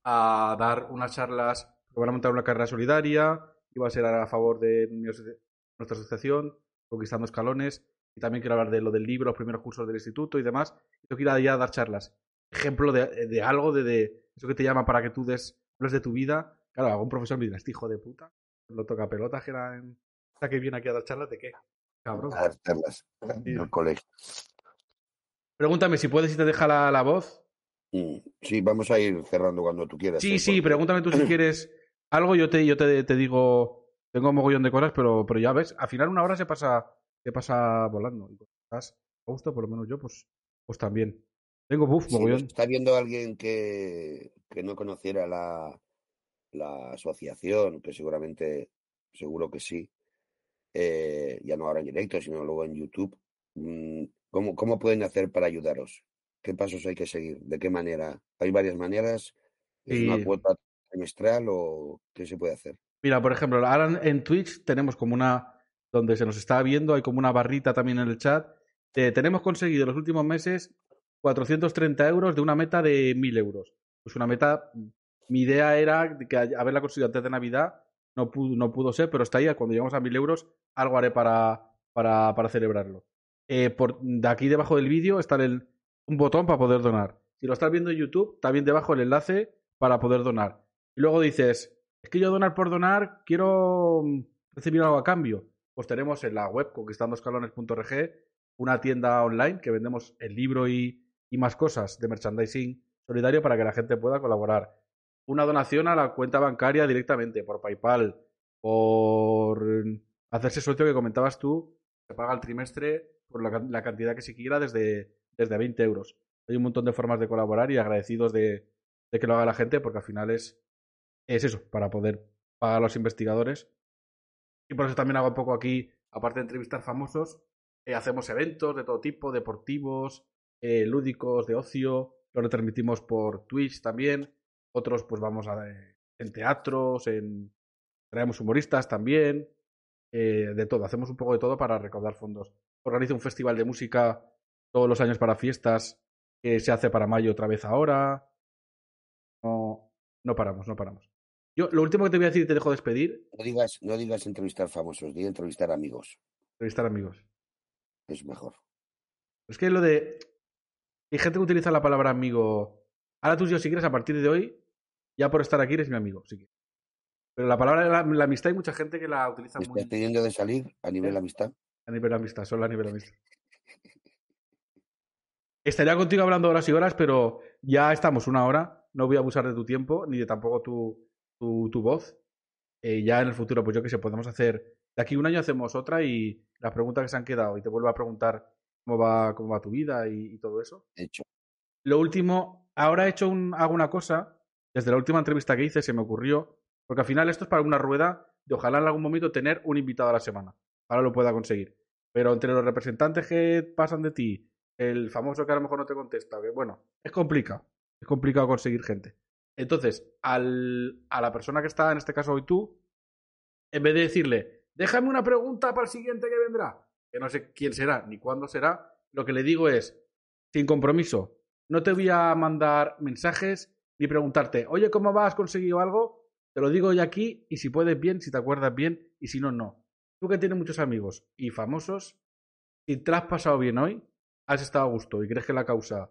a 0.04 0.56
dar 0.58 0.88
unas 0.90 1.14
charlas, 1.14 1.68
que 1.92 2.00
van 2.00 2.08
a 2.08 2.12
montar 2.12 2.32
una 2.32 2.44
carrera 2.44 2.66
solidaria 2.66 3.40
iba 3.74 3.86
a 3.86 3.90
ser 3.90 4.04
a 4.04 4.26
favor 4.26 4.58
de 4.58 4.88
nuestra 4.90 5.96
asociación, 5.96 6.56
Conquistando 6.88 7.24
Escalones, 7.24 7.84
y 8.16 8.20
también 8.20 8.42
quiero 8.42 8.54
hablar 8.54 8.70
de 8.70 8.80
lo 8.80 8.90
del 8.90 9.04
libro, 9.04 9.26
los 9.26 9.36
primeros 9.36 9.62
cursos 9.62 9.86
del 9.86 9.96
instituto 9.96 10.38
y 10.38 10.42
demás. 10.42 10.74
Yo 11.08 11.16
quiero 11.16 11.38
ir 11.38 11.48
a 11.48 11.56
dar 11.56 11.70
charlas. 11.70 12.16
Ejemplo 12.50 12.90
de, 12.90 13.42
algo, 13.42 13.72
de, 13.72 14.24
eso 14.36 14.48
que 14.48 14.54
te 14.54 14.64
llama 14.64 14.84
para 14.84 15.02
que 15.02 15.10
tú 15.10 15.24
des, 15.24 15.56
hables 15.78 15.92
de 15.92 16.00
tu 16.00 16.12
vida. 16.12 16.58
Claro, 16.72 16.92
algún 16.92 17.08
profesor 17.08 17.38
me 17.38 17.44
dirá, 17.44 17.56
este 17.56 17.70
hijo 17.70 17.88
de 17.88 17.98
puta, 17.98 18.32
no 18.68 18.84
toca 18.84 19.08
pelota, 19.08 19.40
que 19.40 19.52
era 19.52 19.76
en... 19.76 19.96
que 20.40 20.58
viene 20.58 20.78
aquí 20.78 20.88
a 20.88 20.94
dar 20.94 21.04
charlas, 21.04 21.30
¿de 21.30 21.38
qué? 21.38 21.52
Cabrón. 22.02 22.32
A 22.34 22.42
dar 22.42 22.60
charlas 22.60 23.06
en 23.20 23.60
el 23.60 23.70
colegio. 23.70 24.08
Pregúntame 25.56 25.98
si 25.98 26.08
puedes 26.08 26.34
y 26.34 26.36
te 26.36 26.44
deja 26.44 26.66
la, 26.66 27.02
voz. 27.02 27.39
Sí, 27.92 28.60
vamos 28.60 28.90
a 28.90 28.98
ir 28.98 29.24
cerrando 29.24 29.62
cuando 29.62 29.86
tú 29.86 29.98
quieras. 29.98 30.22
Sí, 30.22 30.34
¿eh? 30.34 30.38
sí, 30.38 30.60
pregúntame 30.62 31.02
tú 31.02 31.10
si 31.10 31.20
quieres 31.26 31.70
algo, 32.10 32.36
yo 32.36 32.50
te, 32.50 32.64
yo 32.64 32.76
te, 32.76 33.04
te 33.04 33.16
digo, 33.16 33.90
tengo 34.12 34.30
un 34.30 34.36
mogollón 34.36 34.62
de 34.62 34.70
cosas, 34.70 34.92
pero, 34.94 35.24
pero 35.26 35.40
ya 35.40 35.52
ves, 35.52 35.74
al 35.78 35.88
final 35.88 36.08
una 36.08 36.22
hora 36.22 36.36
se 36.36 36.46
pasa, 36.46 36.86
se 37.22 37.32
pasa 37.32 37.86
volando. 37.88 38.28
Y 38.30 38.38
estás 38.64 38.96
a 39.26 39.32
gusto, 39.32 39.54
por 39.54 39.64
lo 39.64 39.68
menos 39.68 39.88
yo, 39.88 39.98
pues, 39.98 40.26
pues 40.66 40.78
también. 40.78 41.24
Tengo 41.68 41.86
buff, 41.86 42.10
mogollón. 42.10 42.46
está 42.46 42.66
viendo 42.66 42.96
alguien 42.96 43.36
que, 43.36 44.32
que 44.48 44.62
no 44.62 44.74
conociera 44.74 45.26
la, 45.26 45.80
la 46.52 46.92
asociación, 46.92 47.80
que 47.80 47.92
seguramente, 47.92 48.70
seguro 49.12 49.50
que 49.50 49.60
sí, 49.60 49.88
eh, 50.74 51.40
ya 51.44 51.56
no 51.56 51.66
ahora 51.66 51.80
en 51.80 51.86
directo, 51.86 52.20
sino 52.20 52.44
luego 52.44 52.64
en 52.64 52.74
YouTube, 52.74 53.16
mm, 53.54 54.04
¿cómo, 54.30 54.54
¿cómo 54.56 54.78
pueden 54.78 55.02
hacer 55.02 55.30
para 55.30 55.46
ayudaros? 55.46 56.02
¿Qué 56.42 56.54
pasos 56.54 56.84
hay 56.86 56.94
que 56.94 57.06
seguir? 57.06 57.38
¿De 57.40 57.58
qué 57.58 57.70
manera? 57.70 58.20
¿Hay 58.38 58.50
varias 58.50 58.76
maneras? 58.76 59.34
¿Es 59.84 60.00
una 60.00 60.22
cuota 60.24 60.54
trimestral 60.88 61.46
o 61.48 62.00
qué 62.14 62.26
se 62.26 62.36
puede 62.36 62.54
hacer? 62.54 62.76
Mira, 63.02 63.20
por 63.20 63.32
ejemplo, 63.32 63.64
ahora 63.66 64.00
en 64.02 64.24
Twitch 64.24 64.64
tenemos 64.64 64.96
como 64.96 65.14
una, 65.14 65.54
donde 65.92 66.16
se 66.16 66.26
nos 66.26 66.36
está 66.36 66.62
viendo, 66.62 66.94
hay 66.94 67.02
como 67.02 67.18
una 67.18 67.32
barrita 67.32 67.72
también 67.72 67.98
en 67.98 68.08
el 68.08 68.18
chat. 68.18 68.46
tenemos 68.92 69.42
conseguido 69.42 69.82
en 69.82 69.88
los 69.88 69.96
últimos 69.96 70.24
meses 70.24 70.74
430 71.20 72.08
euros 72.08 72.34
de 72.34 72.40
una 72.40 72.54
meta 72.54 72.82
de 72.82 73.14
1000 73.14 73.38
euros. 73.38 73.74
Pues 74.02 74.16
una 74.16 74.26
meta, 74.26 74.70
mi 75.28 75.42
idea 75.42 75.78
era 75.78 76.18
que 76.18 76.36
haberla 76.36 76.80
conseguido 76.80 77.06
antes 77.06 77.22
de 77.22 77.30
Navidad, 77.30 77.82
no 78.16 78.30
pudo, 78.30 78.56
no 78.56 78.72
pudo 78.72 78.92
ser, 78.92 79.10
pero 79.10 79.22
está 79.22 79.38
ahí, 79.38 79.54
cuando 79.54 79.72
llegamos 79.72 79.94
a 79.94 80.00
1000 80.00 80.16
euros, 80.16 80.46
algo 80.74 80.98
haré 80.98 81.10
para, 81.10 81.70
para, 81.92 82.34
para 82.34 82.48
celebrarlo. 82.48 83.04
Eh, 83.48 83.70
por, 83.70 84.00
de 84.00 84.28
aquí 84.28 84.48
debajo 84.48 84.76
del 84.76 84.88
vídeo 84.88 85.18
está 85.18 85.36
el, 85.36 85.68
un 86.10 86.16
botón 86.16 86.44
para 86.44 86.58
poder 86.58 86.82
donar. 86.82 87.20
Si 87.38 87.46
lo 87.46 87.52
estás 87.52 87.70
viendo 87.70 87.90
en 87.90 87.96
YouTube, 87.96 88.40
también 88.40 88.64
debajo 88.64 88.94
el 88.94 89.00
enlace 89.00 89.54
para 89.78 90.00
poder 90.00 90.24
donar. 90.24 90.64
Y 90.96 91.02
luego 91.02 91.20
dices, 91.20 91.72
es 92.02 92.10
que 92.10 92.18
yo 92.18 92.30
donar 92.30 92.54
por 92.54 92.68
donar 92.68 93.22
quiero 93.24 94.02
mm, 94.04 94.22
recibir 94.52 94.82
algo 94.82 94.98
a 94.98 95.04
cambio. 95.04 95.46
Pues 95.72 95.86
tenemos 95.86 96.22
en 96.24 96.34
la 96.34 96.48
web 96.48 96.72
conquistandoscalones.org 96.72 98.10
una 98.56 98.80
tienda 98.80 99.22
online 99.22 99.60
que 99.60 99.70
vendemos 99.70 100.16
el 100.18 100.34
libro 100.34 100.68
y, 100.68 101.06
y 101.30 101.38
más 101.38 101.54
cosas 101.54 101.98
de 102.00 102.08
merchandising 102.08 102.82
solidario 103.06 103.40
para 103.40 103.56
que 103.56 103.64
la 103.64 103.72
gente 103.72 103.96
pueda 103.96 104.20
colaborar. 104.20 104.76
Una 105.26 105.44
donación 105.44 105.86
a 105.86 105.94
la 105.94 106.12
cuenta 106.12 106.40
bancaria 106.40 106.88
directamente, 106.88 107.44
por 107.44 107.60
PayPal, 107.60 108.20
por 108.60 109.86
mm, 109.86 110.02
hacerse 110.32 110.60
socio 110.60 110.84
que 110.84 110.92
comentabas 110.92 111.38
tú, 111.38 111.78
se 112.08 112.14
paga 112.14 112.34
el 112.34 112.40
trimestre 112.40 113.12
por 113.28 113.42
la, 113.42 113.82
cantidad 113.82 114.16
que 114.16 114.22
se 114.22 114.34
quiera 114.34 114.58
desde, 114.58 115.19
desde 115.36 115.58
20 115.58 115.82
euros. 115.82 116.16
Hay 116.48 116.56
un 116.56 116.62
montón 116.62 116.84
de 116.84 116.92
formas 116.92 117.20
de 117.20 117.28
colaborar 117.28 117.70
y 117.70 117.78
agradecidos 117.78 118.32
de, 118.32 118.68
que 119.12 119.26
lo 119.26 119.34
haga 119.34 119.46
la 119.46 119.54
gente 119.54 119.80
porque 119.80 119.98
al 119.98 120.04
final 120.04 120.30
es, 120.30 120.60
es 121.28 121.44
eso, 121.44 121.62
para 121.70 121.90
poder 121.90 122.26
pagar 122.58 122.78
a 122.78 122.80
los 122.80 122.96
investigadores. 122.96 123.68
Y 124.68 124.74
por 124.74 124.86
eso 124.86 124.94
también 124.94 125.16
hago 125.16 125.28
un 125.28 125.34
poco 125.34 125.54
aquí, 125.54 125.90
aparte 126.10 126.40
de 126.40 126.44
entrevistar 126.44 126.82
famosos, 126.82 127.42
eh, 127.86 127.94
hacemos 127.94 128.28
eventos 128.30 128.76
de 128.76 128.84
todo 128.84 129.00
tipo, 129.00 129.32
deportivos, 129.32 130.26
eh, 130.60 130.86
lúdicos, 130.86 131.46
de 131.46 131.54
ocio, 131.54 132.14
lo 132.32 132.42
retransmitimos 132.42 133.00
por 133.00 133.46
Twitch 133.46 133.80
también. 133.80 134.32
Otros, 134.72 135.04
pues 135.04 135.20
vamos 135.20 135.48
a, 135.48 135.68
eh, 135.68 135.96
en 136.18 136.32
teatros, 136.32 137.06
en 137.06 137.52
traemos 138.10 138.40
humoristas 138.40 138.88
también, 138.88 139.48
de 140.12 140.66
todo. 140.66 140.84
Hacemos 140.84 141.08
un 141.08 141.16
poco 141.16 141.34
de 141.34 141.38
todo 141.38 141.56
para 141.56 141.78
recaudar 141.78 142.14
fondos. 142.14 142.52
Organizo 142.82 143.14
un 143.14 143.20
festival 143.20 143.56
de 143.56 143.64
música 143.64 144.24
todos 144.72 144.88
los 144.88 145.00
años 145.00 145.18
para 145.18 145.36
fiestas 145.36 146.00
que 146.42 146.60
se 146.60 146.72
hace 146.72 146.90
para 146.90 147.06
mayo 147.06 147.32
otra 147.32 147.46
vez 147.46 147.64
ahora. 147.64 148.28
No, 149.42 149.92
no 150.24 150.34
paramos, 150.34 150.68
no 150.68 150.76
paramos. 150.76 151.10
Yo, 151.56 151.68
lo 151.72 151.82
último 151.82 152.04
que 152.04 152.10
te 152.10 152.16
voy 152.16 152.26
a 152.26 152.28
decir 152.28 152.44
y 152.44 152.46
te 152.46 152.54
dejo 152.54 152.70
despedir. 152.70 153.28
No 153.36 153.44
digas, 153.44 153.78
no 153.82 153.96
digas 153.96 154.26
entrevistar 154.26 154.68
famosos, 154.68 155.14
diga 155.14 155.28
entrevistar 155.28 155.70
amigos. 155.70 156.18
Entrevistar 156.54 156.86
amigos. 156.86 157.24
Es 158.08 158.24
mejor. 158.24 158.54
Es 159.48 159.58
que 159.58 159.70
lo 159.70 159.80
de. 159.80 160.18
Hay 161.12 161.18
gente 161.18 161.38
que 161.38 161.44
utiliza 161.44 161.70
la 161.70 161.82
palabra 161.82 162.10
amigo. 162.10 162.86
Ahora 163.20 163.36
tú, 163.36 163.46
yo, 163.46 163.58
si 163.58 163.68
quieres, 163.68 163.84
a 163.84 163.90
partir 163.90 164.20
de 164.20 164.28
hoy, 164.28 164.64
ya 165.18 165.30
por 165.30 165.40
estar 165.40 165.60
aquí 165.60 165.74
eres 165.74 165.90
mi 165.90 165.96
amigo, 165.96 166.22
si 166.24 166.36
quieres. 166.36 166.54
Pero 167.34 167.48
la 167.48 167.58
palabra 167.58 167.88
la, 167.88 168.02
la 168.02 168.24
amistad 168.24 168.50
hay 168.50 168.54
mucha 168.54 168.72
gente 168.72 168.98
que 168.98 169.08
la 169.08 169.28
utiliza 169.28 169.58
¿Me 169.58 169.66
muy. 169.66 169.80
¿Estás 169.80 169.90
pidiendo 169.90 170.22
de 170.22 170.30
salir 170.30 170.76
a 170.82 170.90
nivel 170.90 171.12
de 171.12 171.18
amistad? 171.18 171.52
A 171.86 171.90
nivel 171.90 172.10
de 172.10 172.16
amistad, 172.16 172.44
solo 172.44 172.64
a 172.64 172.68
nivel 172.68 172.86
de 172.86 172.90
amistad. 172.90 173.18
Estaría 175.64 175.96
contigo 175.96 176.22
hablando 176.22 176.48
horas 176.48 176.68
y 176.68 176.72
horas, 176.72 176.94
pero 176.94 177.40
ya 177.60 177.92
estamos 177.92 178.26
una 178.26 178.46
hora. 178.46 178.88
No 178.92 179.06
voy 179.06 179.16
a 179.16 179.20
abusar 179.20 179.46
de 179.46 179.54
tu 179.54 179.64
tiempo, 179.64 180.06
ni 180.06 180.18
de 180.18 180.26
tampoco 180.26 180.62
tu, 180.62 181.10
tu, 181.38 181.82
voz. 181.82 182.16
Eh, 182.82 183.02
ya 183.02 183.20
en 183.20 183.28
el 183.28 183.34
futuro, 183.34 183.62
pues 183.62 183.74
yo 183.74 183.82
que 183.82 183.90
sé, 183.90 183.98
podemos 183.98 184.26
hacer. 184.26 184.76
De 184.96 185.02
aquí 185.02 185.16
un 185.16 185.26
año 185.26 185.38
hacemos 185.38 185.74
otra 185.74 186.02
y 186.02 186.42
las 186.60 186.72
preguntas 186.72 187.02
que 187.04 187.08
se 187.08 187.16
han 187.16 187.24
quedado 187.24 187.58
y 187.58 187.62
te 187.62 187.68
vuelvo 187.68 187.88
a 187.88 187.94
preguntar 187.94 188.50
cómo 188.84 188.98
va, 188.98 189.34
cómo 189.34 189.50
va 189.50 189.60
tu 189.60 189.70
vida 189.70 190.08
y, 190.08 190.38
todo 190.38 190.60
eso. 190.60 190.86
Hecho. 190.96 191.22
Lo 191.84 191.98
último, 191.98 192.70
ahora 192.74 193.06
he 193.06 193.10
hecho 193.10 193.28
un, 193.28 193.54
hago 193.54 193.74
una 193.74 193.90
cosa. 193.90 194.36
Desde 194.72 194.90
la 194.90 194.96
última 194.96 195.18
entrevista 195.18 195.56
que 195.56 195.64
hice 195.64 195.82
se 195.82 195.92
me 195.92 196.00
ocurrió, 196.00 196.58
porque 196.86 197.00
al 197.00 197.06
final 197.06 197.28
esto 197.28 197.44
es 197.44 197.50
para 197.50 197.62
una 197.62 197.76
rueda 197.76 198.32
de 198.44 198.54
ojalá 198.54 198.78
en 198.78 198.86
algún 198.86 199.02
momento 199.02 199.32
tener 199.32 199.60
un 199.64 199.76
invitado 199.76 200.10
a 200.10 200.14
la 200.14 200.20
semana. 200.20 200.54
Ahora 200.88 201.02
lo 201.02 201.12
pueda 201.12 201.32
conseguir. 201.32 201.76
Pero 202.12 202.32
entre 202.32 202.52
los 202.52 202.64
representantes 202.64 203.26
que 203.26 203.62
pasan 203.62 204.02
de 204.02 204.10
ti, 204.10 204.49
el 204.80 205.10
famoso 205.10 205.44
que 205.44 205.52
a 205.52 205.56
lo 205.56 205.60
mejor 205.60 205.78
no 205.78 205.84
te 205.84 205.92
contesta, 205.92 206.40
que 206.40 206.48
bueno, 206.48 206.82
es 207.04 207.12
complicado. 207.12 207.66
Es 208.00 208.08
complicado 208.08 208.48
conseguir 208.48 208.82
gente. 208.82 209.14
Entonces, 209.54 210.10
al, 210.22 211.04
a 211.10 211.20
la 211.20 211.30
persona 211.30 211.60
que 211.60 211.68
está, 211.68 211.92
en 211.92 211.98
este 211.98 212.14
caso 212.14 212.32
hoy 212.32 212.46
tú, 212.46 212.80
en 213.72 213.82
vez 213.82 213.92
de 213.92 214.00
decirle, 214.00 214.64
déjame 214.74 215.10
una 215.10 215.22
pregunta 215.22 215.74
para 215.74 215.84
el 215.84 215.90
siguiente 215.90 216.30
que 216.30 216.38
vendrá, 216.38 216.88
que 217.12 217.20
no 217.20 217.28
sé 217.28 217.52
quién 217.52 217.74
será 217.74 218.06
ni 218.06 218.18
cuándo 218.18 218.48
será, 218.48 218.96
lo 219.12 219.26
que 219.26 219.34
le 219.34 219.42
digo 219.42 219.68
es, 219.68 220.02
sin 220.50 220.64
compromiso, 220.64 221.38
no 221.68 221.82
te 221.82 221.92
voy 221.92 222.08
a 222.08 222.34
mandar 222.34 222.96
mensajes 223.00 223.76
ni 223.98 224.06
preguntarte, 224.06 224.64
oye, 224.66 224.90
¿cómo 224.90 225.12
vas? 225.12 225.28
¿Has 225.28 225.34
conseguido 225.34 225.80
algo? 225.80 226.26
Te 226.54 226.62
lo 226.62 226.70
digo 226.70 226.90
ya 226.94 227.02
aquí 227.02 227.46
y 227.50 227.58
si 227.58 227.68
puedes 227.68 228.00
bien, 228.00 228.22
si 228.22 228.30
te 228.30 228.38
acuerdas 228.38 228.74
bien 228.74 229.12
y 229.20 229.28
si 229.28 229.40
no, 229.40 229.52
no. 229.52 229.84
Tú 230.22 230.28
que 230.28 230.38
tienes 230.38 230.56
muchos 230.56 230.78
amigos 230.78 231.26
y 231.36 231.50
famosos, 231.50 232.18
si 232.88 232.96
te 232.96 233.12
has 233.12 233.24
pasado 233.24 233.58
bien 233.58 233.76
hoy, 233.76 234.02
has 234.50 234.62
estado 234.62 234.86
a 234.86 234.88
gusto 234.88 235.22
y 235.22 235.28
crees 235.28 235.46
que 235.46 235.52
la 235.52 235.64
causa 235.64 236.10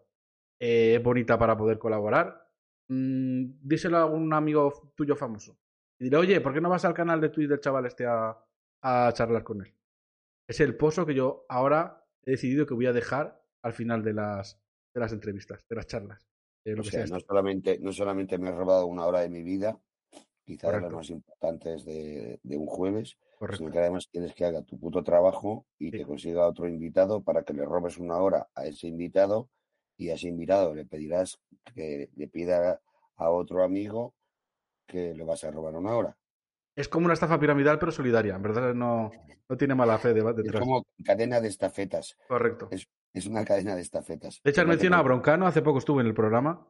eh, 0.59 0.95
es 0.95 1.03
bonita 1.03 1.37
para 1.37 1.57
poder 1.57 1.77
colaborar, 1.77 2.49
mmm, 2.87 3.43
díselo 3.61 3.97
a 3.97 4.03
algún 4.03 4.33
amigo 4.33 4.93
tuyo 4.95 5.15
famoso. 5.15 5.59
Y 5.99 6.05
dile, 6.05 6.17
oye, 6.17 6.41
¿por 6.41 6.53
qué 6.53 6.61
no 6.61 6.69
vas 6.69 6.85
al 6.85 6.93
canal 6.93 7.19
de 7.19 7.29
Twitch 7.29 7.49
del 7.49 7.59
chaval 7.59 7.85
este 7.85 8.05
a, 8.05 8.37
a 8.81 9.11
charlar 9.13 9.43
con 9.43 9.61
él? 9.61 9.73
Es 10.47 10.61
el 10.61 10.77
pozo 10.77 11.05
que 11.05 11.13
yo 11.13 11.45
ahora 11.49 12.07
he 12.23 12.31
decidido 12.31 12.65
que 12.65 12.73
voy 12.73 12.85
a 12.85 12.93
dejar 12.93 13.43
al 13.61 13.73
final 13.73 14.03
de 14.03 14.13
las, 14.13 14.57
de 14.93 15.01
las 15.01 15.11
entrevistas, 15.11 15.67
de 15.67 15.75
las 15.75 15.87
charlas. 15.87 16.25
lo 16.63 16.81
que 16.81 16.91
sea, 16.91 17.05
no, 17.07 17.19
solamente, 17.19 17.77
no 17.79 17.91
solamente 17.91 18.37
me 18.37 18.49
he 18.49 18.53
robado 18.53 18.85
una 18.85 19.05
hora 19.05 19.19
de 19.19 19.29
mi 19.29 19.43
vida, 19.43 19.77
quizás 20.49 20.73
de 20.73 20.81
las 20.81 20.91
más 20.91 21.09
importantes 21.11 21.85
de, 21.85 22.39
de 22.41 22.57
un 22.57 22.65
jueves, 22.65 23.19
sino 23.55 23.71
que 23.71 23.77
además 23.77 24.09
tienes 24.09 24.33
que 24.33 24.45
haga 24.45 24.63
tu 24.63 24.79
puto 24.79 25.03
trabajo 25.03 25.67
y 25.77 25.91
que 25.91 26.03
consiga 26.05 26.47
otro 26.47 26.67
invitado 26.67 27.21
para 27.21 27.43
que 27.43 27.53
le 27.53 27.63
robes 27.65 27.99
una 27.99 28.17
hora 28.17 28.47
a 28.55 28.65
ese 28.65 28.87
invitado 28.87 29.47
y 29.95 30.09
a 30.09 30.15
ese 30.15 30.27
invitado 30.27 30.73
le 30.73 30.85
pedirás 30.85 31.39
que 31.75 32.09
le 32.15 32.27
pida 32.27 32.81
a 33.17 33.29
otro 33.29 33.63
amigo 33.63 34.15
que 34.87 35.13
le 35.13 35.23
vas 35.23 35.43
a 35.43 35.51
robar 35.51 35.75
una 35.75 35.95
hora. 35.95 36.17
Es 36.75 36.89
como 36.89 37.05
una 37.05 37.13
estafa 37.13 37.39
piramidal, 37.39 37.77
pero 37.77 37.91
solidaria. 37.91 38.33
En 38.33 38.41
verdad 38.41 38.73
no, 38.73 39.11
no 39.49 39.55
tiene 39.55 39.75
mala 39.75 39.99
fe 39.99 40.15
detrás. 40.15 40.45
Es 40.45 40.59
como 40.59 40.83
cadena 41.05 41.39
de 41.39 41.49
estafetas. 41.49 42.17
Correcto. 42.27 42.69
Es, 42.71 42.87
una 43.27 43.45
cadena 43.45 43.75
de 43.75 43.81
estafetas. 43.81 44.41
De 44.43 44.49
hecho, 44.49 44.65
mención 44.65 44.95
a 44.95 45.01
Broncano. 45.03 45.45
Hace 45.45 45.61
poco 45.61 45.77
estuve 45.77 46.01
en 46.01 46.07
el 46.07 46.13
programa 46.15 46.67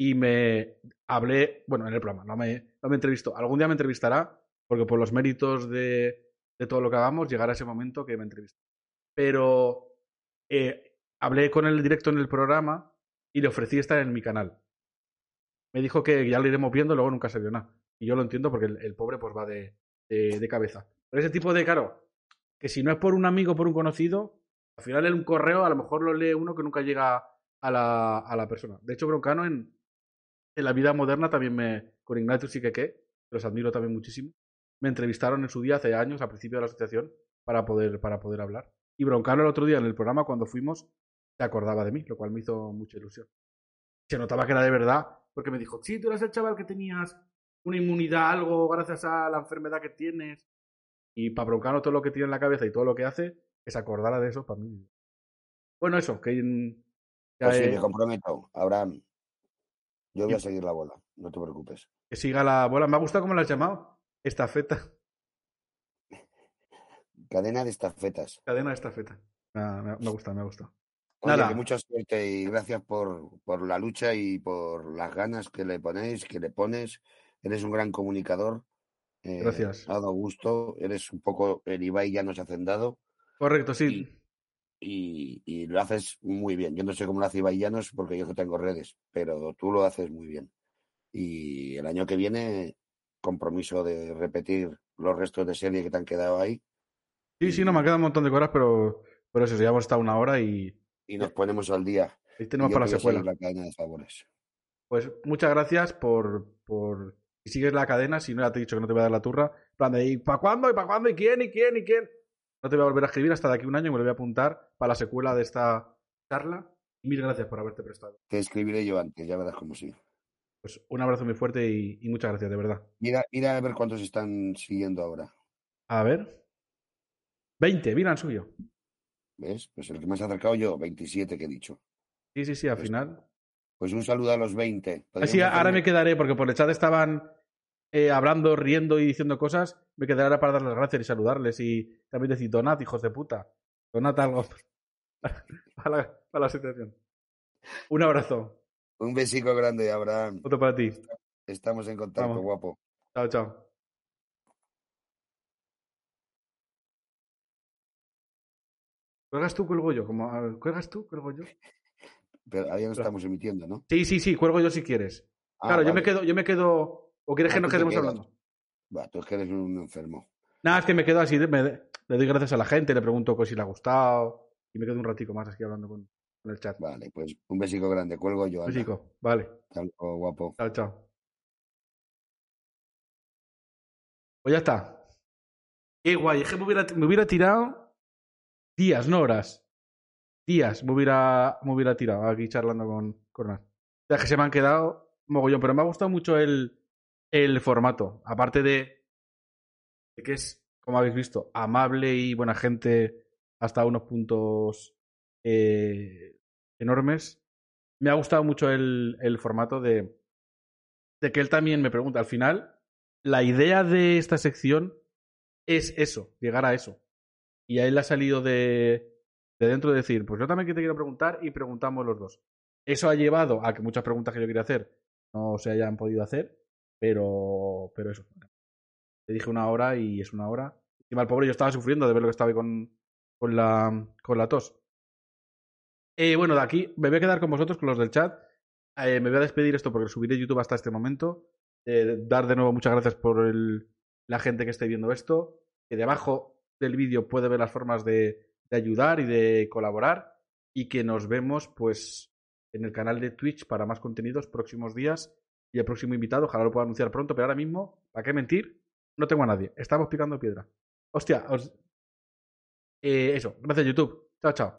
y 0.00 0.14
me 0.14 0.78
hablé, 1.08 1.62
bueno, 1.66 1.86
en 1.86 1.92
el 1.92 2.00
programa, 2.00 2.24
no 2.24 2.34
me, 2.34 2.72
no 2.82 2.88
me 2.88 2.94
entrevistó. 2.94 3.36
Algún 3.36 3.58
día 3.58 3.68
me 3.68 3.74
entrevistará, 3.74 4.42
porque 4.66 4.86
por 4.86 4.98
los 4.98 5.12
méritos 5.12 5.68
de, 5.68 6.32
de 6.58 6.66
todo 6.66 6.80
lo 6.80 6.88
que 6.88 6.96
hagamos, 6.96 7.28
llegará 7.28 7.52
ese 7.52 7.66
momento 7.66 8.06
que 8.06 8.16
me 8.16 8.22
entrevista. 8.22 8.58
Pero 9.14 9.88
eh, 10.48 10.96
hablé 11.20 11.50
con 11.50 11.66
él 11.66 11.82
directo 11.82 12.08
en 12.08 12.16
el 12.16 12.28
programa 12.28 12.94
y 13.34 13.42
le 13.42 13.48
ofrecí 13.48 13.78
estar 13.78 13.98
en 13.98 14.14
mi 14.14 14.22
canal. 14.22 14.58
Me 15.74 15.82
dijo 15.82 16.02
que 16.02 16.26
ya 16.26 16.38
lo 16.38 16.48
iremos 16.48 16.72
viendo, 16.72 16.94
luego 16.94 17.10
nunca 17.10 17.28
se 17.28 17.38
vio 17.38 17.50
nada. 17.50 17.70
Y 18.00 18.06
yo 18.06 18.16
lo 18.16 18.22
entiendo 18.22 18.50
porque 18.50 18.64
el, 18.64 18.94
pobre 18.94 19.18
pues 19.18 19.36
va 19.36 19.44
de, 19.44 19.76
de, 20.08 20.40
de 20.40 20.48
cabeza. 20.48 20.88
Pero 21.10 21.20
ese 21.20 21.30
tipo 21.30 21.52
de, 21.52 21.62
claro, 21.62 22.08
que 22.58 22.70
si 22.70 22.82
no 22.82 22.90
es 22.90 22.96
por 22.96 23.12
un 23.12 23.26
amigo, 23.26 23.54
por 23.54 23.66
un 23.66 23.74
conocido, 23.74 24.40
al 24.78 24.84
final 24.84 25.04
en 25.04 25.12
un 25.12 25.24
correo 25.24 25.66
a 25.66 25.68
lo 25.68 25.76
mejor 25.76 26.02
lo 26.02 26.14
lee 26.14 26.32
uno 26.32 26.54
que 26.54 26.62
nunca 26.62 26.80
llega 26.80 27.22
a 27.60 27.70
la, 27.70 28.20
a 28.20 28.34
la 28.34 28.48
persona. 28.48 28.78
De 28.80 28.94
hecho, 28.94 29.06
Broncano 29.06 29.44
en, 29.44 29.78
en 30.56 30.64
la 30.64 30.72
vida 30.72 30.92
moderna 30.92 31.30
también 31.30 31.54
me, 31.54 31.92
con 32.04 32.18
Ignatius 32.18 32.56
y 32.56 32.60
que 32.60 33.04
los 33.30 33.44
admiro 33.44 33.70
también 33.70 33.94
muchísimo, 33.94 34.32
me 34.80 34.88
entrevistaron 34.88 35.42
en 35.42 35.48
su 35.48 35.60
día 35.60 35.76
hace 35.76 35.94
años, 35.94 36.20
al 36.20 36.28
principio 36.28 36.58
de 36.58 36.62
la 36.62 36.66
asociación, 36.66 37.12
para 37.44 37.64
poder, 37.64 38.00
para 38.00 38.18
poder 38.20 38.40
hablar. 38.40 38.70
Y 38.98 39.04
Broncano 39.04 39.42
el 39.42 39.48
otro 39.48 39.66
día 39.66 39.78
en 39.78 39.84
el 39.84 39.94
programa, 39.94 40.24
cuando 40.24 40.46
fuimos, 40.46 40.86
se 41.36 41.44
acordaba 41.44 41.84
de 41.84 41.92
mí, 41.92 42.04
lo 42.06 42.16
cual 42.16 42.30
me 42.30 42.40
hizo 42.40 42.72
mucha 42.72 42.98
ilusión. 42.98 43.26
Se 44.08 44.18
notaba 44.18 44.46
que 44.46 44.52
era 44.52 44.62
de 44.62 44.70
verdad, 44.70 45.06
porque 45.32 45.50
me 45.50 45.58
dijo, 45.58 45.80
sí, 45.82 46.00
tú 46.00 46.08
eres 46.08 46.22
el 46.22 46.30
chaval 46.30 46.56
que 46.56 46.64
tenías 46.64 47.16
una 47.64 47.76
inmunidad, 47.76 48.30
algo 48.30 48.68
gracias 48.68 49.04
a 49.04 49.28
la 49.30 49.38
enfermedad 49.38 49.80
que 49.80 49.90
tienes. 49.90 50.46
Y 51.14 51.30
para 51.30 51.46
Broncano 51.46 51.82
todo 51.82 51.92
lo 51.92 52.02
que 52.02 52.10
tiene 52.10 52.24
en 52.24 52.30
la 52.30 52.40
cabeza 52.40 52.66
y 52.66 52.72
todo 52.72 52.84
lo 52.84 52.94
que 52.94 53.04
hace, 53.04 53.36
que 53.64 53.70
se 53.70 53.78
acordara 53.78 54.20
de 54.20 54.28
eso 54.28 54.44
para 54.44 54.60
mí. 54.60 54.86
Bueno, 55.80 55.98
eso, 55.98 56.20
que... 56.20 56.36
Ya 57.38 57.46
pues 57.46 57.56
sí, 57.56 57.70
me 57.70 57.78
comprometo, 57.78 58.50
Abraham. 58.52 59.02
Yo 60.14 60.26
voy 60.26 60.34
a 60.34 60.40
seguir 60.40 60.64
la 60.64 60.72
bola, 60.72 60.94
no 61.16 61.30
te 61.30 61.40
preocupes. 61.40 61.88
Que 62.08 62.16
siga 62.16 62.42
la 62.42 62.66
bola. 62.66 62.86
Me 62.86 62.96
ha 62.96 63.00
gustado 63.00 63.22
cómo 63.22 63.34
la 63.34 63.42
has 63.42 63.48
llamado. 63.48 63.98
Estafeta. 64.22 64.90
Cadena 67.28 67.64
de 67.64 67.70
estafetas. 67.70 68.40
Cadena 68.44 68.70
de 68.70 68.74
estafeta. 68.74 69.20
Ah, 69.54 69.80
me, 69.84 69.96
me, 69.96 70.10
gusta, 70.10 70.34
me 70.34 70.42
gusta. 70.42 70.72
Oye, 71.20 71.36
Nada. 71.36 71.48
Que 71.48 71.54
mucha 71.54 71.78
suerte 71.78 72.26
y 72.26 72.46
gracias 72.46 72.82
por, 72.82 73.40
por 73.44 73.66
la 73.66 73.78
lucha 73.78 74.14
y 74.14 74.38
por 74.38 74.96
las 74.96 75.14
ganas 75.14 75.48
que 75.48 75.64
le 75.64 75.78
ponéis, 75.78 76.24
que 76.24 76.40
le 76.40 76.50
pones. 76.50 77.00
Eres 77.42 77.62
un 77.62 77.70
gran 77.70 77.92
comunicador. 77.92 78.64
Eh, 79.22 79.42
gracias. 79.42 79.88
Ha 79.88 79.94
dado 79.94 80.10
gusto. 80.12 80.76
Eres 80.78 81.12
un 81.12 81.20
poco 81.20 81.62
el 81.66 81.82
Ibai 81.82 82.10
ya 82.10 82.22
nos 82.22 82.38
ha 82.38 82.42
hacendado. 82.42 82.98
Correcto, 83.38 83.74
sí. 83.74 83.86
Y, 83.86 84.19
y, 84.80 85.42
y, 85.44 85.66
lo 85.66 85.80
haces 85.80 86.18
muy 86.22 86.56
bien. 86.56 86.74
Yo 86.74 86.82
no 86.82 86.92
sé 86.92 87.06
cómo 87.06 87.20
lo 87.20 87.26
hace 87.26 87.38
Ibai 87.38 87.58
Llanos 87.58 87.92
porque 87.94 88.16
yo 88.16 88.26
que 88.26 88.34
tengo 88.34 88.56
redes, 88.56 88.96
pero 89.12 89.54
tú 89.54 89.70
lo 89.70 89.84
haces 89.84 90.10
muy 90.10 90.26
bien. 90.26 90.50
Y 91.12 91.76
el 91.76 91.86
año 91.86 92.06
que 92.06 92.16
viene, 92.16 92.76
compromiso 93.20 93.84
de 93.84 94.14
repetir 94.14 94.70
los 94.96 95.16
restos 95.16 95.46
de 95.46 95.54
serie 95.54 95.82
que 95.82 95.90
te 95.90 95.96
han 95.96 96.04
quedado 96.04 96.40
ahí. 96.40 96.62
Sí, 97.40 97.52
sí, 97.52 97.64
no, 97.64 97.72
me 97.72 97.80
ha 97.80 97.82
quedado 97.82 97.96
un 97.96 98.02
montón 98.02 98.24
de 98.24 98.30
cosas, 98.30 98.50
pero, 98.52 99.02
pero 99.32 99.44
eso, 99.44 99.56
ya 99.56 99.68
hemos 99.68 99.84
estado 99.84 100.00
una 100.00 100.18
hora 100.18 100.40
y. 100.40 100.74
Y 101.06 101.18
nos 101.18 101.32
ponemos 101.32 101.70
al 101.70 101.84
día. 101.84 102.18
Y 102.38 102.46
tenemos 102.46 102.72
para 102.72 102.86
la 102.86 102.90
secuela. 102.90 103.22
La 103.22 103.36
cadena 103.36 103.64
de 103.64 103.72
favores. 103.72 104.26
Pues 104.88 105.10
muchas 105.24 105.50
gracias 105.50 105.92
por, 105.92 106.46
por. 106.64 107.16
Si 107.44 107.52
sigues 107.52 107.72
la 107.72 107.86
cadena, 107.86 108.20
si 108.20 108.34
no 108.34 108.42
ya 108.42 108.52
te 108.52 108.58
he 108.58 108.60
dicho 108.60 108.76
que 108.76 108.80
no 108.80 108.86
te 108.86 108.92
voy 108.92 109.00
a 109.00 109.04
dar 109.04 109.10
la 109.10 109.22
turra. 109.22 109.52
plan 109.76 109.92
de, 109.92 110.04
¿y 110.04 110.16
para 110.18 110.38
cuándo? 110.38 110.70
¿Y 110.70 110.74
para 110.74 110.86
cuándo? 110.86 111.08
¿Y 111.08 111.14
quién? 111.14 111.40
¿Y 111.42 111.50
quién? 111.50 111.76
¿Y 111.76 111.84
quién? 111.84 112.08
No 112.62 112.68
te 112.68 112.76
voy 112.76 112.82
a 112.82 112.88
volver 112.88 113.04
a 113.04 113.06
escribir 113.06 113.32
hasta 113.32 113.48
de 113.48 113.54
aquí 113.54 113.66
un 113.66 113.76
año 113.76 113.88
y 113.88 113.90
me 113.90 113.98
lo 113.98 114.04
voy 114.04 114.10
a 114.10 114.12
apuntar 114.12 114.70
para 114.76 114.90
la 114.90 114.94
secuela 114.94 115.34
de 115.34 115.42
esta 115.42 115.96
charla. 116.30 116.70
Mil 117.02 117.22
gracias 117.22 117.46
por 117.46 117.58
haberte 117.58 117.82
prestado. 117.82 118.18
Te 118.28 118.38
escribiré 118.38 118.84
yo 118.84 118.98
antes, 118.98 119.26
ya 119.26 119.36
verás 119.36 119.54
cómo 119.54 119.74
sí. 119.74 119.94
Pues 120.60 120.82
un 120.90 121.00
abrazo 121.00 121.24
muy 121.24 121.32
fuerte 121.32 121.66
y, 121.70 121.98
y, 122.02 122.08
muchas 122.10 122.32
gracias, 122.32 122.50
de 122.50 122.56
verdad. 122.56 122.82
Mira, 122.98 123.24
mira 123.32 123.56
a 123.56 123.60
ver 123.62 123.72
cuántos 123.72 124.02
están 124.02 124.54
siguiendo 124.56 125.02
ahora. 125.02 125.34
A 125.88 126.02
ver. 126.02 126.44
20, 127.60 127.94
mira, 127.94 128.10
han 128.10 128.18
subido. 128.18 128.46
¿Ves? 129.38 129.70
Pues 129.74 129.88
el 129.88 129.98
que 129.98 130.06
más 130.06 130.20
ha 130.20 130.26
acercado 130.26 130.54
yo, 130.54 130.76
27 130.76 131.38
que 131.38 131.44
he 131.44 131.48
dicho. 131.48 131.80
Sí, 132.34 132.44
sí, 132.44 132.54
sí, 132.54 132.68
al 132.68 132.76
pues, 132.76 132.88
final. 132.88 133.24
Pues 133.78 133.94
un 133.94 134.02
saludo 134.02 134.32
a 134.32 134.36
los 134.36 134.54
20. 134.54 135.06
Así, 135.14 135.40
ahora 135.40 135.72
me 135.72 135.82
quedaré, 135.82 136.14
porque 136.14 136.34
por 136.34 136.48
el 136.48 136.54
chat 136.54 136.68
estaban 136.68 137.22
eh, 137.92 138.10
hablando, 138.10 138.56
riendo 138.56 138.98
y 138.98 139.06
diciendo 139.06 139.38
cosas. 139.38 139.76
Me 139.96 140.06
quedaré 140.06 140.24
ahora 140.24 140.40
para 140.40 140.52
darles 140.54 140.68
las 140.70 140.78
gracias 140.78 141.02
y 141.02 141.04
saludarles. 141.04 141.60
Y 141.60 142.00
también 142.08 142.30
decir, 142.30 142.50
donad, 142.50 142.80
hijos 142.80 143.02
de 143.02 143.10
puta. 143.10 143.50
Donad 143.92 144.18
algo 144.20 144.44
para 145.76 145.96
la, 145.96 146.20
para 146.30 146.44
la 146.44 146.48
situación. 146.48 146.94
Un 147.90 148.02
abrazo. 148.02 148.62
Un 148.98 149.14
besico 149.14 149.54
grande, 149.54 149.90
Abraham. 149.90 150.40
Otro 150.44 150.58
para 150.58 150.74
ti. 150.74 150.90
Estamos 151.46 151.88
en 151.88 151.96
contacto, 151.96 152.28
Vamos. 152.28 152.42
guapo. 152.42 152.78
Chao, 153.14 153.28
chao. 153.28 153.70
¿Cuelgas 159.30 159.54
tú, 159.54 159.66
cuelgo 159.66 159.92
yo? 159.92 160.06
Como, 160.06 160.58
¿Cuelgas 160.58 160.90
tú, 160.90 161.06
cuelgo 161.08 161.32
yo? 161.32 161.44
Pero 162.50 162.72
ahí 162.72 162.84
no 162.84 162.92
estamos 162.92 163.24
emitiendo, 163.24 163.66
¿no? 163.66 163.84
Sí, 163.88 164.04
sí, 164.04 164.18
sí, 164.18 164.34
cuelgo 164.34 164.60
yo 164.60 164.70
si 164.70 164.82
quieres. 164.82 165.24
Ah, 165.60 165.68
claro, 165.68 165.82
yo 165.82 165.94
me 165.94 166.02
quedo, 166.02 166.24
yo 166.24 166.34
me 166.34 166.42
quedo. 166.42 167.09
¿O 167.30 167.34
quieres 167.36 167.52
Ah, 167.52 167.56
que 167.56 167.60
nos 167.60 167.68
tú 167.70 167.72
te 167.72 167.76
quedemos 167.78 167.96
hablando? 167.96 168.28
Va, 168.96 169.08
tú 169.08 169.20
es 169.20 169.26
que 169.26 169.34
eres 169.36 169.48
un 169.50 169.78
enfermo. 169.78 170.28
Nada, 170.64 170.80
es 170.80 170.84
que 170.84 170.94
me 170.94 171.04
quedo 171.04 171.20
así, 171.20 171.38
me- 171.38 171.62
le 171.62 172.16
doy 172.16 172.26
gracias 172.26 172.52
a 172.52 172.56
la 172.56 172.64
gente, 172.64 172.92
le 172.92 173.00
pregunto 173.00 173.36
pues, 173.36 173.48
si 173.48 173.54
le 173.54 173.60
ha 173.62 173.64
gustado 173.64 174.50
y 174.74 174.78
me 174.80 174.84
quedo 174.86 174.96
un 174.96 175.04
ratico 175.04 175.32
más 175.32 175.46
aquí 175.46 175.62
hablando 175.62 175.86
con, 175.88 176.08
con 176.42 176.50
el 176.52 176.58
chat. 176.58 176.76
Vale, 176.80 177.08
pues 177.12 177.36
un 177.46 177.58
besico 177.60 177.88
grande. 177.88 178.18
Cuelgo 178.18 178.48
yo. 178.48 178.62
anda. 178.62 178.72
Besico, 178.74 179.14
vale. 179.20 179.48
Hasta 179.68 179.82
luego, 179.82 180.16
guapo. 180.16 180.54
Chao, 180.58 180.70
chao. 180.70 181.08
Pues 184.42 184.52
ya 184.52 184.58
está. 184.58 185.06
Qué 186.02 186.16
guay, 186.16 186.40
es 186.42 186.50
que 186.50 186.56
me 186.56 186.64
hubiera, 186.64 186.86
me 186.96 187.06
hubiera 187.06 187.26
tirado 187.26 187.94
días, 188.76 189.06
no 189.06 189.20
horas. 189.20 189.64
Días 190.48 190.82
me 190.82 190.92
hubiera, 190.92 191.58
me 191.62 191.72
hubiera 191.74 191.96
tirado 191.96 192.24
aquí 192.24 192.48
charlando 192.48 192.86
con, 192.86 193.46
Nas. 193.46 193.60
O 193.60 193.64
sea, 194.08 194.18
que 194.18 194.26
se 194.26 194.36
me 194.36 194.42
han 194.42 194.50
quedado 194.50 195.14
mogollón, 195.28 195.60
pero 195.60 195.74
me 195.74 195.82
ha 195.82 195.84
gustado 195.84 196.08
mucho 196.08 196.36
el, 196.38 196.79
el 197.30 197.60
formato. 197.60 198.22
Aparte 198.24 198.62
de, 198.62 199.04
que 200.16 200.32
es, 200.32 200.66
como 200.80 200.98
habéis 200.98 201.14
visto, 201.14 201.50
amable 201.54 202.14
y 202.14 202.34
buena 202.34 202.54
gente 202.54 203.24
hasta 203.60 203.84
unos 203.84 204.02
puntos 204.02 204.96
eh, 205.44 206.38
enormes. 206.78 207.42
Me 208.00 208.10
ha 208.10 208.14
gustado 208.14 208.44
mucho 208.44 208.70
el, 208.70 209.18
el 209.20 209.38
formato 209.38 209.80
de, 209.80 210.16
de 211.20 211.32
que 211.32 211.40
él 211.40 211.48
también 211.48 211.82
me 211.82 211.90
pregunta. 211.90 212.18
Al 212.18 212.26
final, 212.26 212.78
la 213.22 213.42
idea 213.42 213.84
de 213.84 214.18
esta 214.18 214.38
sección 214.38 214.94
es 215.66 215.94
eso, 215.98 216.34
llegar 216.40 216.64
a 216.64 216.74
eso. 216.74 217.00
Y 217.68 217.78
a 217.78 217.86
él 217.86 217.94
le 217.94 218.00
ha 218.00 218.04
salido 218.04 218.40
de, 218.40 219.14
de 219.60 219.68
dentro 219.68 219.90
de 219.90 219.96
decir, 219.96 220.24
pues 220.24 220.40
yo 220.40 220.46
también 220.46 220.66
que 220.66 220.74
te 220.74 220.80
quiero 220.80 220.96
preguntar 220.96 221.38
y 221.42 221.50
preguntamos 221.50 222.04
los 222.04 222.18
dos. 222.18 222.42
Eso 222.86 223.08
ha 223.08 223.14
llevado 223.14 223.64
a 223.64 223.74
que 223.74 223.82
muchas 223.82 224.02
preguntas 224.02 224.34
que 224.34 224.40
yo 224.40 224.46
quería 224.46 224.62
hacer 224.62 224.98
no 225.32 225.58
se 225.58 225.70
hayan 225.70 225.96
podido 225.96 226.22
hacer, 226.22 226.58
pero, 227.00 227.92
pero 227.96 228.10
eso. 228.10 228.24
Te 229.26 229.32
dije 229.32 229.50
una 229.50 229.68
hora 229.68 229.96
y 229.96 230.20
es 230.20 230.32
una 230.32 230.48
hora. 230.48 230.76
Y 231.08 231.14
mal 231.16 231.26
pobre, 231.26 231.46
yo 231.46 231.52
estaba 231.52 231.72
sufriendo 231.72 232.06
de 232.06 232.12
ver 232.12 232.22
lo 232.22 232.28
que 232.28 232.32
estaba 232.32 232.52
con, 232.52 232.92
con, 233.38 233.56
la, 233.56 234.06
con 234.22 234.38
la 234.38 234.48
tos. 234.48 234.76
Eh, 236.16 236.36
bueno, 236.36 236.54
de 236.54 236.60
aquí 236.60 236.92
me 236.96 237.08
voy 237.08 237.16
a 237.16 237.20
quedar 237.20 237.40
con 237.40 237.50
vosotros, 237.50 237.78
con 237.78 237.88
los 237.88 237.98
del 237.98 238.10
chat. 238.10 238.38
Eh, 238.96 239.20
me 239.20 239.30
voy 239.30 239.38
a 239.38 239.42
despedir 239.42 239.74
esto 239.74 239.90
porque 239.90 240.08
subiré 240.08 240.38
YouTube 240.38 240.60
hasta 240.60 240.74
este 240.74 240.90
momento. 240.90 241.46
Eh, 241.86 242.18
dar 242.20 242.46
de 242.46 242.56
nuevo 242.56 242.72
muchas 242.72 242.92
gracias 242.92 243.14
por 243.14 243.46
el, 243.46 243.88
la 244.28 244.38
gente 244.38 244.64
que 244.64 244.70
esté 244.70 244.86
viendo 244.86 245.10
esto. 245.10 245.62
Que 245.88 245.96
debajo 245.96 246.62
del 246.78 246.96
vídeo 246.96 247.26
puede 247.26 247.48
ver 247.48 247.60
las 247.60 247.72
formas 247.72 248.04
de, 248.04 248.46
de 248.68 248.76
ayudar 248.76 249.20
y 249.20 249.24
de 249.24 249.68
colaborar. 249.70 250.34
Y 250.74 250.88
que 250.88 251.02
nos 251.02 251.26
vemos, 251.26 251.66
pues, 251.68 252.32
en 252.72 252.84
el 252.84 252.92
canal 252.92 253.20
de 253.20 253.30
Twitch 253.30 253.66
para 253.66 253.86
más 253.86 254.00
contenidos 254.00 254.46
próximos 254.46 254.94
días. 254.94 255.34
Y 255.72 255.78
el 255.78 255.84
próximo 255.84 256.14
invitado, 256.14 256.46
ojalá 256.46 256.64
lo 256.64 256.70
pueda 256.70 256.84
anunciar 256.84 257.10
pronto, 257.10 257.34
pero 257.34 257.44
ahora 257.44 257.54
mismo, 257.54 258.02
¿para 258.12 258.24
qué 258.24 258.32
mentir? 258.32 258.82
No 259.16 259.26
tengo 259.26 259.42
a 259.42 259.46
nadie. 259.46 259.72
Estamos 259.76 260.08
picando 260.08 260.38
piedra. 260.38 260.66
Hostia, 261.12 261.44
os... 261.48 261.72
Eh, 263.02 263.32
eso. 263.34 263.56
Gracias, 263.60 263.86
YouTube. 263.86 264.30
Chao, 264.42 264.52
chao. 264.52 264.74